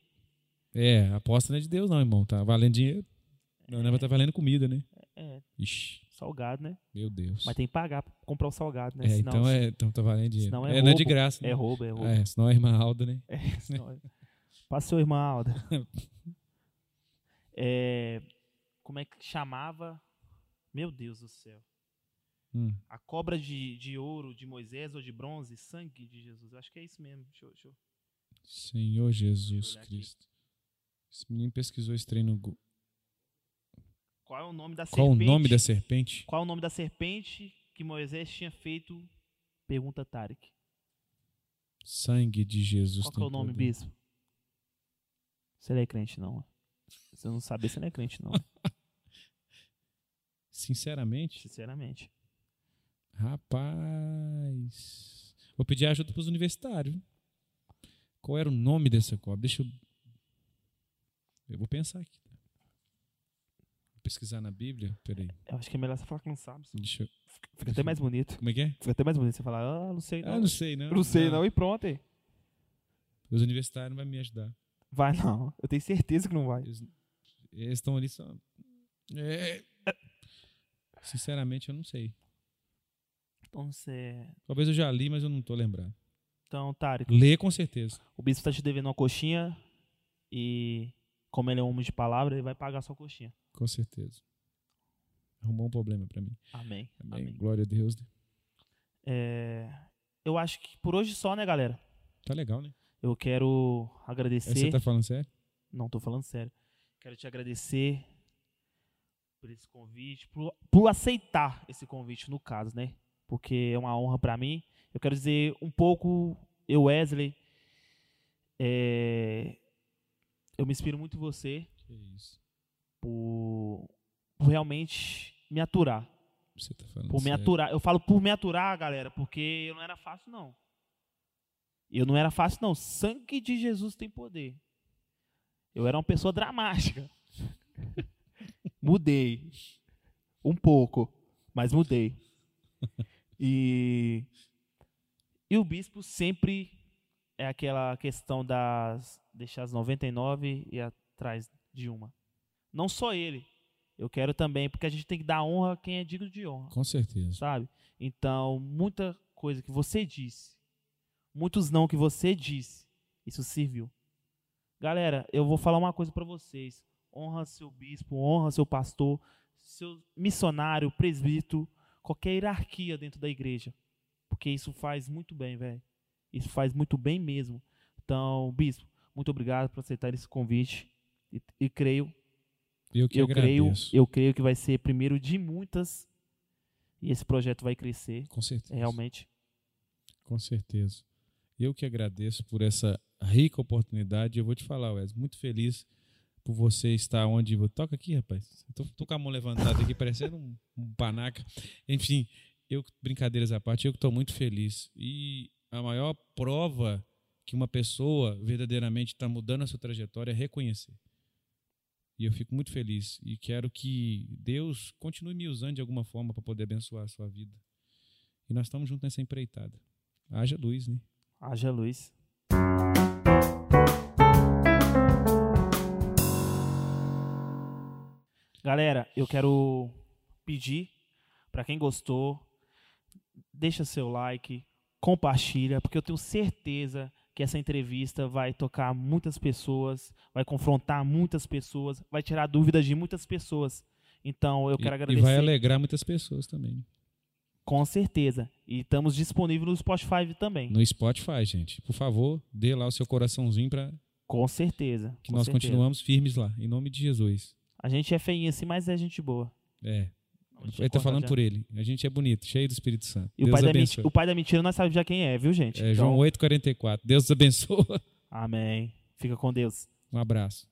É, 0.73 1.07
a 1.09 1.17
aposta 1.17 1.53
não 1.53 1.57
é 1.59 1.61
de 1.61 1.69
Deus, 1.69 1.87
não, 1.87 1.99
irmão. 1.99 2.25
Tá 2.25 2.43
valendo 2.43 2.73
dinheiro. 2.73 3.05
Não, 3.69 3.83
não, 3.83 3.95
tá 3.99 4.07
valendo 4.07 4.33
comida, 4.33 4.67
né? 4.67 4.83
É, 5.15 5.39
Ixi, 5.55 6.01
salgado, 6.09 6.63
né? 6.63 6.75
meu 6.91 7.07
Deus. 7.07 7.43
Mas 7.45 7.55
tem 7.55 7.67
que 7.67 7.71
pagar 7.73 8.01
pra 8.01 8.11
comprar 8.25 8.47
o 8.47 8.51
salgado, 8.51 8.97
né? 8.97 9.05
É, 9.05 9.09
Senão- 9.09 9.31
então, 9.33 9.47
é, 9.47 9.65
então 9.67 9.91
tá 9.91 10.01
valendo 10.01 10.31
dinheiro. 10.31 10.49
senão 10.49 10.65
É, 10.65 10.79
é 10.79 10.81
não 10.81 10.89
é 10.89 10.93
de 10.95 11.03
roubo. 11.03 11.09
graça, 11.09 11.39
né? 11.43 11.49
É 11.49 11.53
roubo, 11.53 11.83
é 11.85 11.89
roubo. 11.91 12.07
É, 12.07 12.25
senão 12.25 12.49
é 12.49 12.53
irmã 12.53 12.75
Alda, 12.75 13.05
né? 13.05 13.21
É, 13.27 13.37
senão 13.59 13.91
é- 13.91 13.97
Passou, 14.67 14.99
irmã 14.99 15.19
Alda. 15.19 15.53
É, 17.55 18.21
como 18.83 18.99
é 18.99 19.05
que 19.05 19.17
chamava? 19.19 20.01
Meu 20.73 20.91
Deus 20.91 21.19
do 21.19 21.27
céu. 21.27 21.59
Hum. 22.53 22.73
A 22.89 22.97
cobra 22.97 23.37
de, 23.37 23.77
de 23.77 23.97
ouro 23.97 24.33
de 24.33 24.45
Moisés 24.45 24.95
ou 24.95 25.01
de 25.01 25.11
bronze, 25.11 25.55
sangue 25.57 26.07
de 26.07 26.21
Jesus. 26.21 26.51
Eu 26.51 26.59
acho 26.59 26.71
que 26.71 26.79
é 26.79 26.83
isso 26.83 27.01
mesmo. 27.01 27.23
Deixa 27.25 27.45
eu- 27.45 27.49
deixa 27.51 27.67
eu- 27.67 27.75
Senhor 28.43 29.11
Jesus 29.11 29.73
olhar 29.73 29.81
aqui. 29.83 29.95
Cristo. 29.95 30.27
Esse 31.11 31.25
menino 31.31 31.51
pesquisou 31.51 31.93
esse 31.93 32.05
trem 32.05 32.23
no 32.23 32.35
Google. 32.35 32.59
Qual 34.23 34.39
é 34.39 34.43
o 34.43 34.53
nome 34.53 34.75
da 34.75 34.85
Qual 34.85 35.07
o 35.07 35.11
serpente? 35.11 35.27
nome 35.27 35.47
da 35.49 35.57
serpente? 35.59 36.23
Qual 36.25 36.41
é 36.41 36.43
o 36.43 36.47
nome 36.47 36.61
da 36.61 36.69
serpente 36.69 37.53
que 37.73 37.83
Moisés 37.83 38.29
tinha 38.31 38.51
feito? 38.51 39.07
Pergunta 39.67 40.03
Tarek. 40.05 40.51
Sangue 41.83 42.43
de 42.45 42.63
Jesus. 42.63 43.07
Qual 43.09 43.25
é 43.25 43.27
o 43.27 43.29
nome, 43.31 43.51
poder. 43.53 43.65
bispo? 43.65 43.91
Você 45.59 45.73
não 45.73 45.81
é 45.81 45.85
crente, 45.87 46.19
não. 46.19 46.43
Se 46.87 47.27
eu 47.27 47.31
não 47.31 47.39
saber, 47.39 47.69
você 47.69 47.79
não 47.79 47.87
é 47.87 47.91
crente, 47.91 48.21
não. 48.23 48.31
Sinceramente, 50.51 51.41
Sinceramente. 51.41 52.11
Rapaz. 53.19 54.75
Vou 55.57 55.65
pedir 55.65 55.85
ajuda 55.87 56.13
pros 56.13 56.27
universitários. 56.27 56.93
viu? 56.93 57.03
Qual 58.21 58.37
era 58.37 58.49
o 58.49 58.51
nome 58.51 58.89
dessa 58.89 59.17
cobra? 59.17 59.41
Deixa 59.41 59.61
eu. 59.63 59.67
Eu 61.49 61.57
vou 61.57 61.67
pensar 61.67 61.99
aqui. 61.99 62.19
Vou 63.93 64.01
pesquisar 64.03 64.39
na 64.41 64.51
Bíblia. 64.51 64.97
Peraí. 65.03 65.29
Eu 65.47 65.57
acho 65.57 65.69
que 65.69 65.75
é 65.75 65.79
melhor 65.79 65.97
você 65.97 66.05
falar 66.05 66.21
que 66.21 66.29
não 66.29 66.35
sabe. 66.35 66.67
Deixa 66.73 67.03
eu... 67.03 67.09
Fica 67.57 67.71
até 67.71 67.83
mais 67.83 67.99
bonito. 67.99 68.37
Como 68.37 68.49
é 68.49 68.53
que 68.53 68.61
é? 68.61 68.69
Fica 68.71 68.91
até 68.91 69.03
mais 69.03 69.17
bonito 69.17 69.35
você 69.35 69.43
falar, 69.43 69.61
ah, 69.61 69.93
não 69.93 69.99
sei 69.99 70.21
não. 70.21 70.33
Ah, 70.33 70.39
não 70.39 70.47
sei, 70.47 70.75
não. 70.75 70.85
Eu 70.85 70.95
não 70.95 71.03
sei 71.03 71.29
não. 71.29 71.45
E 71.45 71.51
pronto 71.51 71.87
aí. 71.87 71.99
Os 73.29 73.41
universitários 73.41 73.89
não 73.89 74.03
vão 74.03 74.05
me 74.05 74.19
ajudar. 74.19 74.53
Vai 74.91 75.13
não. 75.15 75.53
Eu 75.61 75.67
tenho 75.67 75.81
certeza 75.81 76.27
que 76.27 76.33
não 76.33 76.47
vai. 76.47 76.61
Eles 76.63 76.83
eles 77.51 77.79
estão 77.79 77.97
ali 77.97 78.07
só. 78.07 78.35
É. 79.15 79.63
Sinceramente, 81.01 81.69
eu 81.69 81.75
não 81.75 81.83
sei. 81.83 82.13
Então. 83.49 83.69
Talvez 84.45 84.67
eu 84.67 84.73
já 84.73 84.91
li, 84.91 85.09
mas 85.09 85.23
eu 85.23 85.29
não 85.29 85.41
tô 85.41 85.55
lembrado. 85.55 85.93
então 86.47 86.73
Tarek, 86.73 87.11
Lê 87.13 87.35
com 87.37 87.49
certeza. 87.51 87.99
o 88.15 88.21
bispo 88.23 88.43
tá 88.43 88.51
te 88.51 88.61
devendo 88.61 88.85
uma 88.87 88.93
coxinha 88.93 89.55
e 90.31 90.91
como 91.31 91.49
ele 91.51 91.59
é 91.59 91.63
um 91.63 91.69
homem 91.69 91.83
de 91.83 91.91
palavra, 91.91 92.35
ele 92.35 92.41
vai 92.41 92.55
pagar 92.55 92.79
a 92.79 92.81
sua 92.81 92.95
coxinha. 92.95 93.33
Com 93.53 93.67
certeza. 93.67 94.21
Arrumou 95.41 95.67
um 95.67 95.69
problema 95.69 96.05
pra 96.07 96.21
mim. 96.21 96.35
Amém. 96.53 96.89
Amém. 96.99 97.21
Amém. 97.21 97.37
Glória 97.37 97.63
a 97.63 97.67
Deus. 97.67 97.95
né? 97.95 98.05
É, 99.05 99.69
Eu 100.25 100.37
acho 100.37 100.59
que 100.59 100.77
por 100.79 100.95
hoje 100.95 101.15
só, 101.15 101.35
né, 101.35 101.45
galera? 101.45 101.79
Tá 102.25 102.33
legal, 102.33 102.61
né? 102.61 102.73
Eu 103.01 103.15
quero 103.15 103.89
agradecer. 104.05 104.53
Você 104.57 104.69
tá 104.69 104.79
falando 104.79 105.03
sério? 105.03 105.29
Não, 105.71 105.87
tô 105.89 105.99
falando 105.99 106.23
sério. 106.23 106.51
Quero 106.99 107.15
te 107.15 107.25
agradecer 107.25 108.03
por 109.39 109.49
esse 109.49 109.65
convite, 109.69 110.27
por, 110.27 110.53
por 110.69 110.87
aceitar 110.89 111.63
esse 111.69 111.87
convite, 111.87 112.29
no 112.29 112.37
caso, 112.39 112.75
né? 112.75 112.93
Porque 113.29 113.71
é 113.73 113.77
uma 113.77 113.97
honra 113.97 114.17
pra 114.19 114.35
mim. 114.35 114.61
Eu 114.93 114.99
quero 114.99 115.15
dizer 115.15 115.55
um 115.61 115.69
pouco, 115.69 116.35
eu, 116.67 116.83
Wesley, 116.83 117.33
é, 118.59 119.55
eu 120.57 120.65
me 120.65 120.71
inspiro 120.71 120.97
muito 120.97 121.15
em 121.15 121.19
você 121.19 121.65
por, 122.99 123.87
por 124.37 124.47
realmente 124.47 125.33
me 125.49 125.61
aturar. 125.61 126.05
Você 126.57 126.73
tá 126.73 126.85
falando 126.87 127.09
Por 127.09 127.17
me 127.17 127.29
sério. 127.29 127.41
aturar. 127.41 127.69
Eu 127.71 127.79
falo 127.79 127.99
por 127.99 128.19
me 128.19 128.31
aturar, 128.31 128.77
galera, 128.77 129.09
porque 129.11 129.67
eu 129.69 129.75
não 129.75 129.81
era 129.81 129.95
fácil, 129.95 130.29
não. 130.31 130.53
Eu 131.89 132.05
não 132.05 132.17
era 132.17 132.31
fácil, 132.31 132.59
não. 132.61 132.75
Sangue 132.75 133.39
de 133.39 133.57
Jesus 133.57 133.95
tem 133.95 134.09
poder. 134.09 134.55
Eu 135.73 135.87
era 135.87 135.95
uma 135.95 136.03
pessoa 136.03 136.33
dramática. 136.33 137.09
mudei. 138.81 139.49
Um 140.43 140.55
pouco, 140.55 141.13
mas 141.53 141.71
mudei. 141.71 142.17
E, 143.39 144.25
e 145.49 145.57
o 145.57 145.63
bispo 145.63 146.03
sempre 146.03 146.71
é 147.37 147.47
aquela 147.47 147.95
questão 147.97 148.43
das 148.43 149.19
deixar 149.33 149.63
as 149.63 149.71
99 149.71 150.67
e 150.71 150.79
atrás 150.81 151.49
de 151.73 151.89
uma. 151.89 152.13
Não 152.73 152.89
só 152.89 153.13
ele. 153.13 153.45
Eu 153.97 154.09
quero 154.09 154.33
também, 154.33 154.69
porque 154.69 154.85
a 154.85 154.89
gente 154.89 155.05
tem 155.05 155.17
que 155.17 155.23
dar 155.23 155.43
honra 155.43 155.73
a 155.73 155.77
quem 155.77 155.97
é 155.99 156.03
digno 156.03 156.29
de 156.29 156.47
honra 156.47 156.69
Com 156.69 156.83
certeza. 156.83 157.33
sabe? 157.33 157.69
Então, 157.99 158.59
muita 158.59 159.17
coisa 159.35 159.61
que 159.61 159.71
você 159.71 160.05
disse, 160.05 160.55
muitos 161.33 161.69
não 161.69 161.87
que 161.87 161.97
você 161.97 162.33
disse, 162.33 162.85
isso 163.25 163.43
serviu. 163.43 163.89
Galera, 164.79 165.27
eu 165.33 165.45
vou 165.45 165.57
falar 165.57 165.77
uma 165.77 165.91
coisa 165.91 166.11
pra 166.11 166.23
vocês. 166.23 166.81
Honra 167.13 167.45
seu 167.45 167.69
bispo, 167.69 168.15
honra 168.15 168.51
seu 168.51 168.65
pastor, 168.65 169.19
seu 169.59 170.01
missionário, 170.15 170.89
presbítero, 170.91 171.67
qualquer 172.09 172.31
hierarquia 172.31 172.97
dentro 172.97 173.19
da 173.19 173.29
igreja. 173.29 173.71
Porque 174.27 174.49
isso 174.49 174.73
faz 174.73 175.07
muito 175.07 175.35
bem, 175.35 175.55
velho. 175.55 175.79
Isso 176.33 176.49
faz 176.49 176.73
muito 176.73 176.97
bem 176.97 177.19
mesmo. 177.19 177.61
Então, 178.03 178.51
bispo, 178.51 178.83
muito 179.15 179.29
obrigado 179.29 179.69
por 179.69 179.79
aceitar 179.81 180.11
esse 180.11 180.27
convite. 180.27 180.91
E, 181.31 181.39
e 181.59 181.69
creio 181.69 182.11
Eu 182.91 183.07
que 183.07 183.19
eu 183.19 183.27
creio, 183.27 183.71
eu 183.93 184.07
creio 184.07 184.33
que 184.33 184.41
vai 184.41 184.55
ser 184.55 184.79
primeiro 184.79 185.19
de 185.19 185.37
muitas 185.37 186.09
e 186.99 187.11
esse 187.11 187.23
projeto 187.23 187.63
vai 187.63 187.75
crescer 187.75 188.27
Com 188.27 188.41
certeza. 188.41 188.73
realmente. 188.73 189.29
Com 190.23 190.39
certeza. 190.39 191.03
Eu 191.59 191.75
que 191.75 191.85
agradeço 191.85 192.43
por 192.43 192.63
essa 192.63 192.99
rica 193.21 193.61
oportunidade. 193.61 194.39
Eu 194.39 194.45
vou 194.45 194.55
te 194.55 194.63
falar, 194.63 194.93
Wes, 194.93 195.13
muito 195.13 195.37
feliz 195.37 195.85
por 196.43 196.53
você 196.53 196.93
estar 196.93 197.25
onde. 197.27 197.57
Toca 197.69 197.95
aqui, 197.95 198.15
rapaz. 198.15 198.65
Tô, 198.73 198.85
tô 198.85 199.05
com 199.05 199.13
a 199.13 199.19
mão 199.19 199.31
levantada 199.31 199.81
aqui, 199.81 199.93
parecendo 199.93 200.37
um, 200.37 200.57
um 200.77 200.93
panaca. 200.93 201.45
Enfim, 201.87 202.27
eu, 202.69 202.83
brincadeiras 203.01 203.51
à 203.51 203.59
parte, 203.59 203.87
eu 203.87 203.91
estou 203.91 204.11
muito 204.11 204.33
feliz. 204.33 204.89
E 204.95 205.51
a 205.71 205.81
maior 205.81 206.15
prova 206.35 207.05
que 207.45 207.55
uma 207.55 207.67
pessoa 207.67 208.39
verdadeiramente 208.43 209.13
está 209.13 209.27
mudando 209.27 209.63
a 209.63 209.67
sua 209.67 209.79
trajetória 209.79 210.31
é 210.31 210.35
reconhecer. 210.35 210.93
E 212.19 212.25
eu 212.25 212.31
fico 212.31 212.53
muito 212.53 212.71
feliz. 212.71 213.19
E 213.23 213.37
quero 213.37 213.71
que 213.71 214.27
Deus 214.29 214.93
continue 214.99 215.33
me 215.33 215.47
usando 215.47 215.75
de 215.75 215.81
alguma 215.81 216.03
forma 216.03 216.33
para 216.33 216.43
poder 216.43 216.63
abençoar 216.63 217.05
a 217.05 217.07
sua 217.07 217.29
vida. 217.29 217.55
E 218.49 218.53
nós 218.53 218.67
estamos 218.67 218.89
juntos 218.89 219.03
nessa 219.03 219.21
empreitada. 219.21 219.79
Haja 220.29 220.57
luz, 220.59 220.87
né? 220.87 220.99
Haja 221.39 221.71
luz. 221.71 222.13
Galera, 228.63 229.07
eu 229.15 229.25
quero 229.25 229.89
pedir 230.45 230.89
para 231.51 231.63
quem 231.63 231.77
gostou, 231.77 232.39
deixa 233.53 233.85
seu 233.85 234.09
like, 234.09 234.63
compartilha, 234.99 235.79
porque 235.79 235.97
eu 235.97 236.01
tenho 236.01 236.17
certeza 236.17 237.11
que 237.33 237.41
essa 237.41 237.57
entrevista 237.57 238.27
vai 238.27 238.53
tocar 238.53 238.93
muitas 238.93 239.37
pessoas, 239.37 240.13
vai 240.33 240.43
confrontar 240.43 241.05
muitas 241.05 241.47
pessoas, 241.47 242.03
vai 242.11 242.21
tirar 242.21 242.47
dúvidas 242.47 242.85
de 242.85 242.93
muitas 242.95 243.25
pessoas. 243.25 243.83
Então, 244.23 244.69
eu 244.69 244.77
quero 244.77 244.93
e, 244.93 244.95
agradecer. 244.95 245.19
e 245.19 245.23
vai 245.23 245.37
alegrar 245.37 245.79
muitas 245.79 246.03
pessoas 246.03 246.45
também. 246.45 246.83
Com 247.63 247.85
certeza. 247.85 248.49
E 248.67 248.79
estamos 248.79 249.15
disponíveis 249.15 249.69
no 249.69 249.77
Spotify 249.77 250.35
também. 250.37 250.69
No 250.69 250.85
Spotify, 250.85 251.45
gente. 251.45 251.81
Por 251.83 251.93
favor, 251.93 252.41
dê 252.51 252.75
lá 252.75 252.87
o 252.87 252.91
seu 252.91 253.05
coraçãozinho 253.05 253.69
para 253.69 253.93
Com 254.27 254.47
certeza. 254.47 255.15
que 255.23 255.31
com 255.31 255.37
nós 255.37 255.45
certeza. 255.45 255.67
continuamos 255.67 256.01
firmes 256.01 256.35
lá. 256.35 256.53
Em 256.57 256.67
nome 256.67 256.89
de 256.89 256.99
Jesus. 256.99 257.55
A 257.81 257.87
gente 257.89 258.13
é 258.13 258.19
feinho 258.19 258.49
assim, 258.49 258.65
mas 258.65 258.87
é 258.89 258.97
gente 258.97 259.21
boa. 259.21 259.51
É. 259.83 260.07
Ele 260.61 260.73
é 260.79 260.89
tá 260.89 260.99
falando 260.99 261.23
cortadinho. 261.23 261.27
por 261.27 261.39
ele. 261.39 261.65
A 261.79 261.83
gente 261.83 262.05
é 262.05 262.09
bonito, 262.09 262.45
cheio 262.45 262.67
do 262.67 262.71
Espírito 262.71 263.05
Santo. 263.05 263.31
E 263.37 263.45
o 263.45 263.49
pai, 263.49 263.61
da 263.61 263.69
abençoe. 263.69 263.79
mentira, 263.81 264.07
o 264.07 264.11
pai 264.11 264.27
da 264.27 264.35
mentira 264.35 264.61
nós 264.61 264.75
sabemos 264.75 264.93
já 264.93 265.05
quem 265.05 265.23
é, 265.23 265.37
viu, 265.37 265.53
gente? 265.53 265.81
É, 265.81 265.93
João 265.93 266.25
Então, 266.25 266.49
8,44. 266.49 266.99
Deus 267.03 267.31
abençoa. 267.31 268.01
Amém. 268.29 268.93
Fica 269.17 269.37
com 269.37 269.53
Deus. 269.53 269.87
Um 270.11 270.17
abraço. 270.17 270.67